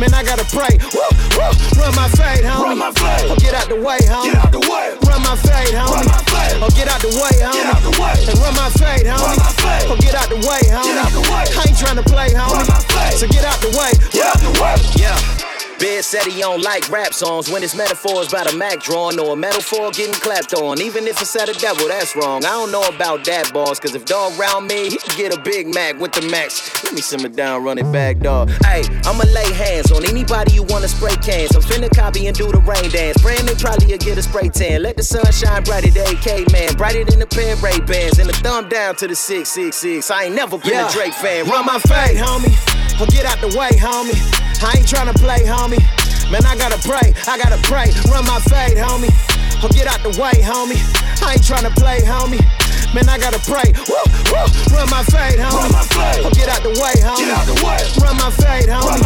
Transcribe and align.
Man, 0.00 0.14
I 0.14 0.24
gotta 0.24 0.48
pray. 0.48 0.80
Woo, 0.96 1.04
woo. 1.36 1.52
Run 1.76 1.92
my 1.94 2.08
fade, 2.16 2.48
homie. 2.48 2.72
Run 2.72 2.78
my 2.78 2.92
fade. 2.96 3.28
Or 3.28 3.36
get 3.36 3.52
out 3.52 3.68
the 3.68 3.76
way, 3.76 4.00
homie. 4.08 4.32
Get 4.32 4.40
out 4.40 4.52
the 4.52 4.64
way. 4.64 4.96
Run 5.04 5.20
my 5.20 5.36
fade, 5.36 5.76
homie. 5.76 5.92
Run 5.92 6.08
my 6.08 6.22
fade. 6.32 6.62
Or 6.64 6.70
get 6.72 6.88
out 6.88 7.00
the 7.04 7.12
way, 7.20 7.34
homie. 7.36 7.60
Get 7.60 7.68
out 7.68 7.82
the 7.84 7.92
way. 8.00 8.16
And 8.24 8.38
run 8.40 8.54
my 8.56 8.70
fade, 8.80 9.04
homie. 9.04 9.20
Run 9.20 9.36
my 9.36 9.52
fade. 9.60 9.90
Or 9.92 9.96
get 10.00 10.14
out 10.16 10.28
the 10.32 10.40
way, 10.40 10.62
homie. 10.72 10.88
Get 10.88 10.96
out 10.96 11.12
the 11.12 11.22
way. 11.28 11.44
I 11.44 11.62
ain't 11.68 11.76
tryna 11.76 12.04
play, 12.08 12.32
homie. 12.32 12.56
Run 12.56 12.66
my 12.72 12.80
fade. 12.88 13.20
So 13.20 13.28
get 13.28 13.44
out 13.44 13.60
the 13.60 13.70
way. 13.76 13.92
Get 14.10 14.24
out 14.24 14.40
the 14.40 14.52
way. 14.56 14.74
Yeah. 14.96 15.39
Biz 15.80 16.06
said 16.06 16.22
he 16.24 16.40
don't 16.40 16.62
like 16.62 16.88
rap 16.90 17.14
songs 17.14 17.50
when 17.50 17.62
his 17.62 17.74
metaphors 17.74 18.28
about 18.28 18.52
a 18.52 18.56
Mac 18.56 18.80
drawing 18.80 19.18
or 19.18 19.32
a 19.32 19.36
metaphor 19.36 19.90
getting 19.90 20.12
clapped 20.14 20.52
on. 20.54 20.80
Even 20.80 21.06
if 21.06 21.20
it's 21.22 21.34
at 21.36 21.48
a 21.48 21.58
devil, 21.58 21.88
that's 21.88 22.14
wrong. 22.14 22.44
I 22.44 22.50
don't 22.50 22.70
know 22.70 22.82
about 22.82 23.24
that, 23.24 23.52
boss, 23.52 23.80
cause 23.80 23.94
if 23.94 24.04
dog 24.04 24.38
round 24.38 24.68
me, 24.68 24.90
he 24.90 24.98
can 24.98 25.16
get 25.16 25.34
a 25.36 25.40
Big 25.40 25.72
Mac 25.72 25.98
with 25.98 26.12
the 26.12 26.22
max. 26.30 26.84
Let 26.84 26.92
me 26.92 27.00
simmer 27.00 27.28
down, 27.30 27.64
run 27.64 27.78
it 27.78 27.90
back, 27.90 28.18
dog. 28.18 28.50
Hey, 28.64 28.82
I'ma 29.04 29.24
lay 29.32 29.52
hands 29.54 29.90
on 29.90 30.04
anybody 30.04 30.52
you 30.52 30.64
wanna 30.64 30.88
spray 30.88 31.16
cans. 31.16 31.56
I'm 31.56 31.62
finna 31.62 31.90
copy 31.94 32.26
and 32.26 32.36
do 32.36 32.52
the 32.52 32.60
rain 32.60 32.90
dance. 32.90 33.20
They 33.50 33.54
probably 33.54 33.86
will 33.86 33.98
get 33.98 34.18
a 34.18 34.22
spray 34.22 34.48
tan. 34.48 34.82
Let 34.82 34.96
the 34.96 35.02
sun 35.02 35.24
shine 35.32 35.62
bright 35.64 35.86
at 35.86 35.94
the 35.94 36.04
AK, 36.04 36.52
man. 36.52 36.74
Brighter 36.76 37.04
than 37.04 37.20
the 37.20 37.26
pair 37.26 37.56
Ray 37.56 37.80
Bans. 37.80 38.18
And 38.18 38.28
the 38.28 38.34
thumb 38.34 38.68
down 38.68 38.96
to 38.96 39.08
the 39.08 39.14
666. 39.16 40.10
I 40.10 40.24
ain't 40.24 40.34
never 40.34 40.58
been 40.58 40.72
Yeah. 40.72 40.88
a 40.88 40.92
Drake 40.92 41.14
fan. 41.14 41.48
Run 41.48 41.64
my 41.64 41.78
fade, 41.78 42.16
homie. 42.18 42.52
Or 43.00 43.06
get 43.06 43.24
out 43.24 43.40
the 43.40 43.56
way, 43.58 43.70
homie. 43.70 44.49
I 44.60 44.76
ain't 44.76 44.86
tryna 44.86 45.16
play, 45.16 45.48
homie. 45.48 45.80
Man, 46.30 46.44
I 46.44 46.54
gotta 46.54 46.76
pray, 46.84 47.16
I 47.26 47.40
gotta 47.40 47.56
pray. 47.64 47.90
Run 48.12 48.24
my 48.28 48.38
fade, 48.44 48.76
homie. 48.76 49.10
Or 49.64 49.68
get 49.72 49.88
out 49.88 50.04
the 50.04 50.12
way, 50.20 50.36
homie. 50.44 50.78
I 51.24 51.32
ain't 51.32 51.42
tryna 51.42 51.72
play, 51.74 52.00
homie. 52.04 52.44
Man, 52.92 53.08
I 53.08 53.16
gotta 53.16 53.40
pray. 53.48 53.72
Woo, 53.88 53.96
woo. 54.28 54.44
Run 54.76 54.88
my 54.92 55.02
fade, 55.08 55.40
homie. 55.40 55.72
Or 56.20 56.30
get 56.36 56.52
out 56.52 56.60
the 56.60 56.76
way, 56.76 56.92
homie. 57.00 57.24
Get 57.24 57.32
out 57.32 57.46
the 57.48 57.56
way. 57.64 57.80
Run 58.04 58.16
my 58.20 58.30
fade, 58.36 58.68
homie. 58.68 59.00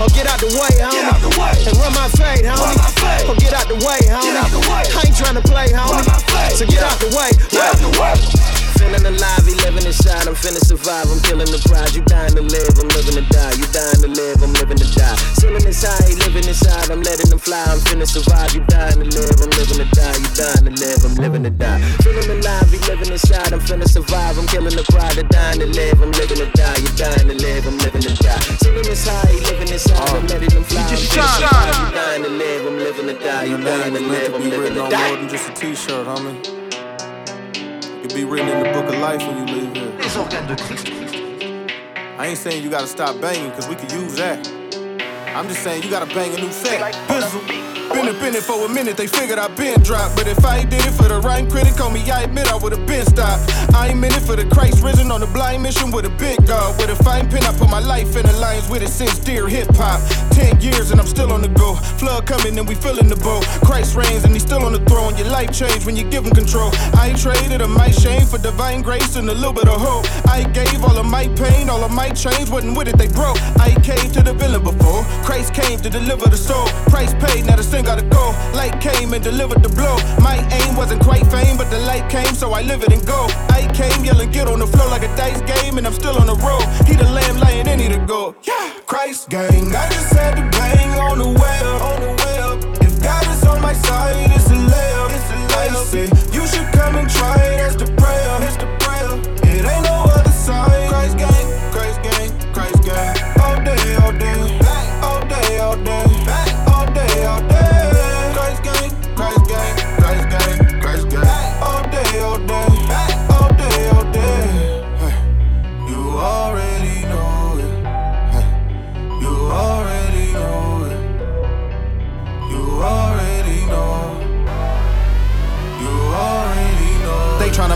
Or 0.00 0.08
get 0.08 0.26
out 0.26 0.40
the 0.40 0.50
way, 0.56 0.72
homie. 0.80 0.96
Get 0.96 1.04
out 1.12 1.20
the 1.20 1.32
way. 1.36 1.52
And 1.68 1.76
run 1.76 1.92
my 1.92 2.08
fade, 2.16 2.44
homie. 2.48 3.28
Or 3.28 3.36
get 3.36 3.52
out 3.52 3.68
the 3.68 3.76
way, 3.84 4.00
homie. 4.08 4.24
Get 4.24 4.36
out 4.40 4.50
the 4.50 4.60
way. 4.64 4.82
I 4.88 5.00
ain't 5.04 5.16
tryna 5.16 5.44
play, 5.44 5.68
homie. 5.68 6.56
So 6.56 6.64
get 6.64 6.82
out 6.82 6.98
the 6.98 7.12
way. 7.12 7.30
Get 7.52 7.60
out 7.60 7.76
the 7.76 7.92
way. 8.00 8.63
Feeling 8.84 9.16
alive, 9.16 9.44
he 9.48 9.56
living 9.64 9.88
inside. 9.88 10.28
I'm 10.28 10.36
finna 10.36 10.60
survive. 10.60 11.08
I'm 11.08 11.16
killing 11.24 11.48
the 11.48 11.56
pride. 11.64 11.96
You 11.96 12.04
dying 12.04 12.36
to 12.36 12.44
live. 12.44 12.76
I'm 12.76 12.92
living 12.92 13.16
to 13.16 13.24
die. 13.32 13.56
You 13.56 13.64
dying 13.72 14.00
to 14.04 14.10
live. 14.12 14.44
I'm 14.44 14.52
living 14.60 14.76
to 14.76 14.88
die. 14.92 15.16
Ceiling 15.40 15.64
is 15.64 15.80
high, 15.80 16.04
he 16.04 16.14
living 16.20 16.44
inside. 16.44 16.92
I'm 16.92 17.00
letting 17.00 17.32
them 17.32 17.40
fly. 17.40 17.64
I'm 17.64 17.80
finna 17.80 18.04
survive. 18.04 18.52
You 18.52 18.60
dying 18.68 19.00
to 19.00 19.08
live. 19.08 19.40
I'm 19.40 19.48
living 19.56 19.80
to 19.80 19.88
die. 19.88 20.16
You 20.20 20.28
dying 20.36 20.64
to 20.68 20.72
live. 20.76 21.00
I'm 21.00 21.16
living 21.16 21.42
to 21.48 21.50
die. 21.50 21.80
Feeling 22.04 22.28
alive, 22.28 22.68
he 22.68 22.78
living 22.84 23.08
inside. 23.08 23.56
I'm 23.56 23.60
finna 23.64 23.88
survive. 23.88 24.36
I'm 24.36 24.46
killing 24.52 24.76
the 24.76 24.84
pride. 24.92 25.16
They're 25.16 25.32
dying 25.32 25.64
to 25.64 25.68
live. 25.72 25.96
I'm 26.04 26.12
living 26.12 26.44
to 26.44 26.48
die. 26.52 26.76
You 26.76 26.90
dying 26.92 27.28
to 27.32 27.36
live. 27.40 27.64
I'm 27.64 27.78
living 27.80 28.04
to 28.04 28.12
die. 28.20 28.44
Ceiling 28.60 28.84
is 28.84 29.00
high, 29.08 29.32
he 29.32 29.40
living 29.48 29.72
inside. 29.72 30.12
I'm 30.12 30.28
letting 30.28 30.52
them 30.52 30.64
fly. 30.68 30.84
I'm 30.84 31.00
finna 31.00 31.08
survive. 31.08 31.72
You 31.72 31.88
dying 31.96 32.22
to 32.28 32.32
live. 32.36 32.62
I'm 32.68 32.76
living 32.76 33.06
to 33.08 33.16
die. 33.16 33.44
You 33.48 33.56
dying 33.64 33.94
to 33.96 34.00
live. 34.04 34.34
I'm 34.36 34.44
living 34.44 34.74
to 34.76 34.84
on 34.84 34.90
die. 34.92 35.08
more 35.08 35.16
than 35.16 35.28
just 35.32 35.48
a 35.48 35.52
t-shirt, 35.56 36.04
homie. 36.04 36.63
It 38.04 38.10
could 38.10 38.16
be 38.18 38.24
written 38.26 38.50
in 38.50 38.62
the 38.62 38.70
book 38.70 38.84
of 38.84 39.00
life 39.00 39.26
when 39.26 39.48
you 39.48 39.54
leave 39.54 39.74
here. 39.74 39.96
Les 39.96 40.14
organes 40.14 40.46
de 40.46 40.56
Christ. 40.62 40.88
I 42.18 42.26
ain't 42.26 42.36
saying 42.36 42.62
you 42.62 42.68
gotta 42.68 42.86
stop 42.86 43.18
banging, 43.18 43.50
cause 43.52 43.66
we 43.66 43.76
could 43.76 43.90
use 43.92 44.14
that. 44.16 44.46
I'm 45.34 45.48
just 45.48 45.62
saying 45.62 45.82
you 45.84 45.88
gotta 45.88 46.14
bang 46.14 46.34
a 46.34 46.38
new 46.38 46.52
set. 46.52 46.92
Bizzle. 47.08 47.40
Been 47.94 48.08
up 48.08 48.22
in 48.22 48.34
it 48.34 48.42
for 48.42 48.66
a 48.66 48.68
minute, 48.68 48.98
they 48.98 49.06
figured 49.06 49.38
I 49.38 49.48
been 49.48 49.80
dropped. 49.80 50.16
But 50.16 50.26
if 50.26 50.44
I 50.44 50.58
ain't 50.58 50.70
did 50.70 50.84
it 50.84 50.92
for 50.92 51.08
the 51.08 51.20
right 51.20 51.48
critic, 51.48 51.80
on 51.80 51.94
me, 51.94 52.10
I 52.10 52.24
admit 52.24 52.46
I 52.52 52.56
would've 52.56 52.86
been 52.86 53.06
stopped. 53.06 53.50
I 53.74 53.88
ain't 53.88 53.98
meant 53.98 54.16
it 54.16 54.20
for 54.20 54.36
the 54.36 54.44
Christ 54.46 54.82
risen 54.82 55.10
on 55.10 55.20
the 55.20 55.26
blind 55.28 55.62
mission 55.62 55.90
with 55.90 56.04
a 56.04 56.10
big 56.10 56.44
God. 56.46 56.78
With 56.78 56.90
a 56.90 57.02
fine 57.02 57.30
pen, 57.30 57.44
I 57.44 57.56
put 57.56 57.70
my 57.70 57.80
life 57.80 58.16
in 58.16 58.26
alliance 58.26 58.68
with 58.68 58.82
it 58.82 58.88
since 58.88 59.18
dear 59.18 59.48
hip 59.48 59.68
hop. 59.76 60.00
Ten 60.34 60.60
years 60.60 60.90
and 60.90 61.00
I'm 61.00 61.06
still 61.06 61.32
on 61.32 61.42
the 61.42 61.48
go. 61.48 61.74
Flood 62.00 62.26
coming 62.26 62.58
and 62.58 62.66
we 62.68 62.74
filling 62.74 63.08
the 63.08 63.16
boat. 63.16 63.44
Christ 63.64 63.94
reigns 63.96 64.24
and 64.24 64.32
he's 64.32 64.42
still 64.42 64.64
on 64.64 64.72
the 64.72 64.84
throne. 64.90 65.16
Your 65.16 65.28
life 65.28 65.52
changed 65.52 65.86
when 65.86 65.96
you 65.96 66.04
give 66.10 66.24
him 66.24 66.34
control. 66.34 66.70
I 66.94 67.14
traded 67.16 67.60
a 67.60 67.68
my 67.68 67.90
shame 67.90 68.26
for 68.26 68.38
divine 68.38 68.82
grace 68.82 69.16
and 69.16 69.28
a 69.28 69.34
little 69.34 69.52
bit 69.52 69.68
of 69.68 69.80
hope. 69.80 70.06
I 70.28 70.42
gave 70.50 70.82
all 70.84 70.96
of 70.96 71.06
my 71.06 71.28
pain, 71.28 71.68
all 71.68 71.82
of 71.84 71.92
my 71.92 72.10
change, 72.10 72.50
wasn't 72.50 72.76
with 72.76 72.88
it, 72.88 72.96
they 72.98 73.08
broke. 73.08 73.38
I 73.58 73.74
came 73.82 74.10
to 74.12 74.22
the 74.22 74.34
villain 74.34 74.62
before. 74.62 75.02
Christ 75.24 75.54
came 75.54 75.78
to 75.80 75.90
deliver 75.90 76.28
the 76.28 76.36
soul. 76.36 76.66
Price 76.90 77.14
paid, 77.14 77.46
now 77.46 77.56
the 77.56 77.62
sin 77.62 77.84
gotta 77.84 78.02
go. 78.02 78.24
Light 78.54 78.80
came 78.80 79.12
and 79.12 79.22
delivered 79.22 79.62
the 79.62 79.68
blow. 79.68 79.96
My 80.20 80.36
aim 80.58 80.76
wasn't 80.76 81.02
quite 81.02 81.26
fame, 81.28 81.56
but 81.56 81.70
the 81.70 81.78
light 81.80 82.08
came, 82.10 82.34
so 82.34 82.52
I 82.52 82.62
live 82.62 82.82
it 82.82 82.92
and 82.92 83.04
go. 83.06 83.26
I 83.48 83.70
came 83.74 84.04
yelling, 84.04 84.30
get 84.30 84.46
on 84.48 84.58
the 84.58 84.66
floor 84.66 84.88
like 84.88 85.02
a 85.02 85.16
dice 85.16 85.42
game, 85.42 85.78
and 85.78 85.86
I'm 85.86 85.94
still 85.94 86.16
on 86.16 86.26
the 86.26 86.36
road. 86.36 86.64
He 86.86 86.94
the 86.94 87.08
lamb 87.10 87.36
lying 87.38 87.66
in, 87.66 87.78
he 87.78 87.88
the 87.88 87.98
go. 87.98 88.34
Yeah, 88.42 88.72
Christ 88.86 89.28
gang, 89.28 89.74
I 89.74 89.88
just 89.90 90.08
had 90.24 90.36
to 90.36 90.58
bang 90.58 90.90
on 91.06 91.18
the 91.18 91.28
way 91.28 91.58
up. 92.40 92.58
If 92.80 93.02
God 93.02 93.24
is 93.28 93.44
on 93.44 93.60
my 93.60 93.74
side, 93.74 94.16
it's 94.36 94.48
a 94.48 94.58
layup, 94.72 95.10
it's 95.18 95.30
a 95.30 95.38
layup. 95.52 95.82
I 95.82 95.84
say, 95.92 96.06
you 96.36 96.46
should 96.46 96.68
come 96.72 96.96
and 96.96 97.08
try 97.10 97.36
it, 97.36 97.58
that's 97.58 97.76
the 97.76 97.88
prayer, 98.00 98.40
the 98.56 98.68
prayer. 98.82 99.12
It 99.52 99.64
ain't 99.72 99.84
no 99.84 99.96
other 100.16 100.30
side. 100.30 100.83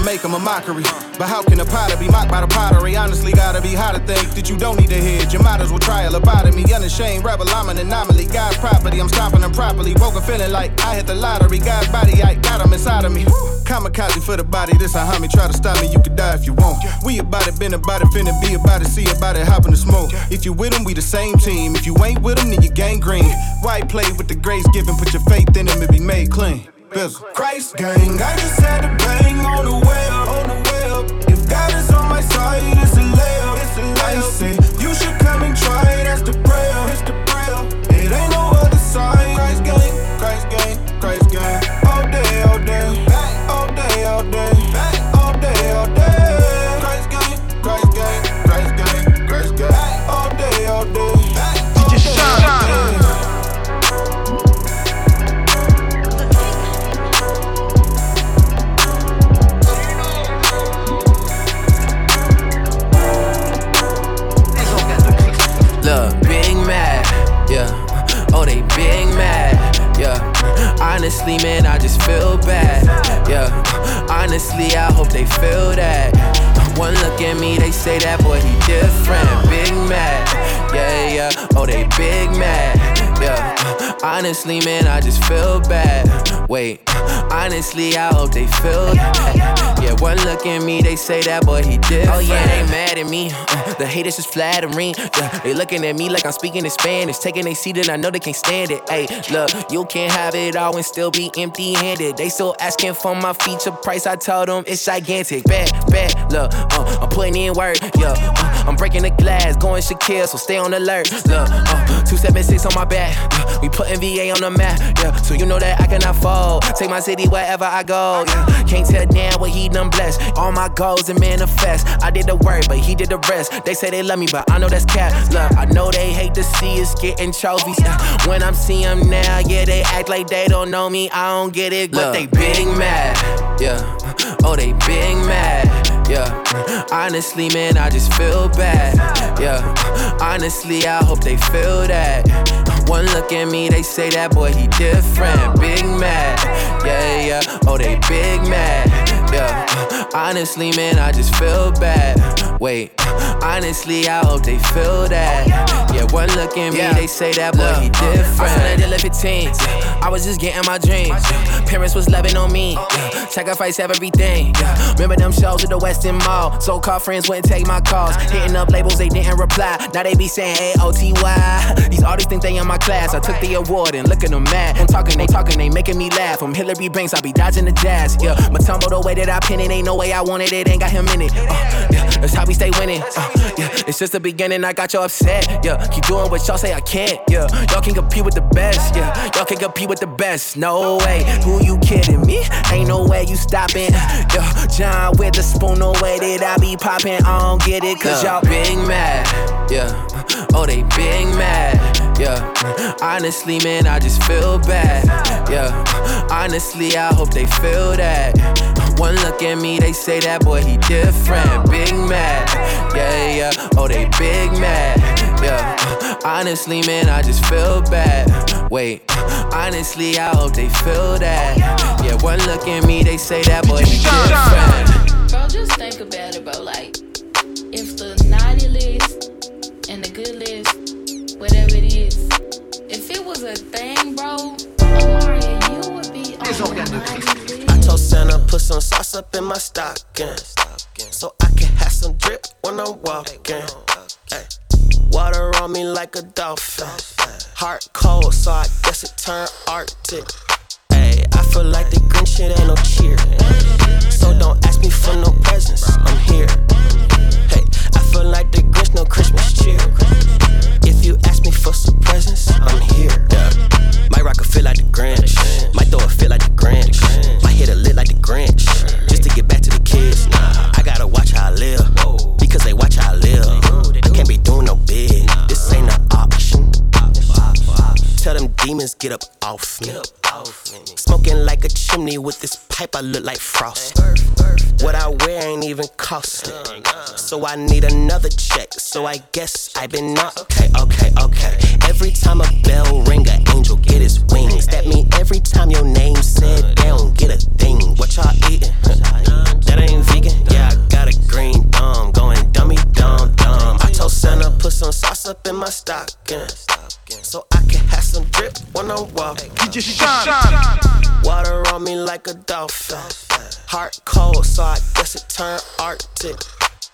Make 0.08 0.22
them 0.22 0.32
a 0.32 0.38
mockery. 0.38 0.84
But 1.20 1.28
how 1.28 1.42
can 1.42 1.60
a 1.60 1.66
potter 1.66 1.96
be 1.98 2.08
mocked 2.08 2.30
by 2.30 2.40
the 2.40 2.46
pottery? 2.46 2.96
Honestly, 2.96 3.30
gotta 3.32 3.60
be 3.60 3.74
hard 3.74 3.94
to 3.94 4.02
think 4.08 4.32
that 4.36 4.48
you 4.48 4.56
don't 4.56 4.80
need 4.80 4.90
a 4.90 4.96
head. 4.96 5.30
Your 5.30 5.46
as 5.46 5.68
well 5.68 5.78
try 5.78 6.04
a 6.04 6.10
lobotomy. 6.10 6.64
Unashamed, 6.74 7.24
rebel, 7.24 7.46
I'm 7.50 7.68
an 7.68 7.76
anomaly. 7.76 8.24
God's 8.24 8.56
property, 8.56 9.00
I'm 9.00 9.10
stopping 9.10 9.42
them 9.42 9.52
properly. 9.52 9.92
Woke 10.00 10.16
up 10.16 10.24
feeling 10.24 10.50
like 10.50 10.72
I 10.80 10.94
hit 10.94 11.06
the 11.06 11.14
lottery. 11.14 11.58
God's 11.58 11.88
body, 11.88 12.22
I 12.22 12.36
got 12.36 12.64
him 12.64 12.72
inside 12.72 13.04
of 13.04 13.12
me. 13.12 13.24
Kamikaze 13.68 14.24
for 14.24 14.38
the 14.38 14.44
body, 14.44 14.78
this 14.78 14.94
a 14.94 15.04
homie. 15.04 15.28
Try 15.28 15.46
to 15.46 15.52
stop 15.52 15.78
me, 15.82 15.92
you 15.92 16.00
could 16.00 16.16
die 16.16 16.34
if 16.34 16.46
you 16.46 16.54
want. 16.54 16.82
We 17.04 17.18
about 17.18 17.46
it, 17.46 17.58
been 17.58 17.74
about 17.74 18.00
it, 18.00 18.08
finna 18.08 18.32
be 18.40 18.54
about 18.54 18.80
it, 18.80 18.86
see 18.86 19.04
about 19.14 19.36
it, 19.36 19.46
hop 19.46 19.66
in 19.66 19.72
the 19.72 19.76
smoke. 19.76 20.10
If 20.30 20.46
you 20.46 20.54
with 20.54 20.72
them, 20.72 20.84
we 20.84 20.94
the 20.94 21.02
same 21.02 21.36
team. 21.36 21.76
If 21.76 21.84
you 21.84 21.94
ain't 22.02 22.22
with 22.22 22.38
them, 22.38 22.48
then 22.48 22.62
you 22.62 22.70
gang 22.70 22.98
green. 22.98 23.30
Why 23.60 23.82
play 23.82 24.10
with 24.16 24.28
the 24.28 24.36
grace 24.36 24.66
given? 24.72 24.96
Put 24.96 25.12
your 25.12 25.22
faith 25.24 25.54
in 25.54 25.66
them 25.66 25.82
and 25.82 25.92
be 25.92 26.00
made 26.00 26.30
clean. 26.30 26.66
Bizzle. 26.90 27.32
Christ 27.34 27.76
gang, 27.76 28.20
I 28.20 28.36
just 28.36 28.60
had 28.60 28.80
to 28.82 29.04
bang 29.04 29.38
on 29.40 29.64
the 29.66 29.86
web, 29.86 30.17
Honestly, 84.28 84.60
man, 84.60 84.86
I 84.86 85.00
just 85.00 85.24
feel 85.24 85.58
bad. 85.60 86.50
Wait, 86.50 86.82
honestly, 87.32 87.96
I 87.96 88.12
hope 88.12 88.30
they 88.30 88.46
feel 88.46 88.92
that. 88.94 89.78
Yeah, 89.82 89.94
one 90.02 90.18
look 90.18 90.44
at 90.44 90.62
me, 90.62 90.82
they 90.82 90.96
say 90.96 91.22
that 91.22 91.46
boy, 91.46 91.62
he 91.62 91.78
different. 91.78 92.10
Oh, 92.10 92.18
yeah, 92.18 92.46
they 92.46 92.70
mad 92.70 92.98
at 92.98 93.08
me. 93.08 93.30
Uh, 93.32 93.72
the 93.74 93.86
haters 93.86 94.16
just 94.16 94.30
flattering. 94.30 94.94
Yeah, 94.98 95.38
they 95.38 95.54
looking 95.54 95.82
at 95.86 95.96
me 95.96 96.10
like 96.10 96.26
I'm 96.26 96.32
speaking 96.32 96.62
in 96.62 96.70
Spanish. 96.70 97.16
Taking 97.20 97.46
a 97.46 97.54
seat 97.54 97.78
and 97.78 97.88
I 97.88 97.96
know 97.96 98.10
they 98.10 98.18
can't 98.18 98.36
stand 98.36 98.70
it. 98.70 98.86
Hey, 98.90 99.06
look, 99.30 99.50
you 99.72 99.86
can't 99.86 100.12
have 100.12 100.34
it 100.34 100.56
all 100.56 100.76
and 100.76 100.84
still 100.84 101.10
be 101.10 101.30
empty 101.38 101.72
handed. 101.72 102.18
They 102.18 102.28
still 102.28 102.54
asking 102.60 102.94
for 102.94 103.14
my 103.14 103.32
feature 103.32 103.70
price. 103.70 104.06
I 104.06 104.16
told 104.16 104.48
them 104.48 104.62
it's 104.66 104.84
gigantic. 104.84 105.44
Bad, 105.44 105.72
bad, 105.88 106.30
look, 106.30 106.52
uh, 106.52 106.98
I'm 107.00 107.08
putting 107.08 107.34
in 107.34 107.54
work. 107.54 107.78
Yeah, 107.96 108.12
uh, 108.18 108.57
I'm 108.68 108.76
breaking 108.76 109.00
the 109.00 109.10
glass, 109.10 109.56
going 109.56 109.80
Shaquille, 109.80 110.28
so 110.28 110.36
stay 110.36 110.58
on 110.58 110.74
alert. 110.74 111.10
Look, 111.10 111.48
uh, 111.48 111.86
276 112.04 112.66
on 112.66 112.74
my 112.74 112.84
back. 112.84 113.16
Yeah, 113.32 113.60
we 113.62 113.70
putting 113.70 113.98
VA 113.98 114.30
on 114.30 114.42
the 114.42 114.50
map. 114.50 114.78
Yeah, 114.98 115.16
so 115.16 115.32
you 115.32 115.46
know 115.46 115.58
that 115.58 115.80
I 115.80 115.86
cannot 115.86 116.16
fold. 116.16 116.64
Take 116.76 116.90
my 116.90 117.00
city 117.00 117.26
wherever 117.28 117.64
I 117.64 117.82
go. 117.82 118.24
Yeah, 118.26 118.62
can't 118.64 118.86
tell 118.86 119.06
damn 119.06 119.40
what 119.40 119.48
he 119.48 119.70
done 119.70 119.88
blessed. 119.88 120.20
All 120.36 120.52
my 120.52 120.68
goals 120.68 121.08
and 121.08 121.18
manifest. 121.18 121.86
I 122.02 122.10
did 122.10 122.26
the 122.26 122.36
work, 122.36 122.68
but 122.68 122.76
he 122.76 122.94
did 122.94 123.08
the 123.08 123.16
rest. 123.30 123.64
They 123.64 123.72
say 123.72 123.88
they 123.88 124.02
love 124.02 124.18
me, 124.18 124.26
but 124.30 124.44
I 124.50 124.58
know 124.58 124.68
that's 124.68 124.84
cap. 124.84 125.14
Look, 125.32 125.56
I 125.56 125.64
know 125.64 125.90
they 125.90 126.12
hate 126.12 126.34
to 126.34 126.42
see 126.42 126.82
us 126.82 126.94
getting 127.00 127.32
trophies. 127.32 127.80
Yeah, 127.80 127.96
when 128.28 128.42
I'm 128.42 128.54
seeing 128.54 128.82
them 128.82 129.08
now, 129.08 129.38
yeah, 129.38 129.64
they 129.64 129.80
act 129.80 130.10
like 130.10 130.26
they 130.26 130.46
don't 130.46 130.70
know 130.70 130.90
me. 130.90 131.08
I 131.08 131.30
don't 131.30 131.54
get 131.54 131.72
it, 131.72 131.90
but 131.90 132.12
they 132.12 132.26
big 132.26 132.66
mad. 132.76 133.16
Yeah, 133.62 133.80
oh, 134.44 134.56
they 134.56 134.74
big 134.74 135.16
mad. 135.24 135.87
Yeah, 136.08 136.86
honestly, 136.90 137.50
man, 137.50 137.76
I 137.76 137.90
just 137.90 138.12
feel 138.14 138.48
bad. 138.48 138.96
Yeah, 139.38 139.60
honestly, 140.20 140.86
I 140.86 141.04
hope 141.04 141.20
they 141.20 141.36
feel 141.36 141.86
that. 141.86 142.26
One 142.88 143.04
look 143.06 143.30
at 143.32 143.44
me, 143.46 143.68
they 143.68 143.82
say 143.82 144.08
that 144.10 144.32
boy, 144.32 144.52
he 144.52 144.66
different. 144.68 145.60
Big 145.60 145.84
mad. 145.84 146.38
Yeah, 146.84 147.26
yeah, 147.26 147.58
oh, 147.66 147.76
they 147.76 147.96
big 148.08 148.40
mad. 148.48 148.88
Yeah, 149.30 150.08
honestly, 150.14 150.72
man, 150.72 150.98
I 150.98 151.12
just 151.12 151.34
feel 151.36 151.72
bad. 151.72 152.16
Wait, 152.60 152.92
honestly, 153.40 154.08
I 154.08 154.24
hope 154.26 154.42
they 154.42 154.58
feel 154.58 155.06
that. 155.08 155.46
Yeah, 155.94 156.04
one 156.12 156.28
look 156.30 156.56
at 156.56 156.72
me, 156.72 157.00
they 157.00 157.06
say 157.06 157.32
that 157.34 157.54
boy, 157.54 157.72
he 157.80 157.88
different. 157.88 158.40
I 158.40 158.76
started 158.76 158.92
at 158.92 159.00
15. 159.00 159.48
I 160.02 160.08
was 160.10 160.24
just 160.24 160.40
getting 160.40 160.66
my 160.66 160.78
dreams. 160.78 161.22
Parents 161.70 161.94
was 161.94 162.08
loving 162.08 162.36
on 162.36 162.52
me. 162.52 162.76
Sacrifice 163.30 163.78
everything. 163.78 164.52
Remember 164.94 165.14
them 165.14 165.30
shows 165.30 165.62
at 165.62 165.70
the 165.70 165.78
Westin 165.78 166.18
Mall. 166.24 166.60
So 166.60 166.80
called 166.80 167.02
friends 167.02 167.28
wouldn't 167.28 167.46
take 167.46 167.66
my 167.66 167.80
calls. 167.80 168.16
Hitting 168.16 168.56
up 168.56 168.70
labels, 168.70 168.98
they 168.98 169.08
didn't 169.08 169.38
reply. 169.38 169.76
Now 169.94 170.02
they 170.02 170.14
be 170.14 170.26
saying 170.26 170.56
A-O-T-Y. 170.80 171.74
These 171.90 172.02
artists 172.02 172.28
think 172.28 172.42
they 172.42 172.56
in 172.56 172.66
my 172.66 172.78
class. 172.78 173.14
I 173.14 173.20
took 173.20 173.40
the 173.40 173.54
award 173.54 173.94
and 173.94 174.08
look 174.08 174.24
at 174.24 174.30
them 174.30 174.44
mad. 174.44 174.78
I'm 174.78 174.86
talking, 174.88 175.16
they 175.16 175.26
talking, 175.26 175.58
they 175.58 175.68
making 175.68 175.96
me 175.96 176.10
laugh. 176.10 176.42
I'm 176.42 176.54
Hillary 176.54 176.88
Banks, 176.88 177.14
I 177.14 177.20
be 177.20 177.32
dodging 177.32 177.66
the 177.66 177.72
jazz. 177.72 178.16
Yeah, 178.20 178.34
my 178.50 178.58
tumble 178.58 178.88
the 178.88 179.00
way 179.00 179.14
that 179.14 179.28
I 179.28 179.38
pin 179.46 179.60
it. 179.60 179.70
Ain't 179.70 179.86
no 179.86 179.94
way 179.94 180.12
I 180.12 180.22
wanted 180.22 180.52
it, 180.52 180.68
ain't 180.68 180.80
got 180.80 180.90
him 180.90 181.06
in 181.08 181.22
it. 181.22 181.32
Uh, 181.36 181.88
yeah, 181.92 182.10
that's 182.18 182.34
how 182.34 182.47
we 182.48 182.54
stay 182.54 182.70
winning. 182.78 183.02
Uh, 183.02 183.30
yeah, 183.58 183.68
it's 183.86 183.98
just 183.98 184.12
the 184.12 184.20
beginning, 184.20 184.64
I 184.64 184.72
got 184.72 184.94
y'all 184.94 185.04
upset. 185.04 185.46
Yeah, 185.62 185.86
keep 185.88 186.04
doing 186.06 186.30
what 186.30 186.48
y'all 186.48 186.56
say 186.56 186.72
I 186.72 186.80
can't. 186.80 187.20
Yeah, 187.28 187.46
y'all 187.70 187.82
can 187.82 187.94
compete 187.94 188.24
with 188.24 188.34
the 188.34 188.40
best. 188.40 188.96
Yeah, 188.96 189.30
y'all 189.36 189.44
can 189.44 189.58
compete 189.58 189.88
with 189.88 190.00
the 190.00 190.06
best. 190.06 190.56
No 190.56 190.96
way, 190.96 191.24
who 191.44 191.62
you 191.62 191.78
kidding 191.78 192.22
me? 192.22 192.44
Ain't 192.72 192.88
no 192.88 193.04
way 193.04 193.24
you 193.28 193.36
stopping. 193.36 193.92
Yeah, 193.92 194.66
John 194.66 195.16
with 195.18 195.34
the 195.34 195.42
spoon, 195.42 195.78
no 195.78 195.92
way 196.00 196.18
that 196.18 196.42
I 196.42 196.56
be 196.56 196.76
popping. 196.76 197.22
I 197.22 197.38
don't 197.38 197.62
get 197.64 197.84
it, 197.84 198.00
cause 198.00 198.24
y'all 198.24 198.40
big 198.40 198.78
mad. 198.88 199.26
Yeah, 199.70 200.06
oh, 200.54 200.64
they 200.64 200.82
big 200.96 201.26
mad. 201.36 201.76
Yeah, 202.18 202.96
honestly, 203.02 203.58
man, 203.60 203.86
I 203.86 203.98
just 203.98 204.22
feel 204.24 204.58
bad. 204.60 205.04
Yeah, 205.50 205.84
honestly, 206.30 206.96
I 206.96 207.12
hope 207.12 207.30
they 207.30 207.44
feel 207.46 207.92
that. 207.96 208.77
One 208.98 209.14
look 209.14 209.42
at 209.44 209.58
me, 209.58 209.78
they 209.78 209.92
say 209.92 210.18
that 210.20 210.44
boy, 210.44 210.60
he 210.60 210.76
different. 210.76 211.70
Big 211.70 211.94
mad. 211.94 212.48
Yeah, 212.96 213.36
yeah, 213.36 213.68
oh, 213.76 213.86
they 213.86 214.06
big 214.18 214.50
mad. 214.58 214.98
Yeah, 215.40 216.18
honestly, 216.24 216.82
man, 216.82 217.08
I 217.08 217.22
just 217.22 217.44
feel 217.46 217.80
bad. 217.82 218.26
Wait, 218.72 219.02
honestly, 219.52 220.18
I 220.18 220.34
hope 220.34 220.54
they 220.54 220.68
feel 220.68 221.16
that. 221.18 221.56
Yeah, 222.04 222.20
one 222.22 222.40
look 222.40 222.66
at 222.66 222.84
me, 222.86 223.04
they 223.04 223.16
say 223.18 223.42
that 223.44 223.68
boy, 223.68 223.78
he 223.78 224.02
different. 224.02 225.30
Bro, 225.30 225.48
just 225.48 225.72
think 225.78 226.00
about 226.00 226.34
it, 226.34 226.44
bro. 226.44 226.60
Like, 226.60 226.96
if 227.72 227.96
the 227.96 228.16
naughty 228.28 228.68
list 228.68 229.30
and 229.88 230.04
the 230.04 230.10
good 230.10 230.34
list, 230.34 231.38
whatever 231.38 231.76
it 231.76 231.94
is, 231.94 232.16
if 232.90 233.10
it 233.12 233.24
was 233.24 233.44
a 233.44 233.54
thing, 233.54 234.16
bro, 234.16 234.56
Amaria, 234.78 235.86
you 235.86 235.92
would 235.94 236.12
be 236.12 236.34
on 236.34 236.44
the 236.74 236.98
list. 236.98 237.38
I 237.38 237.47
told 237.88 238.00
Santa 238.00 238.38
put 238.38 238.60
some 238.60 238.82
sauce 238.82 239.14
up 239.14 239.34
in 239.34 239.44
my 239.44 239.56
stocking, 239.56 240.36
so 241.10 241.34
I 241.40 241.46
can 241.56 241.74
have 241.76 241.90
some 241.90 242.12
drip 242.18 242.46
when 242.60 242.78
I'm 242.78 243.00
walking. 243.00 243.62
Water 245.10 245.50
on 245.56 245.72
me 245.72 245.84
like 245.84 246.14
a 246.14 246.22
dolphin. 246.22 246.86
Heart 247.54 247.88
cold, 247.94 248.34
so 248.34 248.50
I 248.50 248.66
guess 248.82 249.04
it 249.04 249.14
turned 249.16 249.50
Arctic. 249.66 250.24
Ay, 250.92 251.24
I 251.32 251.42
feel 251.44 251.64
like 251.64 251.88
the 251.88 252.00
Grinch 252.10 252.36
shit 252.36 252.52
ain't 252.58 252.68
no 252.68 252.76
cheer. 252.76 253.16
So 254.10 254.38
don't 254.38 254.62
ask 254.66 254.80
me 254.82 254.90
for 254.90 255.14
no 255.16 255.32
presents. 255.42 255.88
I'm 255.88 256.18
here. 256.18 257.07
Feel 258.12 258.24
like 258.24 258.50
the 258.52 258.62
Grinch 258.62 258.94
no 258.94 259.04
Christmas 259.04 259.52
cheer. 259.52 259.78
If 260.88 261.04
you 261.04 261.16
ask 261.24 261.44
me 261.44 261.50
for 261.50 261.72
some 261.72 261.98
presents, 262.00 262.50
I'm 262.50 262.80
here. 262.92 263.10
Yeah. 263.30 263.50
Might 264.10 264.24
rock 264.24 264.40
a 264.40 264.44
fit 264.44 264.64
like 264.64 264.76
the 264.78 264.84
Grinch. 264.84 265.34
Might 265.74 265.88
throw 265.88 266.04
a 266.04 266.08
fit 266.08 266.30
like 266.30 266.42
the 266.42 266.50
Grinch. 266.50 266.98
Might 267.42 267.54
hit 267.54 267.68
a 267.68 267.74
lit 267.74 267.96
like 267.96 268.08
the 268.08 268.14
Grinch. 268.14 268.64
Just 269.08 269.22
to 269.24 269.28
get 269.30 269.46
back 269.46 269.60
to 269.62 269.70
the 269.70 269.80
kids. 269.84 270.26
Nah, 270.28 270.72
I 270.76 270.82
gotta 270.82 271.06
watch 271.06 271.30
how 271.32 271.48
I 271.48 271.54
live. 271.54 271.84
Because 272.38 272.64
they 272.64 272.72
watch 272.72 272.96
how 272.96 273.12
I 273.12 273.16
live. 273.16 273.44
Can't 274.14 274.28
be 274.28 274.38
doing 274.38 274.64
no 274.66 274.74
bid. 274.74 275.28
This 275.48 275.72
ain't 275.72 275.92
an 275.92 276.00
option. 276.12 276.72
Tell 278.16 278.34
them 278.34 278.48
demons 278.64 278.94
get 278.94 279.12
up 279.12 279.22
off 279.42 279.80
me. 279.82 279.92
Smoking 280.96 281.44
like 281.44 281.64
a 281.64 281.68
chimney 281.68 282.18
with 282.18 282.40
this 282.40 282.56
pipe, 282.68 282.94
I 282.94 283.00
look 283.00 283.24
like 283.24 283.38
frost. 283.38 283.98
What 284.82 284.94
I 284.94 285.08
wear 285.08 285.42
ain't 285.42 285.64
even 285.64 285.86
costly. 285.96 286.52
So 287.16 287.46
I 287.46 287.56
need 287.56 287.84
another 287.84 288.28
check. 288.28 288.72
So 288.74 289.06
I 289.06 289.18
guess 289.32 289.70
I've 289.76 289.90
been 289.90 290.14
not 290.14 290.40
okay, 290.42 290.68
okay, 290.78 291.12
okay. 291.20 291.58
Every 291.88 292.10
time 292.10 292.40
a 292.40 292.48
bell 292.62 293.02
ring, 293.02 293.28
an 293.28 293.42
angel 293.54 293.76
get 293.76 294.00
his 294.00 294.24
wings. 294.26 294.66
That 294.66 294.86
mean 294.86 295.08
every 295.18 295.40
time 295.40 295.70
your 295.70 295.84
name 295.84 296.16
said, 296.16 296.76
they 296.76 296.88
don't 296.88 297.16
get 297.16 297.30
a 297.30 297.38
thing. 297.56 297.80
What 297.96 298.16
y'all 298.16 298.34
eating? 298.50 298.72
that 298.82 299.78
ain't 299.80 300.04
vegan? 300.04 300.36
Yeah, 300.50 300.70
I 300.70 300.88
got 300.88 301.08
a 301.08 301.18
green 301.26 301.62
thumb, 301.70 302.12
going 302.12 302.52
dummy 302.52 302.76
dumb 302.92 303.32
dumb. 303.34 303.78
I 303.80 303.90
told 303.92 304.12
Santa 304.12 304.50
put 304.50 304.72
some 304.72 304.92
sauce 304.92 305.26
up 305.26 305.46
in 305.46 305.56
my 305.56 305.70
stocking, 305.70 306.46
so 307.22 307.46
I 307.52 307.62
can 307.68 307.84
have 307.88 308.04
some 308.04 308.24
drip 308.26 308.58
when 308.72 308.90
I'm 308.90 309.12
walking. 309.14 309.50
You 309.62 309.70
just 309.70 309.88
shine. 309.88 310.27
Water 311.24 311.62
on 311.72 311.84
me 311.84 311.96
like 311.96 312.26
a 312.26 312.34
dolphin. 312.34 312.98
Heart 313.66 314.00
cold, 314.04 314.44
so 314.44 314.62
I 314.62 314.76
guess 314.94 315.14
it 315.14 315.24
turned 315.28 315.64
Arctic. 315.80 316.36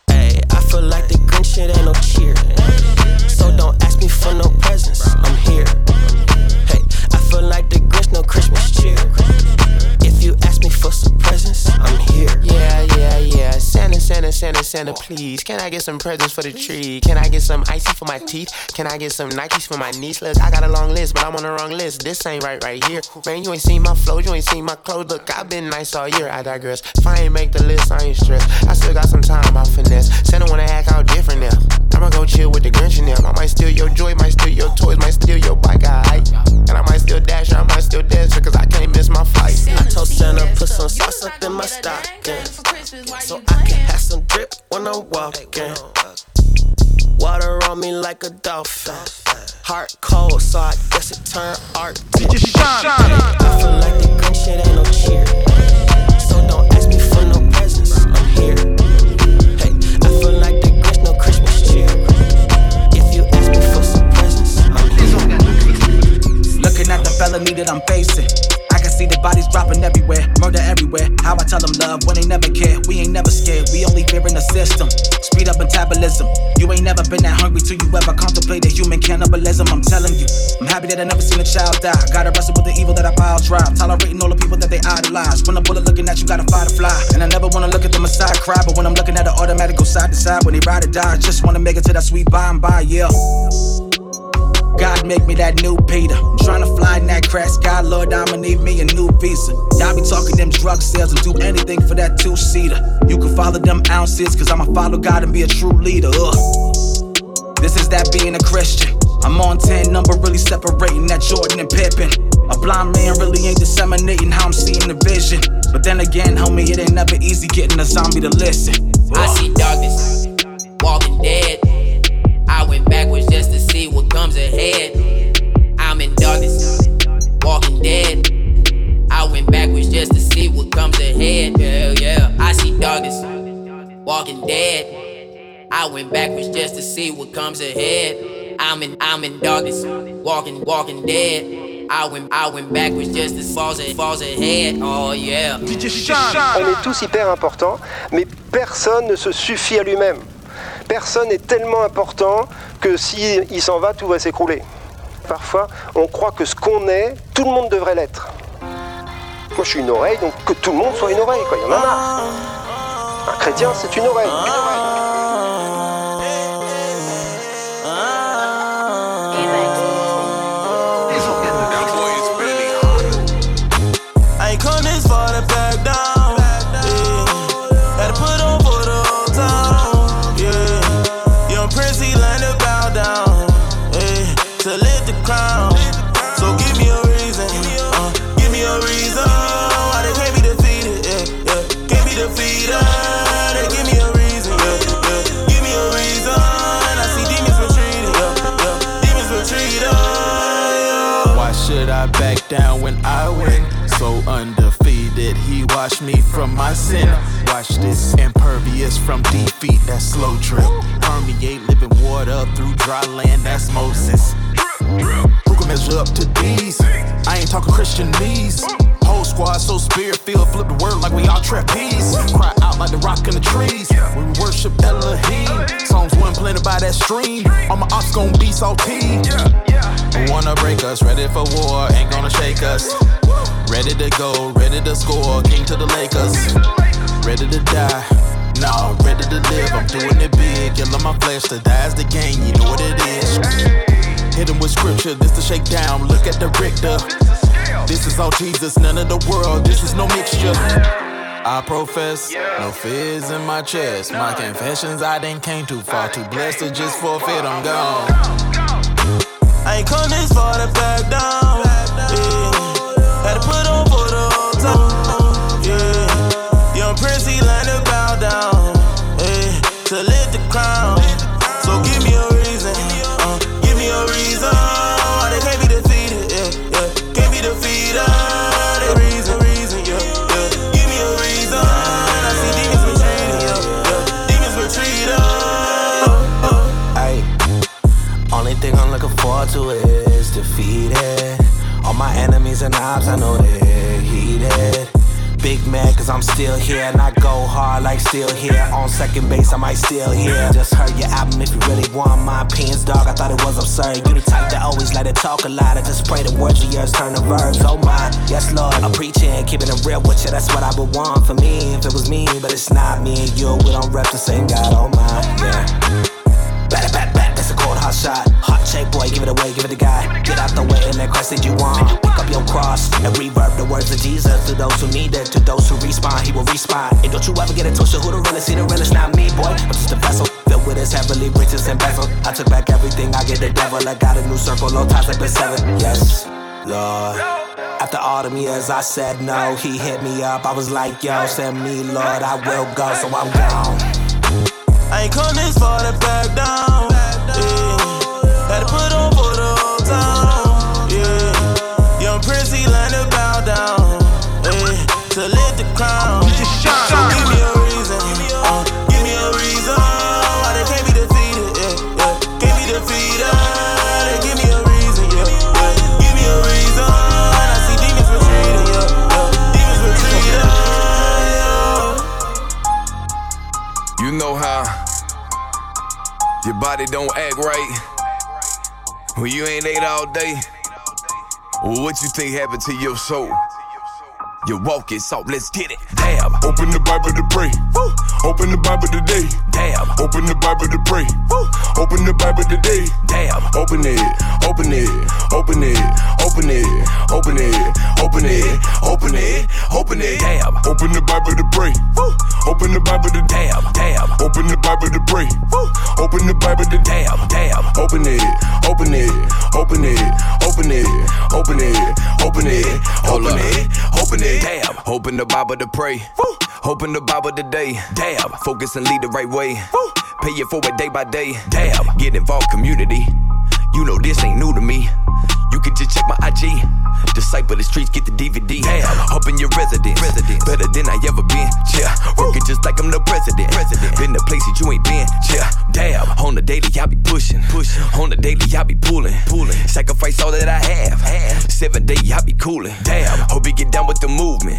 Ayy, 0.09 0.41
I 0.55 0.61
feel 0.71 0.83
like 0.83 1.09
the 1.09 1.15
Grinch, 1.27 1.55
shit 1.55 1.77
ain't 1.77 1.85
no 1.85 1.93
cheer. 1.95 2.37
So 3.29 3.51
don't 3.57 3.83
ask 3.83 4.01
me 4.01 4.07
for 4.07 4.33
no 4.35 4.49
presents, 4.61 5.05
I'm 5.17 5.37
here. 5.39 5.67
Hey, 6.71 6.83
I 7.13 7.19
feel 7.29 7.43
like 7.43 7.69
the 7.71 7.81
Grinch, 7.81 8.13
no 8.13 8.23
Christmas 8.23 8.71
cheer. 8.71 8.95
You 10.25 10.35
ask 10.45 10.63
me 10.63 10.71
for 10.71 10.91
some 10.91 11.19
presents, 11.19 11.69
I'm 11.69 12.01
here. 12.09 12.41
Yeah, 12.43 12.87
yeah, 12.97 13.19
yeah. 13.19 13.51
Santa, 13.51 14.01
Santa, 14.01 14.33
Santa, 14.33 14.65
Santa, 14.65 14.95
please. 14.95 15.45
Can 15.45 15.61
I 15.61 15.69
get 15.69 15.83
some 15.83 15.99
presents 15.99 16.33
for 16.33 16.41
the 16.43 16.51
tree? 16.51 17.03
Can 17.03 17.19
I 17.19 17.29
get 17.29 17.43
some 17.43 17.63
icy 17.69 17.93
for 17.93 18.07
my 18.07 18.19
teeth? 18.21 18.49
Can 18.73 18.87
I 18.87 18.97
get 18.97 19.13
some 19.13 19.29
Nikes 19.29 19.69
for 19.69 19.77
my 19.77 19.91
niece? 19.91 20.23
Look, 20.23 20.41
I 20.41 20.51
got 20.51 20.65
a 20.65 20.69
long 20.69 20.95
list, 20.95 21.13
but 21.13 21.27
I'm 21.27 21.37
on 21.37 21.43
the 21.43 21.51
wrong 21.51 21.73
list. 21.73 22.05
This 22.05 22.25
ain't 22.25 22.43
right 22.43 22.63
right 22.65 22.83
here. 22.85 23.03
Man, 23.27 23.45
you 23.45 23.53
ain't 23.53 23.61
seen 23.61 23.83
my 23.83 23.95
flow, 23.95 24.19
you 24.19 24.33
ain't 24.33 24.47
seen 24.47 24.65
my 24.65 24.77
clothes. 24.77 25.11
Look, 25.11 25.29
I've 25.39 25.51
been 25.51 25.69
nice 25.69 25.95
all 25.95 26.09
year. 26.09 26.31
I 26.31 26.43
digress. 26.43 26.81
If 26.97 27.07
I 27.07 27.19
ain't 27.19 27.35
make 27.35 27.53
the 27.53 27.63
list, 27.63 27.93
I 27.93 28.03
ain't 28.03 28.17
stressed. 28.17 28.49
I 28.67 28.73
still 28.73 28.95
got 28.95 29.11
some 29.11 29.21
time, 29.21 29.55
I'll 29.55 29.67
finesse. 29.67 30.09
Santa 30.27 30.47
wanna 30.49 30.63
act 30.63 30.91
out 30.91 31.07
different 31.07 31.43
now. 31.43 31.85
I'ma 31.95 32.09
go 32.09 32.25
chill 32.25 32.51
with 32.51 32.63
the 32.63 32.71
Grinch 32.71 32.99
and 32.99 33.09
them. 33.09 33.25
I 33.25 33.33
might 33.33 33.51
steal 33.51 33.69
your 33.69 33.91
joy, 33.91 34.15
might 34.15 34.33
steal 34.33 34.49
your 34.49 34.75
toys, 34.75 34.97
might 34.99 35.15
steal 35.15 35.37
your 35.37 35.55
bike? 35.55 35.85
And 35.85 36.71
I 36.71 36.74
my 41.65 41.69
stocking, 41.69 42.45
so 43.21 43.41
I 43.49 43.63
can 43.67 43.79
have 43.87 44.01
some 44.01 44.21
drip 44.25 44.55
when 44.69 44.87
I'm 44.87 45.09
walking. 45.09 45.75
Water 47.19 47.59
on 47.65 47.81
me 47.81 47.93
like 47.93 48.23
a 48.23 48.31
dolphin. 48.31 48.95
Heart 49.63 49.97
cold, 50.03 50.43
so 50.43 50.59
I 50.59 50.75
guess 50.91 51.11
it 51.13 51.25
turned 51.25 51.61
Arctic. 51.75 52.54
Tell 71.55 71.71
them 71.71 71.79
love 71.79 72.03
when 72.07 72.19
they 72.19 72.27
never 72.27 72.51
care. 72.51 72.83
We 72.91 72.99
ain't 72.99 73.15
never 73.15 73.31
scared, 73.31 73.71
we 73.71 73.87
only 73.87 74.03
fear 74.11 74.27
in 74.27 74.35
the 74.35 74.43
system. 74.51 74.91
Speed 75.23 75.47
up 75.47 75.59
metabolism. 75.59 76.27
You 76.59 76.67
ain't 76.75 76.83
never 76.83 77.07
been 77.07 77.23
that 77.23 77.39
hungry 77.39 77.63
till 77.63 77.79
you 77.79 77.87
ever 77.95 78.15
contemplated 78.15 78.75
human 78.75 78.99
cannibalism. 78.99 79.71
I'm 79.71 79.83
telling 79.83 80.15
you, 80.19 80.27
I'm 80.59 80.67
happy 80.67 80.91
that 80.91 80.99
I 80.99 81.05
never 81.07 81.23
seen 81.23 81.39
a 81.39 81.47
child 81.47 81.79
die. 81.79 81.95
Gotta 82.11 82.35
wrestle 82.35 82.59
with 82.59 82.67
the 82.67 82.75
evil 82.75 82.95
that 82.99 83.07
I 83.07 83.15
pile 83.15 83.39
drive. 83.39 83.71
Tolerating 83.79 84.19
all 84.23 84.31
the 84.31 84.39
people 84.39 84.59
that 84.59 84.71
they 84.71 84.83
idolize. 84.83 85.47
When 85.47 85.57
a 85.57 85.63
bullet 85.63 85.87
looking 85.87 86.09
at 86.09 86.19
you, 86.19 86.27
gotta 86.27 86.47
fight 86.51 86.67
or 86.67 86.75
fly. 86.75 86.95
And 87.15 87.23
I 87.23 87.29
never 87.31 87.47
wanna 87.47 87.71
look 87.71 87.85
at 87.85 87.93
them 87.93 88.07
side 88.07 88.35
cry, 88.43 88.59
but 88.67 88.77
when 88.77 88.87
I'm 88.87 88.95
looking 88.95 89.15
at 89.15 89.25
the 89.25 89.35
automatic 89.39 89.79
go 89.79 89.85
side 89.85 90.11
to 90.11 90.19
side 90.19 90.43
when 90.45 90.59
they 90.59 90.63
ride 90.67 90.85
or 90.85 90.91
die, 90.91 91.15
I 91.15 91.19
just 91.19 91.47
wanna 91.47 91.63
make 91.63 91.77
it 91.77 91.85
to 91.87 91.93
that 91.95 92.03
sweet 92.03 92.27
by 92.31 92.51
and 92.51 92.61
by, 92.61 92.83
yeah. 92.83 93.09
God 94.79 95.07
make 95.07 95.25
me 95.27 95.35
that 95.37 95.63
new 95.63 95.77
Peter. 95.87 96.15
I'm 96.15 96.39
trying 96.39 96.63
to 96.63 96.71
fly 96.77 96.99
in 96.99 97.07
that 97.07 97.29
crash 97.29 97.51
sky, 97.51 97.81
Lord, 97.81 98.13
I'ma 98.13 98.37
need 98.37 98.61
me 98.61 98.81
a 98.81 98.85
new 98.85 99.11
visa. 99.21 99.53
Y'all 99.79 99.95
be 99.95 100.03
talking 100.03 100.37
them 100.37 100.51
drug 100.51 100.83
sales 100.83 101.13
and 101.13 101.23
do 101.23 101.33
anything 101.43 101.81
for 101.87 101.95
that 101.95 102.19
two 102.19 102.37
seater. 102.37 102.79
You 103.09 103.19
can 103.19 103.35
follow 103.37 103.59
them 103.59 103.83
ounces, 103.91 104.35
cause 104.35 104.51
I'ma 104.51 104.65
follow 104.75 104.99
God 104.99 105.23
and 105.23 105.33
be 105.33 105.43
a 105.43 105.47
true 105.47 105.73
leader. 105.73 106.11
Ugh. 106.13 106.35
This 107.63 107.81
is 107.81 107.89
that 107.89 108.11
being 108.13 108.35
a 108.35 108.41
Christian. 108.41 108.99
I'm 109.25 109.41
on 109.41 109.57
10 109.57 109.91
number, 109.91 110.13
really 110.21 110.37
separating 110.37 111.07
that 111.07 111.23
Jordan 111.23 111.61
and 111.61 111.71
Pippen. 111.71 112.13
A 112.51 112.59
blind 112.59 112.93
man 112.93 113.17
really 113.17 113.49
ain't 113.49 113.59
disseminating 113.59 114.31
how 114.31 114.45
I'm 114.45 114.53
seeing 114.53 114.85
the 114.85 115.01
vision. 115.01 115.41
But 115.73 115.83
then 115.83 116.01
again, 116.01 116.37
homie, 116.37 116.69
it 116.69 116.79
ain't 116.79 116.93
never 116.93 117.17
easy 117.17 117.49
getting 117.49 117.81
a 117.81 117.85
zombie 117.85 118.21
to 118.21 118.29
listen. 118.29 118.93
I 119.15 119.27
see 119.33 119.49
darkness, 119.55 120.29
walking 120.83 121.23
dead. 121.23 121.64
Ahead. 124.65 125.77
I'm 125.79 126.01
in 126.01 126.15
darkness, 126.15 126.81
walking 127.43 127.83
dead. 127.83 128.31
I 129.11 129.25
went 129.25 129.51
backwards 129.51 129.91
just 129.91 130.13
to 130.13 130.21
see 130.21 130.49
what 130.49 130.71
comes 130.73 130.99
ahead. 130.99 131.59
Yeah, 131.59 131.95
yeah. 132.01 132.37
I 132.39 132.53
see 132.53 132.79
darkness, 132.79 133.15
walking 134.05 134.47
dead. 134.47 135.69
I 135.71 135.87
went 135.87 136.13
backwards 136.13 136.49
just 136.49 136.75
to 136.77 136.83
see 136.83 137.11
what 137.11 137.33
comes 137.33 137.61
ahead. 137.61 138.57
I'm 138.59 138.83
in, 138.83 138.97
I'm 139.01 139.25
in 139.25 139.39
darkness, 139.41 139.85
walking, 139.85 140.61
walking 140.65 141.05
dead. 141.05 141.87
I 141.91 142.07
went, 142.07 142.33
I 142.33 142.49
went 142.49 142.73
backwards 142.73 143.13
just 143.13 143.35
as 143.37 143.55
falls, 143.55 143.81
falls 143.93 144.23
ahead. 144.23 144.79
Oh 144.81 145.13
yeah. 145.13 145.59
On 145.59 145.67
est 145.67 146.83
tous 146.83 147.03
hyper 147.03 147.29
importants, 147.29 147.79
mais 148.11 148.27
personne 148.51 149.07
ne 149.07 149.17
se 149.17 149.33
suffit 149.33 149.79
à 149.79 149.83
lui-même. 149.83 150.19
Personne 150.89 151.29
n'est 151.29 151.39
tellement 151.39 151.83
important 151.83 152.47
que 152.81 152.97
s'il 152.97 153.47
il 153.51 153.63
s'en 153.63 153.79
va, 153.79 153.95
tout 153.95 154.07
va 154.07 154.19
s'écrouler. 154.19 154.63
Parfois, 155.29 155.69
on 155.95 156.07
croit 156.07 156.33
que 156.33 156.45
ce 156.45 156.55
qu'on 156.55 156.87
est, 156.89 157.15
tout 157.35 157.45
le 157.45 157.51
monde 157.51 157.71
devrait 157.71 157.95
l'être. 157.95 158.29
Moi, 158.61 159.65
je 159.65 159.71
suis 159.71 159.81
une 159.81 159.91
oreille, 159.91 160.19
donc 160.19 160.33
que 160.45 160.53
tout 160.53 160.73
le 160.73 160.79
monde 160.79 160.95
soit 160.97 161.13
une 161.13 161.21
oreille. 161.21 161.41
Il 161.53 161.63
y 161.63 161.65
en 161.65 161.77
a 161.77 161.79
marre. 161.81 162.23
Un 163.33 163.39
chrétien, 163.39 163.71
c'est 163.75 163.97
une 163.97 164.07
oreille. 164.07 164.29
Une 164.29 164.53
oreille. 164.53 165.24
Crown. 185.35 185.75
So 186.39 186.57
give 186.57 186.77
me 186.79 186.89
a 186.89 187.01
reason. 187.03 187.47
Uh, 187.47 188.13
give 188.39 188.51
me 188.53 188.63
a 188.63 188.77
reason 188.87 189.27
why 189.91 190.01
they 190.07 190.15
can't 190.15 190.35
be 190.35 190.43
defeated. 190.43 191.07
Yeah. 191.07 191.25
Yeah. 191.49 191.91
Can't 191.91 192.07
be 192.07 192.15
defeated. 192.15 192.79
They 193.55 193.67
give 193.75 193.87
me 193.91 193.97
a 193.99 194.09
reason. 194.15 194.55
Yeah. 194.55 194.79
Yeah. 194.87 195.51
Give 195.51 195.63
me 195.63 195.73
a 195.75 195.87
reason. 195.95 196.39
I 196.39 197.07
see 197.15 197.25
demons 197.31 197.59
retreating. 197.63 198.15
Yeah. 198.15 198.63
Yeah. 198.63 199.03
Demons 199.03 199.31
retreating. 199.35 199.99
Why 201.39 201.51
should 201.53 201.89
I 201.89 202.07
back 202.07 202.39
down 202.49 202.81
when 202.81 202.97
I 203.05 203.29
win? 203.29 203.63
So 203.99 204.23
undefeated, 204.27 205.37
he 205.37 205.65
washed 205.71 206.03
me 206.03 206.21
from 206.21 206.55
my 206.55 206.73
sin. 206.75 207.09
Watch 207.47 207.69
this, 207.79 208.15
impervious 208.15 208.99
from 208.99 209.23
defeat, 209.23 209.81
that 209.87 210.03
slow 210.03 210.37
drip. 210.41 210.67
Permeate 211.01 211.63
living 211.69 211.95
water 212.03 212.45
through 212.57 212.75
dry 212.75 213.05
land, 213.07 213.43
that's 213.43 213.73
Moses. 213.73 214.35
Can 214.79 215.69
measure 215.69 215.99
up 215.99 216.09
to 216.15 216.25
these? 216.41 216.81
I 217.27 217.39
ain't 217.39 217.51
talking 217.51 217.73
Christianese. 217.73 218.65
Whole 219.05 219.25
squad 219.25 219.59
so 219.59 219.79
spirit 219.79 220.17
filled, 220.17 220.49
flip 220.49 220.69
the 220.69 220.75
word 220.83 220.97
like 221.01 221.13
we 221.13 221.27
all 221.29 221.41
trapeze. 221.41 222.17
Cry 222.33 222.53
out 222.63 222.79
like 222.79 222.91
the 222.91 222.99
rock 222.99 223.27
in 223.29 223.35
the 223.35 223.41
trees. 223.41 223.91
We 224.17 224.25
worship 224.41 224.73
Elohim. 224.83 225.69
Songs 225.87 226.15
one 226.17 226.35
planted 226.35 226.65
by 226.65 226.79
that 226.81 226.95
stream. 226.95 227.47
All 227.71 227.77
my 227.77 227.89
ops 227.93 228.13
gon' 228.15 228.33
be 228.39 228.53
salty. 228.53 229.21
Wanna 230.33 230.55
break 230.57 230.85
us? 230.85 231.03
Ready 231.03 231.29
for 231.29 231.45
war, 231.57 231.89
ain't 231.93 232.11
gonna 232.11 232.31
shake 232.31 232.63
us. 232.63 232.93
Ready 233.71 233.95
to 233.95 234.09
go, 234.19 234.53
ready 234.53 234.81
to 234.81 234.97
score, 234.97 235.43
king 235.43 235.65
to 235.65 235.77
the 235.77 235.87
Lakers. 235.97 236.37
Ready 237.27 237.49
to 237.49 237.61
die. 237.73 238.05
Nah, 238.61 238.97
ready 239.05 239.25
to 239.25 239.41
live, 239.51 239.73
I'm 239.73 239.87
doing 239.87 240.21
it 240.21 240.33
big. 240.33 240.75
Killing 240.77 241.03
my 241.03 241.17
flesh, 241.19 241.43
to 241.45 241.59
die 241.61 241.89
the 241.91 242.05
game, 242.05 242.41
you 242.45 242.53
know 242.55 242.71
what 242.71 242.81
it 242.81 242.99
is. 243.07 243.94
Hit 244.35 244.51
him 244.51 244.59
with 244.59 244.73
scripture, 244.73 245.15
this 245.15 245.31
the 245.31 245.41
shakedown. 245.41 246.09
Look 246.09 246.27
at 246.27 246.41
the 246.41 246.49
Richter. 246.61 246.99
This 247.87 248.07
is 248.07 248.19
all 248.19 248.31
Jesus, 248.33 248.77
none 248.79 248.99
of 248.99 249.09
the 249.09 249.25
world, 249.31 249.65
this 249.65 249.85
is 249.85 249.95
no 249.95 250.09
mixture. 250.09 250.53
I 251.47 251.63
profess, 251.67 252.35
no 252.59 252.71
fears 252.73 253.31
in 253.31 253.45
my 253.47 253.63
chest. 253.63 254.13
My 254.13 254.35
confessions, 254.35 255.03
I 255.03 255.21
didn't 255.21 255.43
came 255.43 255.67
too 255.67 255.81
far, 255.81 256.11
too 256.11 256.25
blessed 256.25 256.59
to 256.61 256.71
just 256.73 256.99
forfeit, 256.99 257.45
I'm 257.45 257.63
gone. 257.63 258.11
I 259.67 259.77
ain't 259.79 259.87
come 259.87 260.11
this 260.11 260.33
far 260.33 260.55
to 260.55 260.73
back 260.73 261.03
down. 261.11 261.63
Yeah. 261.65 262.35
Had 263.23 263.35
to 263.35 263.41
put 263.41 263.67
on 263.67 263.87
for 263.87 264.09
the 264.11 264.29
whole 264.35 264.53
town. 264.53 265.04
To 289.55 289.71
is 289.71 290.33
defeated. 290.33 291.39
All 291.85 291.95
my 291.95 292.13
enemies 292.17 292.63
and 292.63 292.75
ops, 292.75 293.07
I 293.07 293.15
know 293.15 293.37
they're 293.37 294.01
heated. 294.01 294.89
Big 295.43 295.65
man, 295.69 295.95
cause 295.95 296.11
I'm 296.11 296.23
still 296.23 296.57
here 296.57 296.83
and 296.83 297.01
I 297.01 297.13
go 297.21 297.47
hard 297.47 297.85
like 297.85 298.01
still 298.01 298.29
here. 298.35 298.69
On 298.73 298.89
second 298.89 299.29
base, 299.29 299.53
I 299.53 299.57
might 299.57 299.77
still 299.77 300.11
here. 300.11 300.51
Just 300.53 300.75
heard 300.75 300.91
your 300.99 301.09
album 301.11 301.41
if 301.41 301.55
you 301.55 301.61
really 301.69 301.89
want 301.95 302.23
my 302.23 302.43
opinions, 302.43 302.83
dog. 302.83 303.07
I 303.07 303.13
thought 303.13 303.31
it 303.31 303.45
was 303.45 303.57
absurd. 303.57 303.99
You 304.09 304.15
the 304.15 304.23
type 304.23 304.51
that 304.51 304.63
always 304.63 304.93
like 304.93 305.07
to 305.07 305.13
talk 305.13 305.45
a 305.45 305.49
lot. 305.49 305.77
I 305.77 305.83
just 305.83 306.09
pray 306.09 306.25
the 306.25 306.35
words 306.37 306.65
of 306.65 306.73
yours 306.73 306.91
turn 306.91 307.15
to 307.15 307.23
verbs. 307.23 307.63
Oh 307.63 307.79
my, 307.79 308.11
yes, 308.27 308.53
Lord. 308.53 308.75
I'm 308.83 308.91
preaching, 308.91 309.45
keeping 309.47 309.69
it 309.69 309.87
real 309.87 310.01
with 310.03 310.25
you. 310.25 310.31
That's 310.33 310.49
what 310.53 310.65
I 310.65 310.75
would 310.77 310.97
want 310.97 311.27
for 311.27 311.35
me 311.35 311.75
if 311.75 311.87
it 311.87 311.93
was 311.93 312.11
me. 312.11 312.27
But 312.43 312.53
it's 312.53 312.73
not 312.73 313.03
me 313.03 313.15
and 313.21 313.39
you. 313.39 313.55
We 313.63 313.71
don't 313.71 313.93
rep 313.93 314.11
the 314.11 314.19
same 314.19 314.49
God. 314.49 314.75
Oh 314.75 314.89
my, 314.99 315.23
yeah. 315.39 316.11
Back, 316.71 316.91
back, 316.93 317.04
hot 317.85 317.93
shot. 317.93 318.25
Hot 318.41 318.65
shape 318.65 318.89
boy, 318.89 319.13
give 319.13 319.21
it 319.21 319.29
away, 319.29 319.53
give 319.53 319.69
it 319.69 319.73
a 319.73 319.77
guy. 319.77 320.09
Get 320.25 320.41
out 320.41 320.57
the 320.57 320.65
way 320.65 320.81
and 320.89 320.97
that 320.97 321.13
Christ 321.13 321.37
that 321.37 321.45
you 321.45 321.53
want. 321.61 322.01
Pick 322.01 322.17
up 322.17 322.29
your 322.33 322.45
cross 322.49 322.89
and 323.05 323.13
reverb 323.21 323.53
the 323.61 323.69
words 323.69 323.93
of 323.93 324.01
Jesus 324.01 324.49
to 324.49 324.57
those 324.57 324.73
who 324.81 324.89
need 324.89 325.13
it, 325.13 325.29
to 325.37 325.41
those 325.41 325.69
who 325.69 325.77
respond, 325.85 326.25
he 326.25 326.33
will 326.33 326.49
respond. 326.49 326.97
And 327.05 327.13
don't 327.13 327.27
you 327.29 327.37
ever 327.37 327.53
get 327.53 327.69
it 327.69 327.77
twisted, 327.77 328.01
who 328.01 328.17
the 328.17 328.25
realest, 328.25 328.49
see 328.49 328.57
the 328.57 328.65
realest, 328.65 328.95
not 328.97 329.13
me, 329.13 329.29
boy. 329.37 329.53
I'm 329.53 329.69
just 329.69 329.93
a 329.93 330.01
vessel 330.01 330.25
filled 330.49 330.65
with 330.67 330.81
his 330.81 330.93
heavenly 330.93 331.29
riches 331.37 331.69
and 331.69 331.77
vessel. 331.77 332.09
I 332.25 332.33
took 332.33 332.49
back 332.49 332.71
everything, 332.71 333.13
I 333.13 333.23
get 333.25 333.45
the 333.45 333.53
devil. 333.53 333.85
I 333.85 333.95
got 333.95 334.17
a 334.17 334.25
new 334.29 334.41
circle, 334.41 334.73
low 334.73 334.89
ties 334.89 335.09
like 335.09 335.21
the 335.21 335.29
seven. 335.29 335.61
Yes, 335.77 336.25
Lord. 336.65 337.21
After 337.85 337.99
all 337.99 338.23
them 338.23 338.37
years, 338.37 338.71
I 338.71 338.81
said 338.81 339.21
no. 339.21 339.57
He 339.61 339.77
hit 339.77 340.03
me 340.03 340.23
up, 340.23 340.47
I 340.47 340.57
was 340.57 340.71
like, 340.71 341.05
yo, 341.05 341.27
send 341.27 341.61
me, 341.61 341.85
Lord, 341.85 342.23
I 342.25 342.41
will 342.41 342.65
go, 342.73 342.89
so 342.97 343.13
I'm 343.13 343.29
gone. 343.37 343.77
I 344.89 345.05
ain't 345.05 345.13
come 345.13 345.35
this 345.37 345.59
far 345.59 345.81
to 345.81 345.93
back 345.99 346.33
down. 346.35 346.84
Your 376.55 376.61
body 376.61 376.85
don't 376.87 377.11
act 377.17 377.37
right 377.37 377.79
when 379.17 379.31
you 379.31 379.45
ain't 379.47 379.67
ate 379.67 379.83
all 379.83 380.07
day. 380.13 380.35
Well, 381.63 381.83
what 381.83 382.01
you 382.03 382.09
think 382.11 382.35
happened 382.35 382.63
to 382.63 382.75
your 382.75 382.97
soul? 382.97 383.31
You 384.47 384.59
walk 384.59 384.93
it, 384.93 385.01
so 385.01 385.25
let's 385.27 385.49
get 385.49 385.73
it. 385.73 385.79
Damn. 385.97 386.35
Open 386.45 386.69
the 386.69 386.81
Bible 386.85 387.09
to 387.17 387.25
pray. 387.33 387.49
Woo. 387.73 387.89
Open 388.29 388.53
the 388.53 388.61
Bible 388.61 388.89
today. 388.93 389.25
Damn. 389.49 389.89
Open 389.97 390.29
the 390.29 390.37
Bible 390.37 390.69
to 390.69 390.79
pray. 390.85 391.09
Woo. 391.33 391.49
Open 391.81 392.05
the 392.05 392.13
Bible 392.13 392.45
today. 392.45 392.85
Damn. 393.09 393.41
Open 393.57 393.81
it. 393.81 393.97
Open 394.45 394.69
it. 394.69 394.85
Open 395.33 395.65
it. 395.65 395.81
Open 396.21 396.45
it. 396.53 396.69
Open 397.09 397.41
it. 397.41 397.57
Open 398.05 398.25
it. 398.29 398.61
Open 398.85 399.15
it. 399.17 399.49
Open 399.73 400.01
it. 400.05 400.21
Damn. 400.21 400.57
Open 400.69 400.93
the 400.93 401.01
Bible 401.01 401.33
to 401.41 401.45
pray. 401.49 401.73
Woo. 401.97 402.13
Open 402.45 402.77
the 402.77 402.85
Bible 402.85 403.09
to 403.17 403.25
damn. 403.25 403.65
Damn. 403.73 404.13
Open 404.21 404.45
the 404.45 404.61
Bible 404.61 404.93
to 404.93 405.01
pray. 405.09 405.25
Woo. 405.49 405.73
Open 406.05 406.29
the 406.29 406.37
Bible 406.37 406.69
to 406.69 406.79
damn. 406.85 407.17
Damn. 407.33 407.65
Open 407.81 408.05
it. 408.05 408.21
Open 408.69 408.93
it. 408.93 409.09
Open 409.57 409.81
it. 409.89 410.05
Open 410.45 410.69
it. 410.69 410.85
Open 411.33 411.65
it. 411.65 411.81
Open 412.21 412.45
it. 412.45 412.69
Open 413.09 413.41
it. 413.41 413.73
Open 413.97 414.21
it. 414.21 414.34
Damn. 414.41 414.79
Open 414.87 415.17
the 415.17 415.27
Bible 415.27 415.57
to 415.57 415.67
pray. 415.67 416.03
Woo. 416.19 416.37
Open 416.65 416.93
the 416.93 417.01
Bible 417.01 417.33
today. 417.33 417.79
Damn. 417.95 418.31
Focus 418.45 418.77
and 418.77 418.87
lead 418.87 419.03
the 419.03 419.09
right 419.09 419.29
way. 419.29 419.55
Woo. 419.73 419.93
Pay 420.23 420.31
it 420.31 420.47
forward 420.49 420.77
day 420.77 420.89
by 420.89 421.05
day. 421.05 421.35
Damn. 421.49 421.85
Get 421.99 422.15
involved, 422.15 422.51
community. 422.51 423.07
You 423.75 423.85
know 423.85 423.99
this 423.99 424.23
ain't 424.25 424.39
new 424.39 424.53
to 424.55 424.61
me. 424.61 424.89
You 425.55 425.61
can 425.61 425.73
just 425.77 425.95
check 425.95 426.03
my 426.11 426.19
IG. 426.27 426.51
Disciple 427.15 427.55
the 427.55 427.63
streets, 427.63 427.89
get 427.89 428.05
the 428.05 428.11
DVD. 428.11 428.59
Damn. 428.61 428.83
Up 429.15 429.23
in 429.29 429.39
your 429.39 429.49
residence. 429.55 430.03
Residence. 430.03 430.43
Better 430.43 430.67
than 430.75 430.91
I 430.91 430.99
ever 431.07 431.23
been. 431.23 431.47
Yeah. 431.79 431.95
Working 432.19 432.43
just 432.43 432.67
like 432.67 432.83
I'm 432.83 432.91
the 432.91 432.99
president. 433.07 433.55
President. 433.55 433.95
Been 433.95 434.11
to 434.15 434.21
places 434.27 434.59
you 434.59 434.67
ain't 434.73 434.83
been. 434.83 435.07
Yeah. 435.31 435.47
Damn. 435.71 436.11
On 436.19 436.35
the 436.35 436.43
daily, 436.43 436.75
I 436.75 436.87
be 436.87 436.99
pushing. 437.07 437.41
Pushing. 437.55 437.87
On 437.95 438.11
the 438.11 438.17
daily, 438.17 438.51
I 438.51 438.65
be 438.65 438.75
pulling. 438.75 439.15
Pulling. 439.31 439.55
Sacrifice 439.71 440.21
all 440.21 440.33
that 440.33 440.49
I 440.49 440.59
have. 440.59 441.01
Have. 441.01 441.47
Seven 441.47 441.87
day, 441.87 442.03
I 442.11 442.19
be 442.27 442.33
cooling. 442.35 442.75
Damn. 442.83 443.15
Hope 443.31 443.47
you 443.47 443.55
get 443.55 443.71
down 443.71 443.87
with 443.87 444.01
the 444.01 444.09
movement. 444.09 444.59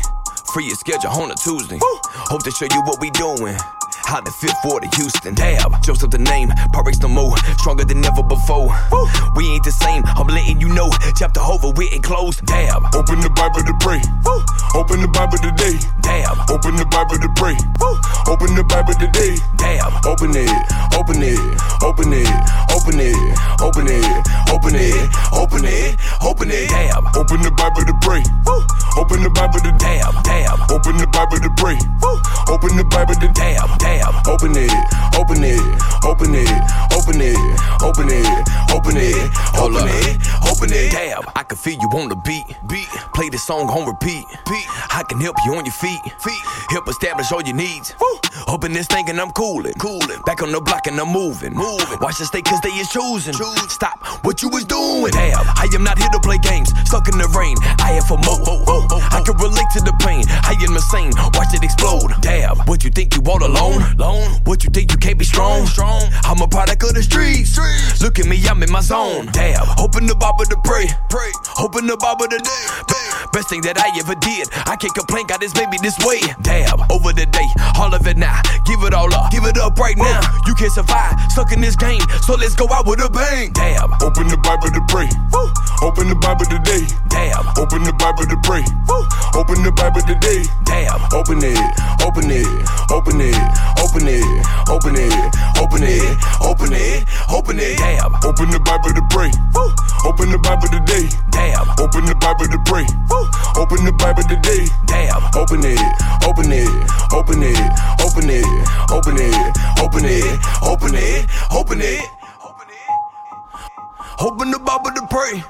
Free 0.54 0.64
your 0.64 0.80
schedule 0.80 1.12
on 1.12 1.30
a 1.30 1.36
Tuesday. 1.36 1.76
Woo. 1.76 2.00
Hope 2.32 2.44
to 2.44 2.52
show 2.52 2.72
you 2.72 2.80
what 2.88 3.02
we 3.02 3.12
doing. 3.12 3.60
How 4.06 4.22
the 4.22 4.30
fifth 4.30 4.62
ward 4.64 4.86
of 4.86 4.94
Houston. 4.94 5.34
Damn. 5.34 5.82
Joseph 5.82 6.12
the 6.12 6.20
name. 6.20 6.50
Pyrex 6.70 7.02
no 7.02 7.10
more. 7.10 7.36
Stronger 7.58 7.86
than 7.86 8.06
ever 8.06 8.22
before. 8.22 8.70
Woo. 8.92 9.10
We 9.36 9.50
ain't 9.50 9.66
the 9.66 9.72
same. 9.72 10.06
I'm 10.06 10.28
letting 10.28 10.62
you 10.62 10.70
know. 10.70 10.94
Chapter 11.18 11.42
over, 11.42 11.74
we 11.74 11.90
ain't 11.90 12.04
closed. 12.04 12.46
Damn. 12.46 12.86
Open 12.94 13.20
the 13.20 13.34
Bible 13.34 13.66
to 13.66 13.74
pray. 13.82 14.00
Woo. 14.22 14.46
Open 14.78 15.02
the 15.02 15.10
Bible 15.10 15.42
today. 15.42 15.82
Damn. 16.06 16.38
Open 16.54 16.78
the 16.78 16.86
Bible 16.86 17.18
to 17.18 17.30
pray. 17.34 17.58
Woo. 17.82 17.98
Open 18.30 18.54
the 18.54 18.64
Bible 18.64 18.94
today. 18.94 19.42
Damn. 19.58 19.90
Open 20.06 20.38
it. 20.38 20.54
Open 20.94 21.18
it. 21.26 21.42
Open 21.82 22.14
it. 22.14 22.30
Open 22.70 23.02
it. 23.02 23.18
Open 23.58 23.90
it. 23.90 24.06
Open 24.54 24.76
it. 24.78 25.10
Open 25.34 25.66
it. 25.66 25.98
Open 26.22 26.50
it. 26.54 26.70
Damn. 26.70 27.06
Open 27.18 27.42
the 27.42 27.52
Bible 27.58 27.82
to 27.82 27.96
pray. 28.06 28.22
Woo. 28.46 28.62
Open 29.02 29.26
the 29.26 29.34
Bible 29.34 29.60
to 29.66 29.74
Damn. 29.82 30.14
Damn. 30.22 30.62
Open 30.70 30.94
the 31.02 31.10
Bible 31.10 31.42
to 31.42 31.50
pray. 31.58 31.78
Woo. 32.06 32.22
Open 32.54 32.78
the 32.78 32.86
Bible 32.86 33.18
to 33.18 33.28
Damn. 33.34 33.66
Damn. 33.82 33.95
Open 34.28 34.52
it. 34.56 34.72
Open 35.18 35.44
it. 35.44 35.60
Open 36.04 36.36
it. 36.36 36.50
Open 36.92 37.22
it. 37.22 37.38
Open 37.82 38.10
it. 38.10 38.28
Open 38.74 38.98
it. 38.98 39.32
open 39.56 39.56
Hold 39.56 39.76
Open 39.76 39.88
it. 39.88 40.35
Open 40.56 40.72
it. 40.72 40.92
Damn, 40.92 41.24
I 41.36 41.44
can 41.44 41.58
feel 41.58 41.76
you 41.76 41.90
on 42.00 42.08
the 42.08 42.16
beat. 42.16 42.46
Beat. 42.68 42.88
Play 43.14 43.28
the 43.28 43.38
song 43.38 43.68
on 43.68 43.88
repeat. 43.88 44.24
Beat. 44.48 44.68
I 44.88 45.04
can 45.04 45.20
help 45.20 45.36
you 45.46 45.54
on 45.56 45.66
your 45.66 45.74
feet. 45.74 46.00
Feet. 46.24 46.44
Help 46.72 46.88
establish 46.88 47.32
all 47.32 47.42
your 47.42 47.56
needs. 47.56 47.94
Woo. 48.00 48.20
Open 48.48 48.72
this 48.72 48.88
thing 48.88 49.10
and 49.10 49.20
I'm 49.20 49.32
coolin'. 49.32 49.74
Coolin'. 49.74 50.22
Back 50.26 50.42
on 50.42 50.52
the 50.52 50.62
block 50.62 50.88
and 50.88 51.00
I'm 51.00 51.12
moving. 51.12 51.54
Moving. 51.54 52.00
Watch 52.00 52.20
the 52.20 52.26
stay 52.26 52.42
cause 52.42 52.62
they 52.62 52.72
is 52.80 52.88
choosing. 52.90 53.34
Choosing. 53.34 53.68
Stop 53.68 54.00
what 54.24 54.42
you 54.42 54.50
was 54.50 54.64
doing. 54.64 55.12
Damn, 55.12 55.44
I 55.60 55.68
am 55.76 55.84
not 55.84 55.98
here 55.98 56.10
to 56.10 56.20
play 56.20 56.38
games. 56.40 56.72
Stuck 56.88 57.08
in 57.12 57.18
the 57.18 57.28
rain. 57.36 57.58
I 57.84 58.00
have 58.00 58.08
for 58.08 58.18
more. 58.24 58.40
Oh, 58.48 58.64
oh, 58.68 58.88
oh, 58.92 59.02
I 59.12 59.20
can 59.28 59.36
relate 59.36 59.68
to 59.76 59.82
the 59.84 59.96
pain. 60.00 60.24
I 60.30 60.56
am 60.56 60.72
insane. 60.72 61.12
Watch 61.36 61.52
it 61.52 61.64
explode. 61.64 62.16
Damn, 62.22 62.56
what 62.64 62.84
you 62.84 62.92
think 62.92 63.16
you 63.16 63.22
all 63.28 63.44
alone? 63.44 63.84
Alone. 64.00 64.40
What 64.46 64.64
you 64.64 64.70
think 64.70 64.92
you 64.92 64.98
can't 64.98 65.20
be 65.20 65.26
strong? 65.26 65.66
Strong. 65.68 66.08
I'm 66.24 66.40
a 66.40 66.48
product 66.48 66.84
of 66.84 66.94
the 66.96 67.04
streets. 67.04 67.52
Streets. 67.52 68.02
Look 68.02 68.20
at 68.20 68.26
me, 68.26 68.40
I'm 68.48 68.64
in 68.64 68.72
my 68.72 68.82
zone. 68.82 69.28
Damn. 69.36 69.68
Open 69.80 70.06
the 70.08 70.16
Bible 70.46 70.62
to 70.62 70.70
pray. 70.70 70.86
Pray. 71.10 71.32
Open 71.60 71.88
the 71.88 71.98
Bible 71.98 72.28
today. 72.28 72.66
Best 73.34 73.50
thing 73.50 73.62
that 73.62 73.78
I 73.78 73.90
ever 74.00 74.16
did. 74.16 74.48
I 74.70 74.76
can't 74.76 74.94
complain, 74.94 75.28
God, 75.28 75.42
this 75.42 75.56
made 75.56 75.70
me 75.70 75.78
this 75.82 75.98
way. 76.06 76.22
Damn. 76.42 76.80
Over 76.92 77.12
the 77.14 77.26
day, 77.26 77.50
all 77.76 77.94
of 77.94 78.06
it 78.08 78.18
now. 78.18 78.40
Give 78.66 78.80
it 78.84 78.94
all 78.94 79.12
up. 79.14 79.32
Give 79.32 79.44
it 79.44 79.58
up 79.58 79.78
right 79.80 79.98
now. 79.98 80.22
You 80.48 80.54
can't 80.56 80.72
survive. 80.72 81.18
Stuck 81.32 81.52
in 81.52 81.62
this 81.62 81.76
game. 81.76 82.02
So 82.24 82.36
let's 82.36 82.56
go 82.56 82.68
out 82.72 82.86
with 82.86 83.02
a 83.02 83.10
bang. 83.10 83.52
Damn. 83.54 83.92
Open 84.06 84.28
the 84.28 84.38
Bible 84.38 84.70
to 84.70 84.82
pray. 84.88 85.10
Woo. 85.34 85.50
Open 85.82 86.08
the 86.08 86.16
Bible 86.16 86.46
today. 86.46 86.86
Damn. 87.10 87.44
Open 87.58 87.84
the 87.84 87.94
Bible 87.98 88.26
to 88.30 88.38
pray. 88.46 88.64
Woo. 88.88 89.04
Open 89.36 89.64
the 89.66 89.74
Bible 89.74 90.02
today. 90.06 90.46
Damn. 90.64 91.02
Open 91.12 91.42
it. 91.42 91.58
Open 92.06 92.30
it. 92.30 92.48
Open 92.94 93.20
it. 93.20 93.36
Open 93.82 94.08
it. 94.08 94.24
Open 94.70 94.96
it. 94.96 95.12
Open 95.60 95.84
it. 95.84 96.06
Open 96.40 96.72
it. 96.72 97.04
Open 97.34 97.60
it. 97.60 97.78
Damn. 97.78 98.14
Open 98.24 98.48
the 98.52 98.62
Bible 98.62 98.94
to 98.94 99.04
pray. 99.10 99.32
Woo. 99.56 99.74
Open 100.06 100.30
the 100.36 100.42
Bible 100.44 100.68
today. 100.68 101.08
Damn. 101.32 101.70
Open 101.80 102.04
the 102.04 102.16
Bible 102.16 102.48
to 102.52 102.60
pray. 102.68 102.84
Woo. 103.08 103.24
Open 103.56 103.86
the 103.86 103.96
Bible 103.96 104.24
today. 104.28 104.68
Damn. 104.86 105.24
Open 105.32 105.64
it, 105.64 105.80
open 106.28 106.52
it, 106.52 106.68
open 107.16 107.40
it, 107.40 107.56
open 108.04 108.28
it, 108.28 108.44
open 108.92 109.16
it, 109.16 109.40
open 109.80 110.04
it, 110.04 110.36
open 110.62 110.92
it, 110.96 111.24
open 111.56 111.82
it. 111.82 112.04
Open 114.20 114.52
the 114.52 114.60
Bible 114.60 114.92
to 114.92 115.08
pray. 115.08 115.44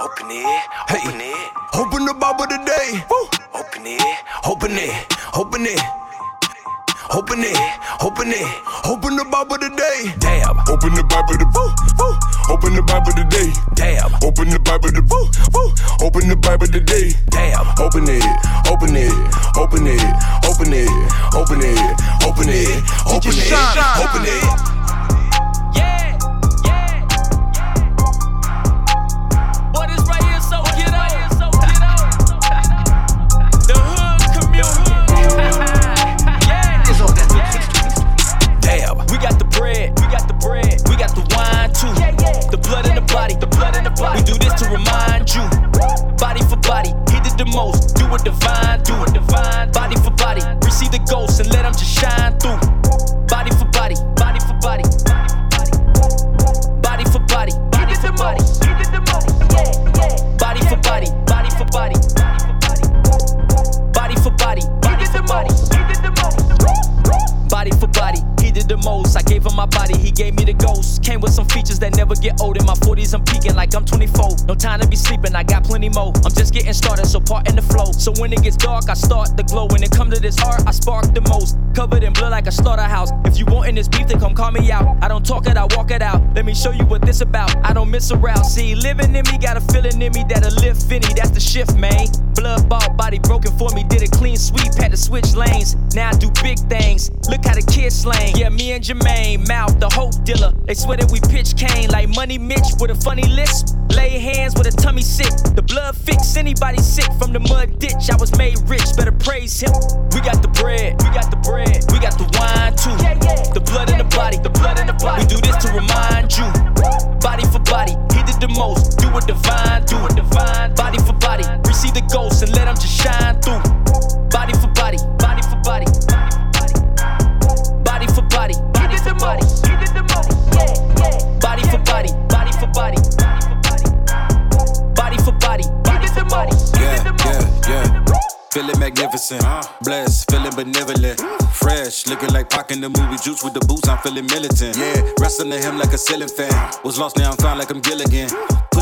Open 0.00 0.28
it, 0.28 0.64
open 0.92 1.20
it. 1.20 1.50
Open 1.74 2.04
the 2.04 2.14
Bible 2.14 2.44
today. 2.44 3.04
Open 3.54 3.86
it, 3.86 4.02
open 4.44 4.72
it, 4.76 5.16
open 5.34 5.64
it. 5.64 6.05
Open 7.14 7.40
it. 7.40 7.56
Open 8.02 8.28
it. 8.28 8.46
Open 8.84 9.16
the 9.16 9.24
Bible 9.24 9.58
today. 9.58 10.12
Damn. 10.18 10.58
Open 10.68 10.94
the 10.94 11.04
Bible 11.04 11.38
to 11.38 11.46
woo, 11.54 11.70
woo. 11.98 12.18
Open 12.50 12.74
the 12.74 12.82
Bible 12.82 13.12
today. 13.12 13.52
Damn. 13.74 14.12
Open 14.22 14.50
the 14.50 14.58
Bible 14.58 14.90
to 14.90 15.02
woo, 15.02 15.28
woo. 15.54 15.72
Open 16.06 16.28
the 16.28 16.36
Bible 16.36 16.66
today. 16.66 17.12
Damn. 17.30 17.66
Open 17.78 18.04
it. 18.08 18.22
Open 18.70 18.94
it. 18.94 19.10
Open 19.56 19.86
it. 19.86 20.00
Open 20.46 20.66
it. 20.66 20.72
Open 20.72 20.72
it. 20.72 20.90
Open 21.34 21.62
it. 21.62 21.78
Open 22.26 22.48
it. 22.48 22.82
Open 23.06 23.32
it. 23.32 23.50
Yeah, 23.50 23.74
yeah. 23.74 24.75
two. 41.86 42.50
The 42.50 42.58
blood 42.58 42.86
in 42.86 42.94
the 42.94 43.06
body, 43.12 43.34
the 43.34 43.46
blood 43.46 43.76
in 43.76 43.84
the 43.84 43.90
body. 43.90 44.20
We 44.20 44.24
do 44.26 44.38
this 44.38 44.54
to 44.62 44.66
remind 44.70 45.30
you. 45.34 45.44
Body 46.16 46.42
for 46.48 46.56
body, 46.56 46.90
he 47.12 47.20
did 47.20 47.38
the 47.38 47.46
most. 47.46 47.94
Do 47.94 48.06
it 48.14 48.24
divine, 48.24 48.82
do 48.82 48.94
it 49.04 49.12
divine. 49.14 49.70
Body 49.72 49.96
for 49.96 50.10
body, 50.10 50.42
receive 50.64 50.90
the 50.90 51.02
ghost 51.06 51.40
and 51.40 51.48
let 51.50 51.62
them 51.62 51.72
just 51.72 51.92
shine 51.92 52.38
through. 52.38 52.58
Body 53.26 53.50
for 53.54 53.68
body, 53.70 53.96
body 54.16 54.40
for 54.40 54.56
body. 54.62 54.84
Body 56.82 57.04
for 57.10 57.20
body, 57.30 57.52
body 57.70 57.94
for 57.94 58.12
body. 58.16 58.42
Body 60.38 60.62
for 60.66 60.78
body, 60.82 61.08
body 61.26 61.50
for 61.50 61.66
body. 61.70 61.96
Body 63.92 64.16
for 64.22 64.30
body, 64.32 64.62
body 64.80 65.06
for 65.06 65.22
body. 65.22 65.50
Body 67.48 67.70
for 67.78 67.88
body, 67.88 68.20
he 68.40 68.50
did 68.50 68.68
the 68.68 68.76
most. 68.84 69.16
I 69.16 69.22
gave 69.22 69.44
him 69.44 69.54
my 69.56 69.66
body, 69.66 69.96
he 69.98 70.10
gave 70.10 70.34
me 70.34 70.44
the 70.44 70.52
ghost 70.52 70.75
never 72.06 72.14
get 72.20 72.40
old. 72.40 72.56
In 72.56 72.66
my 72.66 72.74
40s, 72.74 73.14
I'm 73.14 73.24
peaking 73.24 73.54
like 73.54 73.74
I'm 73.74 73.84
24. 73.84 74.46
No 74.46 74.54
time 74.54 74.80
to 74.80 74.86
be 74.86 74.96
sleeping, 74.96 75.34
I 75.34 75.42
got 75.42 75.64
plenty 75.64 75.88
more. 75.88 76.12
I'm 76.24 76.32
just 76.32 76.52
getting 76.52 76.72
started, 76.72 77.06
so 77.06 77.20
part 77.20 77.48
in 77.48 77.56
the 77.56 77.62
flow. 77.62 77.90
So 77.92 78.12
when 78.18 78.32
it 78.32 78.42
gets 78.42 78.56
dark, 78.56 78.88
I 78.88 78.94
start 78.94 79.36
the 79.36 79.42
glow. 79.42 79.66
When 79.66 79.82
it 79.82 79.90
come 79.90 80.10
to 80.10 80.20
this 80.20 80.40
art, 80.42 80.62
I 80.66 80.70
spark 80.70 81.12
the 81.14 81.22
most. 81.22 81.58
Covered 81.74 82.04
in 82.04 82.12
blood 82.12 82.30
like 82.30 82.46
a 82.46 82.52
slaughterhouse. 82.52 83.10
If 83.24 83.38
you 83.38 83.46
want 83.46 83.68
in 83.68 83.74
this 83.74 83.88
beef, 83.88 84.06
then 84.06 84.20
come 84.20 84.34
call 84.34 84.52
me 84.52 84.70
out. 84.70 84.96
I 85.02 85.08
don't 85.08 85.24
talk 85.24 85.46
it, 85.46 85.56
I 85.56 85.66
walk 85.76 85.90
it 85.90 86.02
out. 86.02 86.22
Let 86.34 86.44
me 86.44 86.54
show 86.54 86.70
you 86.70 86.84
what 86.84 87.02
this 87.02 87.20
about. 87.20 87.54
I 87.64 87.72
don't 87.72 87.90
miss 87.90 88.10
around. 88.12 88.44
See, 88.44 88.74
living 88.74 89.14
in 89.14 89.24
me, 89.30 89.38
got 89.38 89.56
a 89.56 89.60
feeling 89.60 90.00
in 90.00 90.12
me 90.12 90.24
that'll 90.28 90.54
lift 90.62 90.82
finny. 90.82 91.12
That's 91.14 91.30
the 91.30 91.40
shift, 91.40 91.76
man. 91.76 92.06
Blood 92.34 92.68
bought, 92.68 92.96
body 92.96 93.18
broken 93.18 93.56
for 93.58 93.70
me. 93.74 93.84
Did 93.84 94.02
a 94.02 94.08
clean 94.08 94.36
sweep, 94.36 94.74
had 94.74 94.90
to 94.92 94.96
switch 94.96 95.34
lanes. 95.34 95.76
Now 95.94 96.10
I 96.10 96.12
do 96.12 96.30
big 96.42 96.58
things. 96.68 97.10
Look 97.28 97.44
how 97.44 97.54
the 97.54 97.66
kids 97.72 97.96
slang. 97.96 98.36
Yeah, 98.36 98.50
me 98.50 98.72
and 98.72 98.84
Jermaine, 98.84 99.48
mouth 99.48 99.78
the 99.80 99.88
hope 99.88 100.14
dealer. 100.24 100.52
They 100.66 100.74
swear 100.74 100.95
that 100.96 101.10
we 101.10 101.20
pitch 101.20 101.56
cane 101.56 101.88
like 101.90 102.08
Money 102.08 102.38
Mitch 102.38 102.74
with 102.80 102.90
a 102.90 102.94
funny 102.94 103.26
lisp. 103.28 103.76
Lay 103.90 104.18
hands 104.18 104.54
with 104.56 104.66
a 104.66 104.72
tummy 104.72 105.02
sick. 105.02 105.32
The 105.54 105.62
blood 105.62 105.96
fix 105.96 106.36
anybody 106.36 106.78
sick 106.78 107.08
from 107.18 107.32
the 107.32 107.40
mud 107.40 107.78
ditch. 107.78 108.10
I 108.10 108.16
was 108.16 108.36
made 108.36 108.58
rich, 108.68 108.84
better 108.96 109.12
praise 109.12 109.60
him. 109.60 109.72
We 110.12 110.20
got 110.20 110.42
the 110.42 110.52
bread, 110.52 111.00
we 111.02 111.08
got 111.10 111.30
the 111.30 111.40
bread, 111.44 111.84
we 111.92 111.98
got 111.98 112.16
the 112.18 112.28
wine 112.36 112.74
too. 112.76 112.96
The 113.54 113.60
blood 113.60 113.90
in 113.90 113.98
the 113.98 114.08
body, 114.16 114.38
the 114.38 114.50
blood 114.50 114.78
in 114.78 114.86
the 114.86 114.98
body. 115.00 115.24
We 115.24 115.28
do 115.28 115.38
this 115.40 115.56
to 115.64 115.68
remind 115.72 116.36
you. 116.36 116.48
Body 117.20 117.44
for 117.52 117.60
body, 117.60 117.94
he 118.12 118.20
did 118.24 118.40
the 118.40 118.48
most. 118.48 118.98
Do 118.98 119.08
it 119.16 119.26
divine, 119.26 119.84
do 119.86 119.96
it 120.06 120.16
divine. 120.16 120.74
Body 120.74 120.98
for 120.98 121.14
body, 121.14 121.44
receive 121.66 121.94
the 121.94 122.04
ghost 122.12 122.42
and 122.42 122.52
let 122.52 122.66
them 122.66 122.76
just 122.76 122.96
shine 122.96 123.40
through. 123.40 123.60
Body 124.28 124.52
for 124.60 124.68
body, 124.72 124.98
body 125.18 125.42
for. 125.42 125.56
Body 125.66 125.95
Feeling 138.56 138.80
magnificent, 138.80 139.44
blessed, 139.82 140.30
feeling 140.30 140.50
benevolent, 140.56 141.20
fresh, 141.52 142.06
looking 142.06 142.30
like 142.30 142.48
Pac 142.48 142.70
in 142.70 142.80
the 142.80 142.88
movie 142.88 143.18
Juice 143.22 143.44
with 143.44 143.52
the 143.52 143.60
boots. 143.68 143.86
I'm 143.86 143.98
feeling 143.98 144.24
militant. 144.32 144.78
Yeah, 144.78 145.12
wrestling 145.20 145.50
to 145.50 145.58
him 145.60 145.76
like 145.76 145.92
a 145.92 145.98
ceiling 145.98 146.28
fan. 146.28 146.72
Was 146.82 146.98
lost 146.98 147.18
now 147.18 147.32
I'm 147.32 147.36
found 147.36 147.58
like 147.58 147.68
I'm 147.68 147.82
Gilligan. 147.82 148.30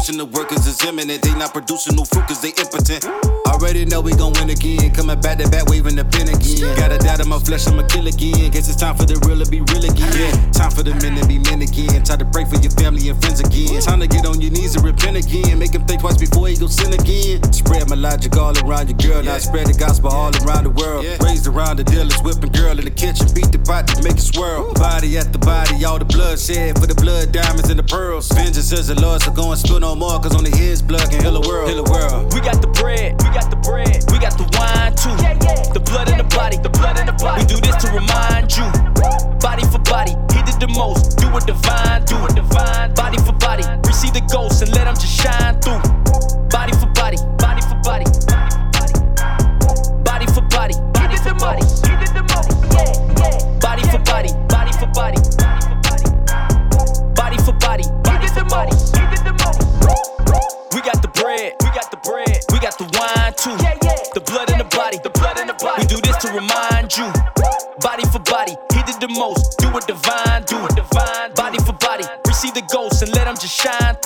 Pushing 0.04 0.18
the 0.18 0.26
workers 0.36 0.66
is 0.66 0.84
imminent. 0.84 1.22
They 1.22 1.32
not 1.32 1.54
producing 1.54 1.96
no 1.96 2.04
fruit 2.04 2.28
cause 2.28 2.42
they 2.42 2.52
impotent. 2.60 3.08
Already 3.48 3.88
know 3.88 4.02
we 4.02 4.12
gon' 4.12 4.36
win 4.36 4.50
again. 4.52 4.92
Coming 4.92 5.16
back 5.16 5.40
to 5.40 5.48
back, 5.48 5.64
waving 5.72 5.96
the 5.96 6.04
pen 6.04 6.28
again. 6.28 6.76
Got 6.76 6.92
a 6.92 6.98
doubt 7.00 7.24
in 7.24 7.28
my 7.32 7.40
flesh, 7.40 7.64
I'ma 7.64 7.88
kill 7.88 8.04
again. 8.04 8.52
Guess 8.52 8.68
it's 8.68 8.76
time 8.76 9.00
for 9.00 9.08
the 9.08 9.16
real 9.24 9.40
to 9.40 9.48
be 9.48 9.64
real 9.64 9.80
again. 9.80 10.12
Yeah, 10.12 10.36
time 10.52 10.68
for 10.76 10.84
the 10.84 10.92
men 11.00 11.16
to 11.16 11.24
be 11.24 11.40
men 11.40 11.64
again. 11.64 12.04
Time 12.04 12.20
to 12.20 12.28
pray 12.28 12.44
for 12.44 12.60
your 12.60 12.68
family 12.76 13.08
and 13.08 13.16
friends 13.16 13.40
again. 13.40 13.80
Time 13.80 14.04
to 14.04 14.06
get 14.06 14.28
on 14.28 14.44
your 14.44 14.52
knees 14.52 14.76
and 14.76 14.84
repent 14.84 15.16
again. 15.16 15.56
Make 15.56 15.72
him 15.72 15.88
think 15.88 16.04
twice 16.04 16.20
before 16.20 16.52
he 16.52 16.60
go 16.60 16.68
sin 16.68 16.92
again. 16.92 17.40
Spread 17.48 17.88
my 17.88 17.96
logic 17.96 18.36
all 18.36 18.52
around 18.60 18.92
your 18.92 19.00
girl. 19.00 19.24
Now 19.24 19.40
spread 19.40 19.72
the 19.72 19.76
gospel 19.80 20.12
all 20.12 20.36
around 20.44 20.68
the 20.68 20.74
world. 20.76 21.08
Raised 21.24 21.48
around 21.48 21.80
the 21.80 21.84
dealers, 21.88 22.20
whipping 22.20 22.52
girl 22.52 22.76
in 22.76 22.84
the 22.84 22.92
kitchen. 22.92 23.24
Beat 23.32 23.56
the 23.56 23.60
pot 23.64 23.88
to 23.88 24.04
make 24.04 24.20
it 24.20 24.28
swirl. 24.28 24.68
Body 24.76 25.16
at 25.16 25.32
the 25.32 25.40
body, 25.40 25.80
all 25.88 25.96
the 25.96 26.04
blood 26.04 26.36
shed 26.36 26.76
for 26.76 26.84
the 26.84 26.98
blood 27.00 27.32
diamonds 27.32 27.72
and 27.72 27.80
the 27.80 27.88
pearls. 27.88 28.28
Vengeance 28.36 28.68
is 28.68 28.92
the 28.92 29.00
Lord, 29.00 29.24
so 29.24 29.32
go 29.32 29.48
and 29.48 29.56
spill 29.56 29.80
no 29.94 30.08
more. 30.08 30.20
Cause 30.20 30.34
only 30.34 30.50
his 30.50 30.82
blood 30.82 31.10
can 31.10 31.22
heal 31.22 31.40
the 31.40 31.46
world. 31.48 31.68
Heal 31.68 31.82
the 31.82 31.90
world. 31.90 32.34
We 32.34 32.40
got 32.40 32.60
the 32.60 32.68
bread, 32.68 33.14
we 33.22 33.30
got 33.30 33.50
the 33.50 33.56
bread, 33.56 34.02
we 34.10 34.18
got 34.18 34.36
the 34.36 34.46
wine 34.58 34.94
too. 34.98 35.14
The 35.72 35.80
blood 35.80 36.10
in 36.10 36.18
the 36.18 36.24
body, 36.24 36.56
the 36.58 36.70
blood 36.70 36.98
in 36.98 37.06
the 37.06 37.12
body. 37.12 37.42
We 37.42 37.46
do 37.46 37.60
this 37.60 37.76
to 37.84 37.88
remind 37.92 38.50
you. 38.56 38.66
Body 39.38 39.64
for 39.70 39.78
body, 39.78 40.12
he 40.34 40.42
did 40.42 40.58
the 40.60 40.68
most. 40.68 41.18
Do 41.18 41.28
it 41.36 41.46
divine, 41.46 42.04
do 42.04 42.16
it 42.26 42.34
divine. 42.34 42.94
Body 42.94 43.18
for 43.18 43.32
body, 43.32 43.64
receive 43.86 44.14
the 44.14 44.24
ghost 44.32 44.62
and 44.62 44.72
let 44.74 44.84
them 44.84 44.94
just 44.94 45.14
shine 45.14 45.60
through. 45.62 45.82
Body 46.50 46.72
for 46.78 46.90
body, 46.94 47.18
body 47.38 47.62
for 47.62 47.78
body. 47.82 48.06
Body 50.02 50.26
for 50.34 50.44
body, 50.50 50.74
he 50.98 51.04
did 51.08 51.22
the 51.22 51.34
most. 51.38 51.86
He 51.86 51.92
did 52.02 52.12
the 52.14 52.24
most. 52.32 52.50
Body 53.60 53.82
body 53.84 53.84
for 53.90 54.02
body, 54.02 54.30
body 54.48 54.72
for 54.72 54.88
body. 54.92 55.20
Body 57.14 57.38
for 57.38 57.52
body, 58.44 58.83
the 62.78 62.86
wine 62.98 63.34
too. 63.38 63.56
The 64.14 64.20
blood 64.20 64.50
in 64.50 64.58
the 64.58 64.64
body, 64.64 64.98
the 65.02 65.10
blood 65.10 65.38
in 65.38 65.46
the 65.46 65.54
body. 65.54 65.82
We 65.82 65.86
do 65.86 66.00
this 66.02 66.16
to 66.22 66.28
remind 66.32 66.96
you. 66.96 67.06
Body 67.80 68.04
for 68.10 68.20
body, 68.20 68.54
he 68.72 68.82
did 68.82 69.00
the 69.00 69.08
most. 69.08 69.58
Do 69.58 69.68
it 69.76 69.86
divine, 69.86 70.42
do 70.44 70.58
it 70.66 70.74
divine. 70.74 71.34
Body 71.34 71.58
for 71.58 71.74
body, 71.74 72.04
receive 72.26 72.54
the 72.54 72.62
ghost 72.72 73.02
and 73.02 73.12
let 73.14 73.24
them 73.24 73.34
just 73.34 73.54
shine 73.54 73.96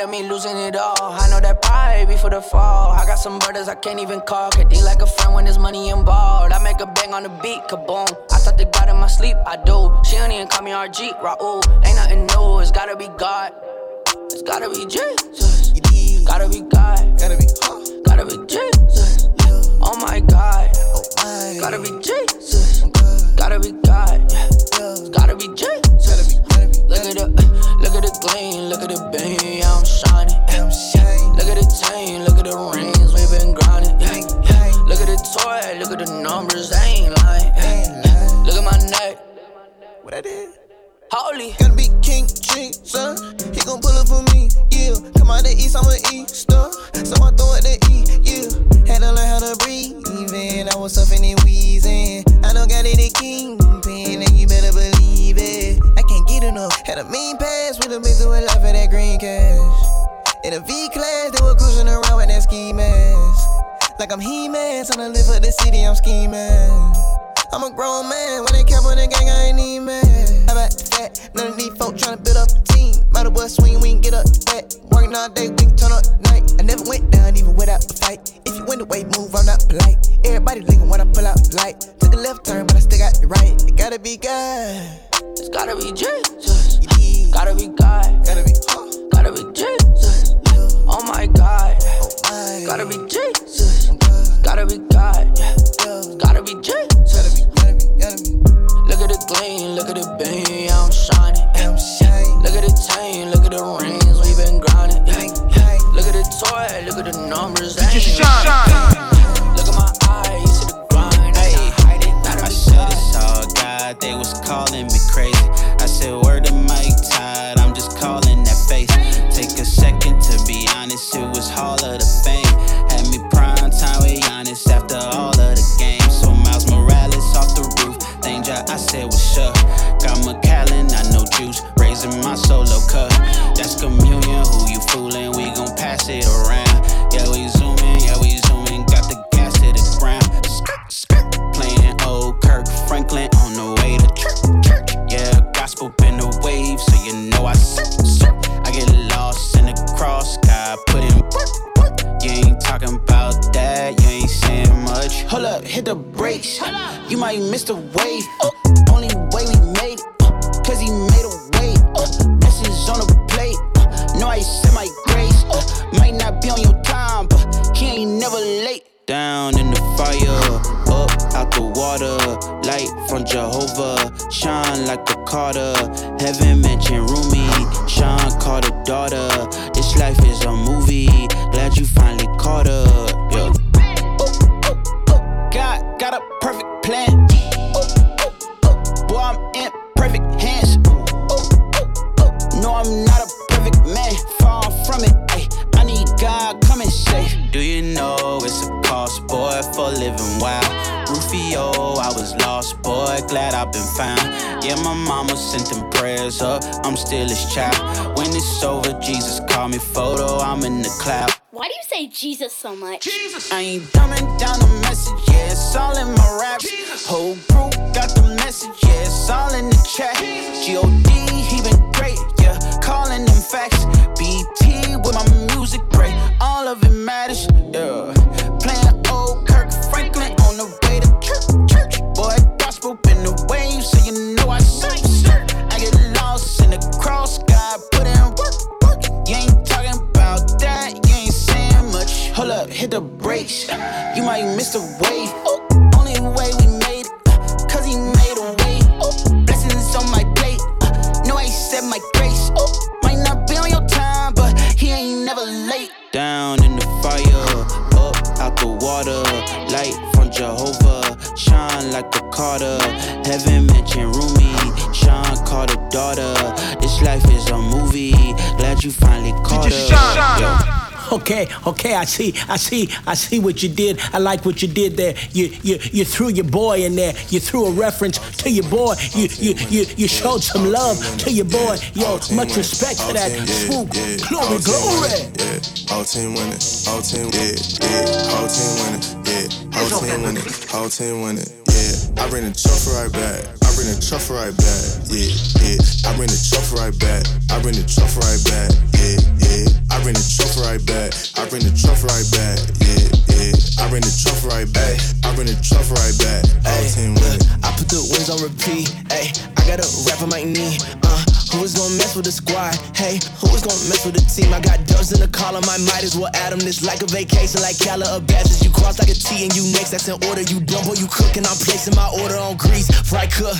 Nah, 0.00 0.06
I'm 0.06 0.12
just 0.12 0.24
of 0.24 0.26
me 0.26 0.28
losing 0.28 0.56
it 0.56 0.76
all. 0.76 1.12
I 1.12 1.28
know 1.28 1.40
that 1.40 1.62
pride 1.62 2.08
before 2.08 2.30
the 2.30 2.40
fall. 2.40 2.92
I 2.92 3.04
got 3.04 3.16
some 3.16 3.38
brothers 3.38 3.68
I 3.68 3.74
can't 3.74 4.00
even 4.00 4.20
call. 4.20 4.50
Could 4.50 4.70
they 4.70 4.80
like 4.82 5.02
a 5.02 5.06
friend 5.06 5.34
when 5.34 5.44
there's 5.44 5.58
money 5.58 5.90
involved? 5.90 6.52
I 6.52 6.62
make 6.62 6.80
a 6.80 6.86
bang 6.86 7.12
on 7.12 7.22
the 7.22 7.28
beat, 7.28 7.60
kaboom. 7.68 8.08
I 8.32 8.38
thought 8.38 8.56
they 8.56 8.64
got 8.64 8.88
in 8.88 8.96
my 8.96 9.06
sleep, 9.08 9.36
I 9.46 9.56
do. 9.56 10.00
She 10.04 10.16
don't 10.16 10.32
even 10.32 10.48
call 10.48 10.62
me 10.62 10.70
RG, 10.70 11.20
Raul. 11.20 11.62
Ain't 11.86 11.96
nothing 11.96 12.26
new, 12.26 12.60
it's 12.60 12.70
gotta 12.70 12.96
be 12.96 13.08
God. 13.18 13.52
It's 14.32 14.42
gotta 14.42 14.70
be 14.70 14.86
Jesus. 14.86 15.72
Gotta 16.24 16.48
be 16.48 16.60
God. 16.62 17.18
Gotta 17.18 17.36
be, 17.36 17.46
gotta 18.04 18.24
be 18.24 18.46
Jesus. 18.46 19.28
Oh 19.82 19.96
my 20.00 20.20
God. 20.20 20.70
Gotta 21.60 21.78
be 21.78 21.90
Jesus. 22.00 22.82
Gotta 23.36 23.58
be 23.60 23.72
God. 23.84 24.24
It's 24.32 25.08
gotta 25.10 25.36
be 25.36 25.48
Jesus. 25.48 26.40
Look 26.88 27.06
at 27.06 27.16
the, 27.16 27.26
look 27.80 27.94
at 27.94 28.02
the 28.02 28.18
gleam, 28.20 28.64
look 28.64 28.82
at 28.82 28.88
the 28.88 28.98
beam, 29.14 29.49
shining. 30.00 30.36
Look 31.36 31.48
at 31.48 31.56
the 31.56 31.66
chain, 31.80 32.24
look 32.24 32.38
at 32.38 32.44
the 32.44 32.56
rings, 32.74 33.12
we 33.12 33.22
been 33.32 33.54
grinding. 33.54 33.96
Look 34.88 35.00
at 35.00 35.06
the 35.06 35.18
toy, 35.36 35.78
look 35.78 35.92
at 35.92 36.04
the 36.04 36.10
numbers, 36.22 36.72
I 36.72 36.84
ain't 36.84 37.14
lying. 37.22 37.52
Look 38.44 38.56
at 38.56 38.64
my 38.64 38.78
neck. 38.90 39.18
What 40.02 40.14
I 40.14 40.20
did? 40.20 40.50
Holy. 41.12 41.54
Gotta 41.58 41.74
be 41.74 41.88
King 42.02 42.26
Jesus. 42.26 43.20
He 43.54 43.60
gon' 43.66 43.80
pull 43.80 43.96
up 43.98 44.08
for 44.08 44.22
me, 44.34 44.48
yeah. 44.70 44.94
Come 45.18 45.30
out 45.30 45.42
the 45.44 45.54
east, 45.56 45.76
I'm 45.76 45.86
a 45.86 45.96
Easter. 46.14 46.70
So 47.04 47.14
I 47.22 47.30
throw 47.34 47.54
it 47.58 47.66
to 47.66 47.74
E, 47.90 48.06
yeah. 48.22 48.48
Had 48.86 49.02
to 49.02 49.12
learn 49.12 49.26
how 49.26 49.38
to 49.38 49.56
breathe, 49.64 49.98
and 50.34 50.70
I 50.70 50.76
was 50.76 50.94
suffering 50.94 51.24
and 51.24 51.40
wheezing. 51.42 52.24
I 52.44 52.52
don't 52.52 52.68
got 52.68 52.86
any 52.86 53.10
kingpin, 53.10 54.22
and 54.22 54.34
you 54.38 54.46
better 54.46 54.72
believe 54.72 55.38
it. 55.38 55.82
I 55.96 56.02
can't 56.02 56.26
get 56.28 56.42
enough. 56.42 56.74
Had 56.86 56.98
a 56.98 57.04
mean 57.04 57.36
pass 57.38 57.78
with 57.78 57.92
a 57.92 58.00
been 58.00 58.14
through 58.14 58.34
a 58.34 58.42
lot 58.42 58.58
for 58.58 58.72
that 58.72 58.90
green 58.90 59.18
cash. 59.18 59.69
In 60.42 60.54
a 60.54 60.60
V 60.60 60.88
class, 60.88 61.36
they 61.36 61.44
were 61.44 61.54
cruising 61.54 61.86
around 61.86 62.16
with 62.16 62.28
that 62.28 62.42
ski 62.42 62.72
mask. 62.72 63.44
Like 64.00 64.10
I'm 64.10 64.20
He-Man, 64.20 64.86
trying 64.86 65.12
to 65.12 65.12
live 65.12 65.26
for 65.28 65.36
the 65.36 65.52
city, 65.52 65.84
I'm 65.84 65.94
scheming. 65.94 66.80
I'm 67.52 67.60
a 67.60 67.68
grown 67.68 68.08
man, 68.08 68.48
when 68.48 68.56
they 68.56 68.64
cap 68.64 68.88
on 68.88 68.96
the 68.96 69.04
gang, 69.04 69.28
I 69.28 69.52
ain't 69.52 69.60
need 69.60 69.80
man. 69.80 70.00
How 70.48 70.56
about 70.56 70.72
that? 70.96 71.28
None 71.34 71.48
of 71.52 71.56
these 71.60 71.76
folk 71.76 72.00
tryna 72.00 72.24
build 72.24 72.40
up 72.40 72.48
a 72.56 72.60
team. 72.72 72.96
Might 73.12 73.28
as 73.28 73.32
well 73.36 73.48
swing, 73.52 73.84
we 73.84 73.92
can 73.92 74.00
get 74.00 74.14
up 74.16 74.24
back. 74.48 74.64
Working 74.88 75.12
all 75.12 75.28
day, 75.28 75.52
we 75.52 75.60
can 75.60 75.76
turn 75.76 75.92
up 75.92 76.08
night. 76.32 76.48
I 76.56 76.64
never 76.64 76.88
went 76.88 77.12
down 77.12 77.36
even 77.36 77.52
without 77.52 77.84
a 77.84 77.92
fight. 78.00 78.40
If 78.48 78.56
you 78.56 78.64
win 78.64 78.80
the 78.80 78.88
way, 78.88 79.04
move, 79.12 79.36
I'm 79.36 79.44
not 79.44 79.60
polite. 79.68 80.00
Everybody 80.24 80.64
linking 80.64 80.88
when 80.88 81.04
I 81.04 81.08
pull 81.12 81.28
out 81.28 81.36
the 81.36 81.52
light. 81.60 81.84
Took 82.00 82.16
a 82.16 82.16
left 82.16 82.48
turn, 82.48 82.64
but 82.64 82.76
I 82.76 82.80
still 82.80 82.96
got 82.96 83.12
the 83.20 83.28
right. 83.28 83.60
It 83.68 83.76
gotta 83.76 84.00
be 84.00 84.16
God. 84.16 84.88
It's 85.36 85.52
gotta 85.52 85.76
be 85.76 85.92
Jesus. 85.92 86.79
You 244.72 244.82
might 245.00 245.09
Okay, 271.20 271.46
okay, 271.66 271.94
I 271.94 272.04
see, 272.06 272.34
I 272.48 272.56
see, 272.56 272.88
I 273.06 273.14
see 273.14 273.38
what 273.38 273.62
you 273.62 273.68
did. 273.68 274.00
I 274.12 274.18
like 274.18 274.44
what 274.44 274.62
you 274.62 274.68
did 274.68 274.96
there. 274.96 275.14
You 275.32 275.46
you 275.62 275.78
you 275.92 276.04
threw 276.04 276.28
your 276.28 276.46
boy 276.46 276.84
in 276.84 276.96
there. 276.96 277.12
You 277.28 277.40
threw 277.40 277.66
a 277.66 277.70
reference 277.72 278.18
to 278.42 278.50
your 278.50 278.68
boy. 278.68 278.94
You 279.14 279.28
you 279.38 279.54
you 279.68 279.86
you 279.96 280.08
showed 280.08 280.42
some 280.42 280.72
love 280.72 280.96
to 281.18 281.30
your 281.30 281.44
boy. 281.44 281.76
Yo, 281.94 282.18
much 282.34 282.56
respect 282.56 282.98
to 283.06 283.12
that. 283.12 283.30
Swoop, 283.46 283.90
glory, 284.28 284.58
glory. 284.64 285.12
Yeah, 285.38 285.60
whole 285.92 286.04
team 286.04 286.34
winning, 286.34 286.58
whole 286.88 287.02
team, 287.02 287.28
yeah, 287.36 287.52
yeah, 287.84 288.32
whole 288.32 288.48
team 288.48 288.72
winning, 288.80 289.04
yeah, 289.28 289.46
whole 289.76 290.00
team 290.00 290.22
winning, 290.22 290.48
whole 290.72 290.88
team 290.88 291.20
winning, 291.22 291.46
yeah. 291.68 292.24
I 292.24 292.30
bring 292.30 292.44
the 292.48 292.52
truffle 292.56 292.96
right 292.96 293.12
back, 293.12 293.44
I 293.70 293.74
bring 293.78 293.86
the 293.86 294.02
truffle 294.02 294.34
right 294.34 294.50
back, 294.50 294.82
yeah, 295.14 295.30
yeah. 295.62 295.78
I 296.02 296.10
bring 296.18 296.26
the 296.26 296.42
truffle 296.42 296.82
right 296.82 296.90
back, 296.98 297.22
I 297.54 297.62
bring 297.62 297.78
the 297.78 297.86
truffle 297.86 298.18
right 298.26 298.42
back, 298.50 298.74
yeah, 298.98 299.14
yeah. 299.46 299.94
I 299.94 300.02
bring 300.02 300.18
the 300.18 300.26
truffle 300.26 300.66
right 300.66 300.82
back, 300.82 301.14
I 301.38 301.46
bring 301.46 301.62
the 301.62 301.70
truffle 301.70 302.10
right 302.10 302.26
back, 302.34 302.58
yeah, 302.82 303.06
yeah. 303.30 303.54
I 303.78 303.86
bring 303.86 304.02
the 304.02 304.10
truffle 304.10 304.50
right 304.50 304.66
back, 304.74 304.98
I 305.22 305.30
bring 305.38 305.46
the 305.46 305.54
truffle 305.62 305.94
right 306.02 306.18
back, 306.18 306.42
whole 306.66 306.90
team 306.90 307.14
winning. 307.14 307.46
I 307.62 307.70
put 307.78 307.86
the 307.86 308.02
wins 308.10 308.26
on 308.26 308.42
repeat. 308.42 308.90
Ayy, 309.14 309.38
I 309.54 309.62
got 309.70 309.78
a 309.78 309.86
rap 310.02 310.18
on 310.18 310.34
my 310.34 310.42
knee. 310.42 310.74
Uh, 311.06 311.29
who 311.52 311.64
is 311.64 311.74
gonna 311.74 311.94
mess 311.98 312.14
with 312.14 312.24
the 312.24 312.32
squad? 312.32 312.74
Hey, 312.94 313.18
who 313.42 313.50
is 313.54 313.62
gonna 313.62 313.84
mess 313.90 314.06
with 314.06 314.14
the 314.14 314.24
team? 314.30 314.54
I 314.54 314.60
got 314.60 314.78
dubs 314.86 315.10
in 315.12 315.20
the 315.20 315.28
column. 315.28 315.66
I 315.66 315.78
might 315.90 316.02
as 316.06 316.14
well 316.14 316.30
add 316.34 316.52
them. 316.52 316.60
This 316.60 316.82
like 316.86 317.02
a 317.02 317.08
vacation, 317.10 317.62
like 317.62 317.78
Cala 317.78 318.06
or 318.16 318.22
Badges. 318.22 318.62
You 318.62 318.70
cross 318.70 318.98
like 318.98 319.10
a 319.10 319.18
T 319.18 319.42
and 319.42 319.52
you 319.54 319.66
next. 319.74 319.90
That's 319.90 320.06
in 320.06 320.18
order. 320.30 320.42
You 320.42 320.62
dumb 320.62 320.86
boy, 320.86 320.94
you 320.94 321.10
cooking. 321.10 321.42
I'm 321.46 321.58
placing 321.58 321.94
my 321.98 322.06
order 322.22 322.38
on 322.38 322.56
grease. 322.56 322.86
Fry 323.08 323.26
cook. 323.26 323.56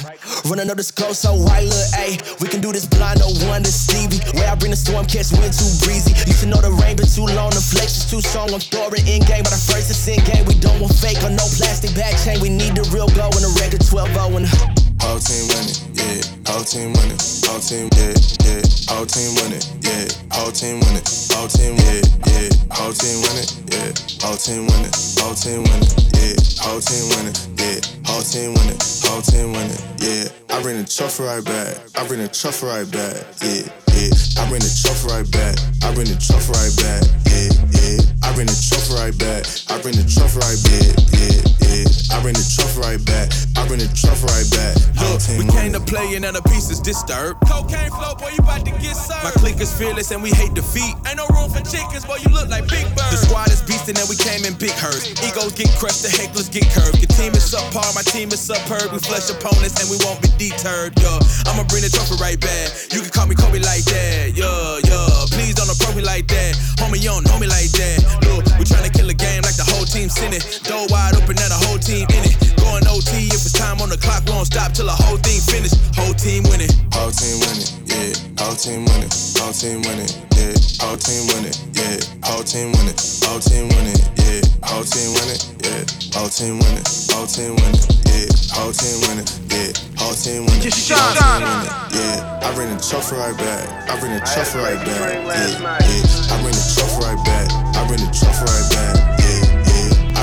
Running 0.47 0.70
up 0.70 0.78
the 0.78 0.86
scope 0.86 1.18
so 1.18 1.34
white 1.34 1.66
look. 1.66 1.88
Ayy, 1.99 2.22
we 2.41 2.47
can 2.49 2.61
do 2.61 2.70
this 2.70 2.86
blind. 2.86 3.20
No 3.20 3.28
to 3.30 3.72
Stevie. 3.72 4.22
Where 4.38 4.49
I 4.49 4.55
bring 4.55 4.70
the 4.70 4.78
storm, 4.78 5.05
catch 5.07 5.34
wind 5.34 5.53
too 5.53 5.70
breezy. 5.82 6.14
You 6.26 6.34
should 6.34 6.49
know 6.49 6.62
the 6.62 6.70
rain 6.70 6.97
been 6.97 7.11
too 7.11 7.26
long. 7.26 7.51
The 7.51 7.62
flex 7.62 8.05
is 8.05 8.07
too 8.07 8.22
strong. 8.22 8.55
I'm 8.55 8.62
throwing 8.62 9.03
in 9.07 9.26
game, 9.26 9.43
but 9.43 9.51
the 9.51 9.61
first 9.61 9.91
it's 9.91 10.07
in 10.07 10.22
game. 10.24 10.47
We 10.47 10.55
don't 10.55 10.78
want 10.78 10.95
fake 10.95 11.18
or 11.26 11.30
no 11.30 11.45
plastic 11.59 11.95
back 11.99 12.14
chain. 12.22 12.38
We 12.41 12.49
need 12.49 12.78
the 12.78 12.86
real 12.95 13.09
go 13.18 13.26
in 13.34 13.43
the 13.43 13.53
record 13.59 13.82
12 13.82 14.14
0 14.14 14.36
and 14.38 14.80
Whole 15.01 15.19
team 15.19 15.49
winning, 15.49 15.77
yeah. 15.97 16.21
Whole 16.47 16.65
team 16.65 16.93
winning, 16.93 17.19
whole 17.45 17.61
team, 17.61 17.89
yeah, 17.97 18.15
yeah. 18.45 18.63
Whole 18.89 19.07
team 19.07 19.35
winning, 19.41 19.65
yeah. 19.83 20.07
Whole 20.33 20.53
team 20.53 20.81
winning, 20.81 21.05
whole 21.33 21.49
team, 21.49 21.75
yeah, 21.77 22.01
yeah. 22.29 22.49
Whole 22.71 22.93
team 22.93 23.19
winning, 23.25 23.49
yeah. 23.73 23.91
Whole 24.21 24.37
team 24.37 24.67
winning, 24.69 24.93
whole 25.19 25.35
team 25.35 25.65
winning, 25.65 25.93
yeah. 26.15 26.37
Whole 26.61 26.81
team 26.81 27.05
winning, 27.17 27.37
yeah. 27.61 27.79
Whole 28.09 28.25
team 28.25 28.55
winning, 28.57 28.81
whole 29.05 29.23
team 29.23 29.53
winning, 29.53 29.83
yeah. 30.01 30.29
I 30.51 30.63
bring 30.63 30.81
the 30.81 30.89
truffle 30.89 31.27
right 31.27 31.45
back, 31.45 31.77
I 31.95 32.07
bring 32.09 32.21
the 32.21 32.29
truffle 32.29 32.69
right 32.69 32.89
back, 32.91 33.17
yeah, 33.45 33.69
yeah. 33.95 34.11
I 34.41 34.49
bring 34.49 34.65
the 34.65 34.73
truffle 34.83 35.13
right 35.13 35.29
back, 35.31 35.55
I 35.85 35.95
bring 35.95 36.09
the 36.09 36.19
truffle 36.19 36.57
right 36.57 36.75
back, 36.81 37.05
yeah, 37.29 37.53
yeah. 37.77 38.01
I 38.25 38.33
bring 38.35 38.49
the 38.49 38.57
truffle 38.57 38.97
right 38.97 39.15
back, 39.17 39.45
I 39.69 39.77
bring 39.79 39.95
the 39.95 40.07
truffle 40.09 40.41
right 40.43 40.61
back, 40.65 40.91
yeah, 41.15 41.39
yeah. 41.69 41.87
I 42.11 42.19
bring 42.23 42.35
the 42.35 42.43
truffle 42.43 42.83
right 42.83 43.01
back, 43.05 43.31
I 43.57 43.63
bring 43.69 43.79
the 43.79 43.91
truffle 43.95 44.29
right 44.35 44.49
back. 44.51 44.75
Look, 44.99 45.23
we 45.39 45.47
came 45.53 45.73
to 45.73 45.81
play 45.81 46.13
and 46.19 46.23
now 46.27 46.33
the 46.33 46.43
piece 46.51 46.69
is 46.71 46.81
disturbed. 46.81 47.41
Cocaine 47.47 47.91
flow, 47.95 48.15
boy, 48.19 48.35
you 48.35 48.43
about 48.43 48.67
to 48.67 48.73
get 48.83 48.97
served. 48.97 49.25
My 49.25 49.31
clique 49.39 49.61
is 49.61 49.73
fearless 49.73 50.11
and 50.11 50.23
we 50.23 50.31
hate 50.31 50.53
defeat. 50.55 50.95
Ain't 51.07 51.17
no 51.17 51.27
room 51.31 51.49
for 51.49 51.63
chickens, 51.63 52.05
boy, 52.05 52.19
you 52.21 52.31
look 52.35 52.51
like 52.51 52.67
Big 52.69 52.85
Bird. 52.99 53.11
The 53.15 53.21
squad 53.21 53.49
is 53.49 53.63
beastin' 53.63 53.97
and 53.97 54.09
we 54.11 54.17
came 54.17 54.45
in 54.45 54.59
big 54.59 54.75
herds. 54.75 55.15
Egos 55.23 55.55
get 55.55 55.71
crushed, 55.79 56.03
the 56.03 56.11
hecklers 56.11 56.51
get 56.51 56.67
curved. 56.75 56.99
Your 56.99 57.11
team 57.15 57.33
is 57.35 57.47
subpar, 57.61 57.95
my 57.95 58.03
team 58.03 58.33
is 58.33 58.41
superb. 58.41 58.93
We 58.93 58.99
flush 58.99 59.29
opponents 59.29 59.77
and 59.81 59.89
we 59.93 60.01
won't 60.05 60.21
be 60.25 60.31
deterred, 60.49 60.97
yeah. 61.01 61.21
I'ma 61.47 61.65
bring 61.69 61.85
the 61.85 61.93
trophy 61.93 62.17
right 62.17 62.41
back. 62.41 62.73
You 62.93 63.01
can 63.05 63.11
call 63.11 63.27
me 63.27 63.35
Kobe 63.35 63.61
like 63.61 63.85
that, 63.93 64.33
yeah, 64.33 64.81
yeah. 64.89 65.29
Please 65.29 65.55
don't 65.55 65.69
approach 65.69 65.97
me 65.97 66.03
like 66.03 66.27
that. 66.29 66.57
Homie, 66.81 67.03
you 67.03 67.13
don't 67.13 67.27
know 67.29 67.39
me 67.39 67.47
like 67.47 67.71
that. 67.77 67.99
Look, 68.25 68.45
we 68.57 68.65
tryna 68.65 68.93
kill 68.93 69.09
a 69.09 69.17
game 69.17 69.43
like 69.45 69.57
the 69.57 69.67
whole 69.69 69.85
team 69.85 70.09
send 70.09 70.35
it. 70.35 70.45
Door 70.65 70.89
wide 70.89 71.17
open 71.17 71.37
and 71.37 71.53
the 71.53 71.61
whole 71.69 71.79
team 71.79 72.09
in 72.09 72.23
it. 72.25 72.37
Going 72.61 72.87
OT 72.89 73.29
if 73.29 73.45
it's 73.45 73.53
time 73.53 73.81
on 73.81 73.89
the 73.89 73.99
clock, 73.99 74.25
we 74.25 74.33
won't 74.33 74.49
stop 74.49 74.73
till 74.73 74.87
the 74.87 74.97
whole 74.97 75.19
thing 75.21 75.41
finish. 75.45 75.75
Whole 75.97 76.15
team 76.15 76.45
winning. 76.49 76.73
Whole 76.93 77.13
team 77.13 77.41
winning, 77.45 77.69
yeah. 77.91 78.14
Whole 78.38 78.57
team 78.57 78.84
winning, 78.86 79.11
whole 79.36 79.53
team 79.53 79.82
winning, 79.82 80.11
yeah. 80.38 80.55
Whole 80.80 80.97
team 80.97 81.26
winning, 81.34 81.55
yeah. 81.74 81.99
Whole 82.24 82.43
team 82.43 82.72
winning, 82.72 82.97
whole 83.26 83.41
team 83.43 83.68
winning, 83.74 84.01
yeah. 84.22 84.41
Whole 84.64 84.84
team 84.86 85.12
winning, 85.18 85.43
yeah. 85.61 85.82
Whole 86.14 86.30
team 86.30 86.59
winning, 86.62 86.86
whole 87.11 87.26
team 87.26 87.53
winning, 87.59 87.84
yeah. 88.09 88.30
Whole 88.55 88.72
team 88.72 88.97
winning, 89.07 89.28
yeah. 89.51 89.70
Whole 89.99 90.14
team 90.16 90.47
winning, 90.47 90.62
Just 90.62 90.88
whole 90.88 91.12
team 91.12 91.43
winning, 91.45 91.68
yeah. 91.95 92.41
I 92.41 92.55
bring 92.55 92.70
the 92.70 92.80
truffle 92.80 93.18
right 93.18 93.36
back, 93.36 93.91
I 93.91 93.99
bring 94.01 94.14
the 94.14 94.20
truffle 94.24 94.62
right 94.62 94.80
back, 94.80 95.20
yeah, 95.20 95.61
yeah. 95.61 96.32
I 96.32 96.41
bring 96.43 96.55
the 96.57 96.66
truffle 96.74 97.05
right 97.05 97.20
back, 97.26 97.47
I 97.76 97.86
bring 97.86 98.01
the 98.01 98.11
truffle 98.11 98.47
right 98.49 98.66
back, 98.72 98.95
yeah, 98.95 99.18
yeah. 99.18 99.20
I 99.20 99.20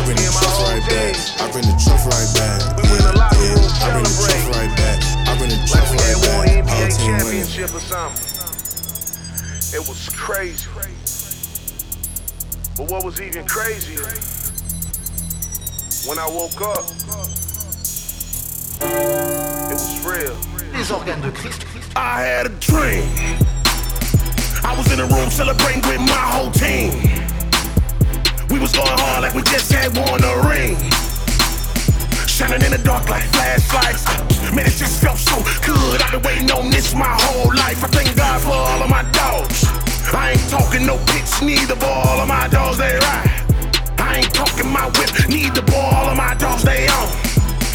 bring 0.08 0.16
the 0.16 0.32
truffle 0.32 0.64
right 0.64 0.88
back, 0.88 1.16
I 1.42 1.52
bring 1.52 1.68
the 1.68 1.76
truffle 1.84 2.12
right 2.16 2.32
back, 2.32 2.64
yeah, 2.80 2.96
yeah. 3.44 3.84
I 3.84 3.92
bring 3.92 4.08
the 4.08 4.16
truffle 4.16 4.52
right 4.56 4.72
back, 4.80 5.04
I 5.28 5.36
bring 5.36 5.52
the 5.52 5.60
truffle 5.68 6.00
right 6.00 6.16
back, 6.24 6.64
whole 6.64 6.88
team 6.96 7.12
winning. 7.28 7.44
championship 7.44 7.76
or 7.76 7.84
something. 7.84 8.24
It 9.76 9.84
was 9.84 10.08
crazy. 10.16 10.68
But 12.78 12.90
what 12.90 13.04
was 13.04 13.20
even 13.20 13.46
crazier, 13.46 14.08
when 16.08 16.20
I 16.20 16.28
woke 16.32 16.62
up, 16.62 16.86
it 18.80 19.76
was 19.76 20.06
real. 20.08 20.38
Les 20.72 20.90
organes 20.92 21.22
de 21.22 21.32
Christ. 21.32 21.66
I 21.98 22.22
had 22.22 22.46
a 22.46 22.50
dream. 22.64 23.04
I 24.64 24.74
was 24.78 24.90
in 24.94 25.00
a 25.02 25.06
room 25.08 25.30
celebrating 25.30 25.82
with 25.82 26.00
my 26.00 26.24
whole 26.32 26.52
team. 26.52 27.17
We 28.50 28.60
was 28.60 28.72
going 28.72 28.88
hard 28.88 29.24
like 29.24 29.34
we 29.34 29.42
just 29.44 29.72
had 29.72 29.92
won 29.98 30.24
a 30.24 30.34
ring. 30.48 30.78
shining 32.28 32.64
in 32.64 32.72
the 32.72 32.82
dark 32.84 33.10
like 33.10 33.24
flashlights. 33.36 34.06
Man, 34.56 34.66
it 34.66 34.78
just 34.80 35.02
felt 35.02 35.18
so 35.18 35.36
good. 35.66 36.02
I've 36.02 36.12
been 36.12 36.24
waiting 36.24 36.52
on 36.52 36.70
this 36.70 36.96
my 36.96 37.12
whole 37.28 37.52
life. 37.54 37.84
I 37.84 37.88
thank 37.88 38.16
God 38.16 38.40
for 38.42 38.56
all 38.56 38.82
of 38.82 38.90
my 38.90 39.04
dogs. 39.12 39.66
I 40.14 40.32
ain't 40.32 40.50
talking 40.50 40.86
no 40.86 40.98
pitch, 41.12 41.28
neither, 41.44 41.76
but 41.76 41.92
all 41.92 42.22
of 42.24 42.28
my 42.28 42.48
dogs 42.48 42.78
they 42.78 42.96
ride. 42.96 43.32
I 44.00 44.24
ain't 44.24 44.34
talking 44.34 44.72
my 44.72 44.88
whip, 44.96 45.12
neither, 45.28 45.62
but 45.62 45.76
all 45.76 46.08
of 46.08 46.16
my 46.16 46.34
dogs 46.36 46.64
they 46.64 46.88
own. 46.88 47.10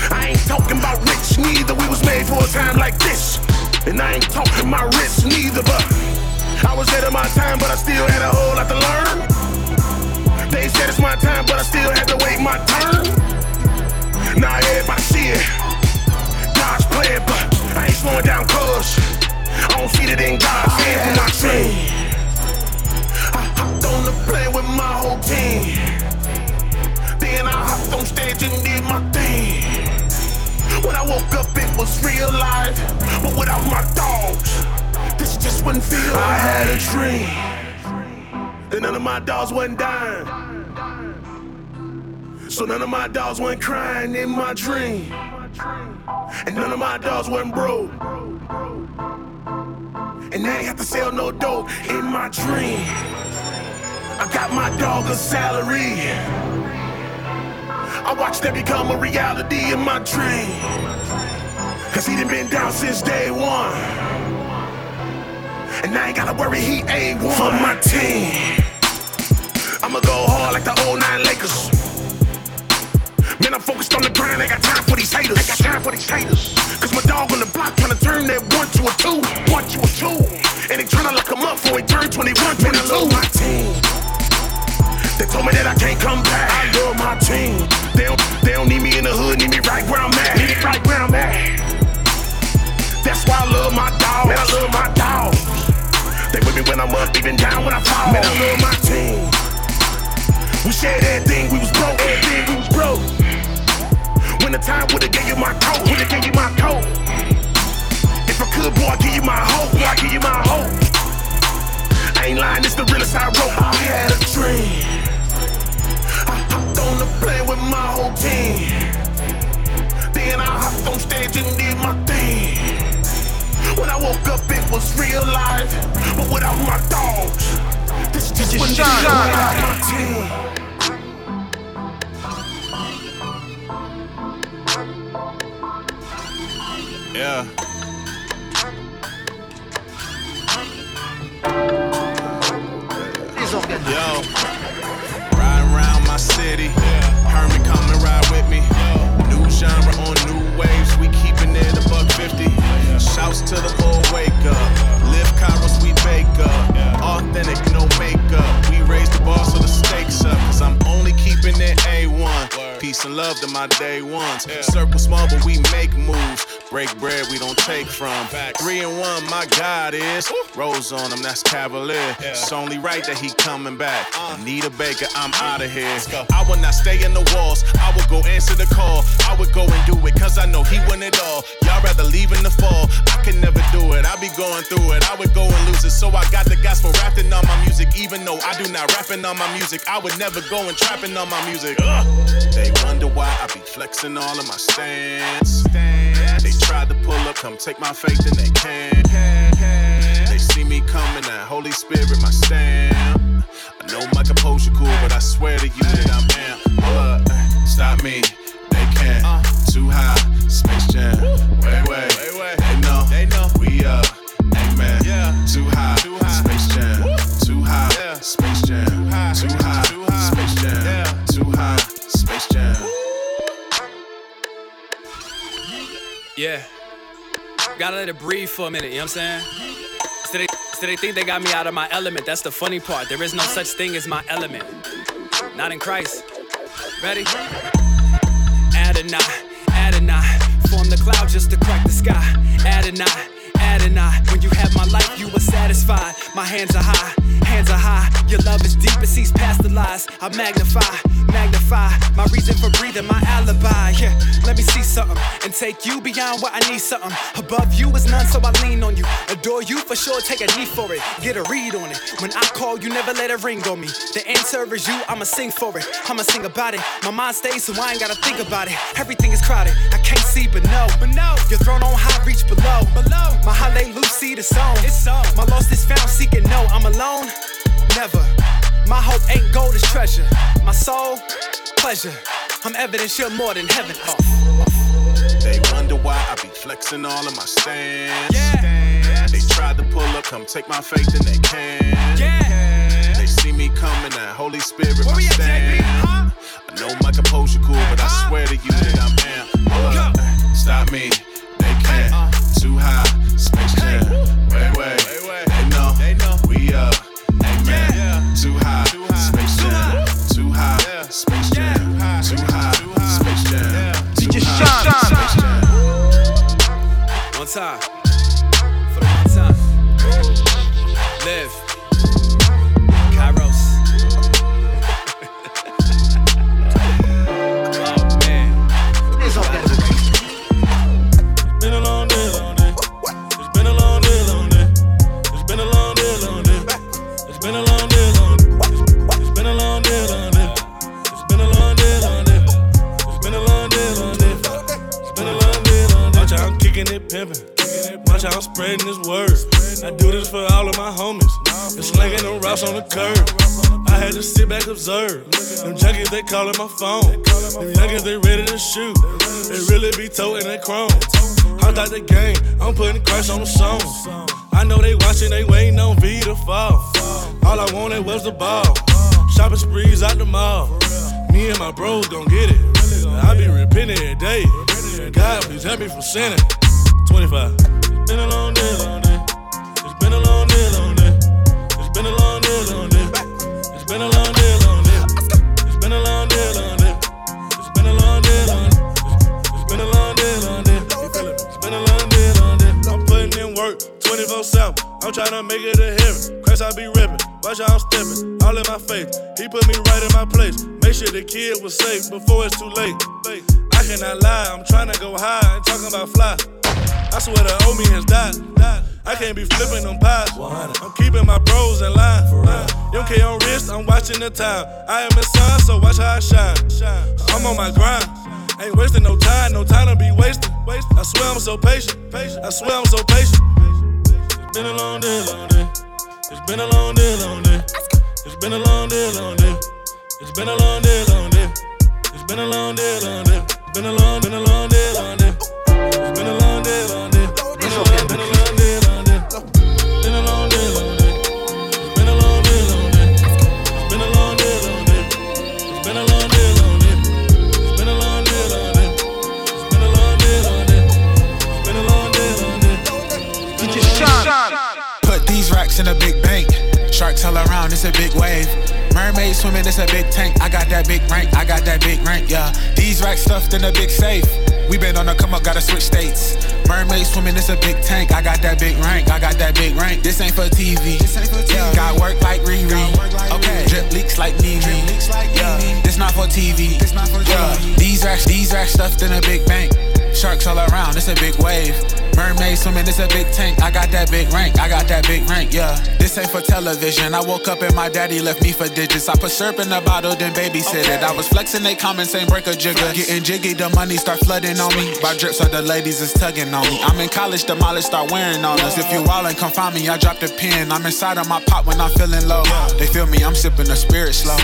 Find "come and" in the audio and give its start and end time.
147.66-148.02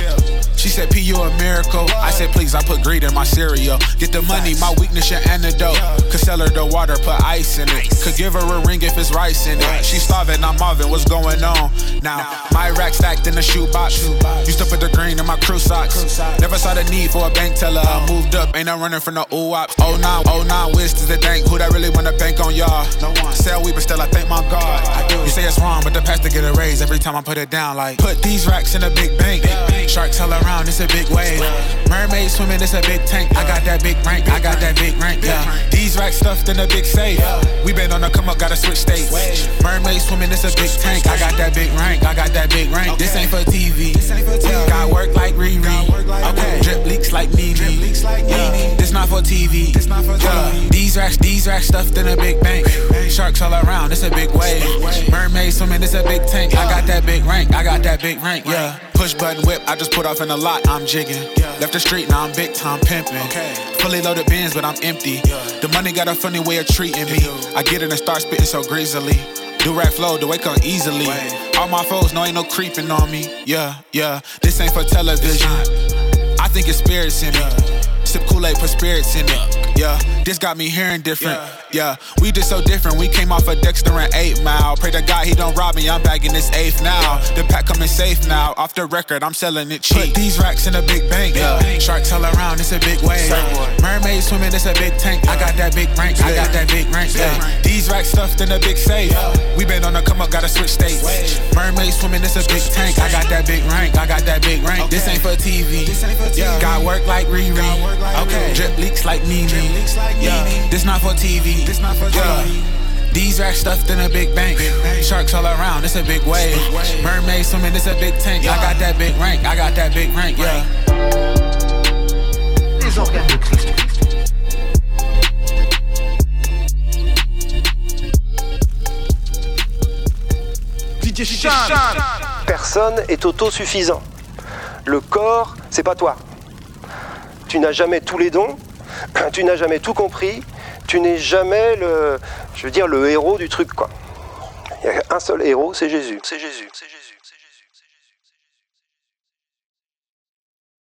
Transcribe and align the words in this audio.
She 0.57 0.69
said, 0.69 0.91
P, 0.91 1.01
you 1.01 1.17
a 1.17 1.31
miracle. 1.39 1.87
I 1.97 2.11
said, 2.11 2.31
please, 2.33 2.55
I 2.55 2.63
put 2.63 2.83
greed 2.83 3.05
in 3.05 3.15
my 3.15 3.25
cereal. 3.25 3.79
Get 3.99 4.11
the 4.11 4.23
money, 4.23 4.55
my 4.59 4.75
weakness, 4.81 5.11
your 5.11 5.21
antidote. 5.29 5.58
Could 5.59 6.21
sell 6.21 6.39
her 6.39 6.49
the 6.49 6.65
water, 6.65 6.95
put 6.97 7.21
ice 7.23 7.59
in 7.59 7.69
it. 7.69 7.91
Could 8.03 8.17
give 8.17 8.33
her 8.33 8.41
a 8.41 8.67
ring 8.67 8.83
if 8.83 8.97
it's 8.97 9.13
rice 9.13 9.47
in 9.47 9.59
it. 9.61 9.85
She 9.85 9.99
starving, 9.99 10.43
I'm 10.43 10.57
Marvin, 10.57 10.89
what's 10.91 11.05
going 11.05 11.43
on? 11.43 11.71
Now, 12.03 12.25
my 12.53 12.71
rack 12.71 12.95
stacked 12.95 13.27
in 13.27 13.35
the 13.35 13.43
shoebox. 13.43 14.07
Used 14.47 14.59
to 14.59 14.65
put 14.65 14.81
the 14.81 14.91
green 14.93 15.19
in 15.19 15.27
my 15.27 15.37
crew 15.39 15.59
socks. 15.59 16.19
Never 16.41 16.57
saw 16.57 16.75
the 16.75 16.85
need 16.91 17.11
for 17.11 17.27
a 17.27 17.31
bank 17.31 17.57
teller. 17.57 17.83
I 17.85 18.07
moved 18.09 18.35
up, 18.35 18.57
ain't 18.57 18.67
no 18.67 18.79
running 18.79 19.01
from 19.01 19.19
oh, 19.19 19.27
oh, 19.31 19.31
the 19.31 19.37
ooh 19.37 19.53
ops. 19.55 19.75
Oh 19.81 19.99
nine, 20.01 20.25
oh 20.27 20.45
nine, 20.49 20.75
whiz 20.75 20.95
to 20.95 21.07
the 21.07 21.19
bank. 21.19 21.47
Who 21.49 21.59
that 21.59 21.73
really 21.73 21.91
wanna 21.91 22.13
bank 22.13 22.41
on 22.41 22.55
y'all? 22.55 22.87
No 23.01 23.11
one. 23.23 23.33
Sell 23.35 23.63
but 23.63 23.81
still 23.81 24.01
I 24.01 24.07
thank 24.07 24.29
my 24.29 24.41
God. 24.51 25.11
You 25.11 25.29
say 25.29 25.45
it's 25.45 25.59
wrong, 25.59 25.83
but 25.83 25.93
the 25.95 26.01
pastor 26.01 26.29
get 26.29 26.45
a 26.45 26.53
raise 26.55 26.81
every 26.81 26.99
time 26.99 27.17
I 27.17 27.23
put 27.23 27.37
it 27.37 27.51
down. 27.51 27.77
Like, 27.77 27.99
put 27.99 28.23
these 28.23 28.47
racks 28.47 28.75
in 28.75 28.83
a 28.83 28.91
big 28.91 29.19
bank. 29.19 29.45
Sharks 29.89 30.21
all 30.21 30.31
around, 30.31 30.69
it's 30.69 30.81
a 30.81 30.87
big 30.87 31.09
wave. 31.09 31.41
Mermaid 31.89 32.31
swimming, 32.31 32.61
it's 32.61 32.75
a 32.75 32.81
big 32.83 33.05
tank. 33.07 33.35
I 33.37 33.43
got 33.49 33.65
that 33.65 33.83
big 33.83 33.97
rank, 34.05 34.29
I 34.29 34.39
got 34.39 34.61
that 34.61 34.77
big 34.77 34.95
rank, 34.99 35.25
yeah. 35.25 35.43
These 35.71 35.99
racks 35.99 36.17
stuffed 36.17 36.49
in 36.49 36.61
a 36.61 36.67
big 36.67 36.85
safe. 36.85 37.19
We 37.65 37.73
been 37.73 37.91
on 37.91 38.03
the 38.03 38.11
come 38.11 38.29
up, 38.29 38.39
gotta 38.39 38.55
switch 38.55 38.77
states. 38.77 39.11
Mermaid 39.63 40.01
swimming, 40.01 40.31
it's 40.31 40.45
a 40.45 40.55
big 40.55 40.71
tank. 40.71 41.07
I 41.09 41.19
got 41.19 41.37
that 41.39 41.55
big 41.55 41.73
rank, 41.73 42.05
I 42.05 42.15
got 42.15 42.33
that 42.35 42.51
big 42.51 42.71
rank. 42.71 42.99
This 42.99 43.17
ain't 43.17 43.31
for 43.31 43.43
TV. 43.51 43.95
Got 44.69 44.93
work 44.93 45.15
like 45.17 45.35
Riri. 45.35 45.67
Okay. 46.31 46.61
Drip 46.63 46.85
leaks 46.87 47.11
like 47.13 47.33
Nene. 47.35 47.57
This 48.77 48.93
not 48.93 49.09
for 49.09 49.21
TV. 49.21 49.75
Yeah. 50.23 50.69
These 50.71 50.97
racks, 50.97 51.17
these 51.17 51.47
racks 51.49 51.69
stuffed 51.69 51.97
in 51.97 52.07
a 52.07 52.17
big 52.17 52.41
bank. 52.41 52.69
Sharks 53.11 53.41
all 53.43 53.55
around, 53.55 53.93
it's 53.93 54.03
a 54.03 54.11
big 54.11 54.31
wave. 54.31 54.63
Mermaid 55.11 55.53
swimming, 55.53 55.83
it's 55.83 55.95
a 55.95 56.03
big 56.05 56.27
tank. 56.29 56.55
I 56.55 56.69
got 56.69 56.87
that 56.87 57.05
big 57.07 57.25
rank, 57.25 57.55
I 57.55 57.65
got 57.65 57.83
that 57.83 58.01
big 58.03 58.23
rank, 58.23 58.45
yeah. 58.47 58.79
Push 58.99 59.15
button 59.15 59.47
whip, 59.47 59.63
I 59.69 59.77
just 59.77 59.93
put 59.93 60.07
off 60.07 60.21
in 60.21 60.31
a 60.31 60.37
lot, 60.37 60.67
I'm 60.67 60.85
jigging. 60.85 61.23
Left 61.61 61.73
the 61.73 61.79
street, 61.79 62.09
now 62.09 62.25
I'm 62.25 62.33
big 62.35 62.53
time 62.53 62.81
pimping. 62.81 63.15
Fully 63.79 64.03
loaded 64.03 64.27
bins, 64.27 64.55
but 64.55 64.65
I'm 64.65 64.75
empty. 64.83 65.21
The 65.61 65.71
money 65.73 65.93
got 65.93 66.09
a 66.09 66.17
funny 66.17 66.41
way 66.41 66.59
of 66.59 66.67
treating 66.67 67.05
me. 67.07 67.21
I 67.55 67.63
get 67.63 67.83
it 67.83 67.91
and 67.91 67.93
start 67.93 68.23
spitting 68.23 68.45
so 68.45 68.65
greasily. 68.65 69.15
Do 69.61 69.73
rap 69.79 69.93
flow, 69.93 70.19
the 70.19 70.27
wake 70.27 70.47
up 70.47 70.65
easily. 70.65 71.07
All 71.57 71.69
my 71.69 71.85
foes 71.85 72.13
no 72.13 72.25
ain't 72.25 72.35
no 72.35 72.43
creeping 72.43 72.91
on 72.91 73.09
me. 73.09 73.45
Yeah, 73.47 73.77
yeah, 73.93 74.21
this 74.43 74.61
ain't 74.61 74.73
for 74.73 74.83
television. 74.83 75.98
I 76.49 76.51
think 76.51 76.67
it's 76.67 76.79
spirits 76.79 77.23
in 77.23 77.35
me. 77.35 77.45
Sip 78.05 78.23
Kool-Aid, 78.27 78.57
put 78.57 78.71
spirits 78.71 79.15
in 79.15 79.27
it. 79.29 79.79
Yeah, 79.79 80.01
this 80.25 80.39
got 80.39 80.57
me 80.57 80.71
hearing 80.71 81.03
different. 81.03 81.39
Yeah, 81.71 81.97
we 82.23 82.33
just 82.33 82.49
so 82.49 82.63
different. 82.63 82.97
We 82.97 83.07
came 83.07 83.31
off 83.31 83.47
a 83.49 83.55
Dexter 83.55 83.93
and 83.93 84.13
8 84.15 84.43
Mile. 84.43 84.75
Pray 84.79 84.91
to 84.93 85.03
God 85.03 85.27
he 85.27 85.35
don't 85.35 85.55
rob 85.55 85.77
me. 85.77 85.91
I'm 85.91 86.03
bagging 86.03 86.33
this 86.33 86.51
eighth 86.57 86.83
now. 86.83 87.19
The 87.37 87.45
pack 87.45 87.67
coming 87.67 87.87
safe 87.87 88.27
now. 88.27 88.55
Off 88.57 88.73
the 88.73 88.87
record, 88.87 89.23
I'm 89.23 89.35
selling 89.35 89.71
it 89.71 89.83
cheap. 89.83 90.07
Put 90.07 90.15
these 90.15 90.41
racks 90.41 90.67
in 90.67 90.75
a 90.75 90.81
big 90.81 91.11
bank. 91.11 91.37
Yeah, 91.37 91.61
sharks 91.79 92.11
all 92.11 92.25
around. 92.25 92.61
It's 92.61 92.73
a 92.73 92.81
big 92.81 92.99
wave. 93.03 93.31
Mermaid 93.83 94.23
swimming. 94.23 94.55
It's 94.55 94.65
a 94.65 94.73
big 94.73 94.97
tank. 94.97 95.29
I 95.29 95.39
got 95.39 95.55
that 95.57 95.75
big 95.75 95.89
rank. 95.99 96.19
I 96.25 96.35
got 96.35 96.51
that 96.55 96.69
big 96.69 96.89
rank. 96.89 97.15
Yeah, 97.15 97.61
these 97.61 97.91
racks 97.91 98.09
stuffed 98.09 98.41
in 98.41 98.51
a 98.51 98.59
big 98.59 98.79
safe. 98.79 99.13
We 99.55 99.67
been 99.67 99.85
on 99.85 99.93
the 99.93 100.01
come 100.01 100.23
up, 100.23 100.31
gotta 100.31 100.49
switch 100.49 100.71
states. 100.71 101.05
Mermaid 101.55 101.93
swimming. 101.93 102.25
It's 102.25 102.37
a 102.37 102.49
big 102.49 102.63
tank. 102.73 102.99
I 102.99 103.13
got 103.13 103.29
that 103.29 103.47
big 103.47 103.63
rank. 103.65 103.99
I 103.99 104.07
got 104.07 104.23
that 104.25 104.41
big 104.41 104.63
rank. 104.63 104.91
This 104.91 105.07
ain't 105.07 105.21
for 105.21 105.37
TV. 105.37 105.85
This 105.85 106.03
ain't 106.03 106.17
for 106.17 106.25
TV. 106.33 106.38
Got 106.61 106.85
work 106.85 107.07
like 107.07 107.27
Riri. 107.27 107.69
Okay. 108.23 108.55
Drip 108.55 108.77
leaks 108.79 109.05
like 109.05 109.23
Nene. 109.27 109.49
Yeah. 110.21 110.69
This 110.71 110.85
not 110.85 111.01
for 111.01 111.13
TV. 111.15 111.67
This 111.67 111.81
not 111.81 111.97
for 111.97 112.07
TV. 112.07 112.63
These 113.13 113.41
racks 113.41 113.61
stuffed 113.61 113.91
in 113.91 113.99
a 114.01 114.09
big 114.09 114.35
bank. 114.35 114.61
Sharks 115.03 115.35
all 115.35 115.45
around, 115.45 115.85
it's 115.85 115.97
a 115.97 116.03
big 116.03 116.23
wave. 116.23 116.57
Mermaid 117.03 117.45
swimming, 117.45 117.75
it's 117.75 117.87
a 117.87 117.95
big 117.95 118.15
tank. 118.19 118.45
I 118.45 118.57
got 118.57 118.79
that 118.79 118.99
big 118.99 119.17
rank, 119.17 119.45
I 119.45 119.57
got 119.57 119.75
that 119.75 119.93
big 119.95 120.11
rank, 120.15 120.39
yeah. 120.39 120.65
Les 122.81 122.99
organes 122.99 123.27
de 123.27 123.37
Christ. 123.39 123.69
Personne 132.47 133.03
est 133.09 133.25
autosuffisant. 133.25 134.01
Le 134.85 135.01
corps, 135.01 135.57
c'est 135.69 135.83
pas 135.83 135.97
toi. 135.97 136.17
Tu 137.49 137.59
n'as 137.59 137.73
jamais 137.73 138.01
tous 138.01 138.19
les 138.19 138.31
dons, 138.31 138.57
tu 139.33 139.45
n'as 139.45 139.57
jamais 139.57 139.79
tout 139.79 139.95
compris, 139.95 140.43
tu 140.87 141.01
n'es 141.01 141.19
jamais 141.19 141.77
le, 141.77 142.19
je 142.55 142.65
veux 142.65 142.71
dire, 142.71 142.87
le 142.87 143.09
héros 143.09 143.39
du 143.39 143.49
truc, 143.49 143.73
quoi. 143.73 143.89
Il 144.85 144.87
y 144.87 144.91
a 144.91 145.03
un 145.11 145.21
seul 145.21 145.43
héros, 145.43 145.75
c'est 145.75 145.89
Jésus. 145.89 146.21
C'est 146.23 146.39
Jésus. 146.39 146.69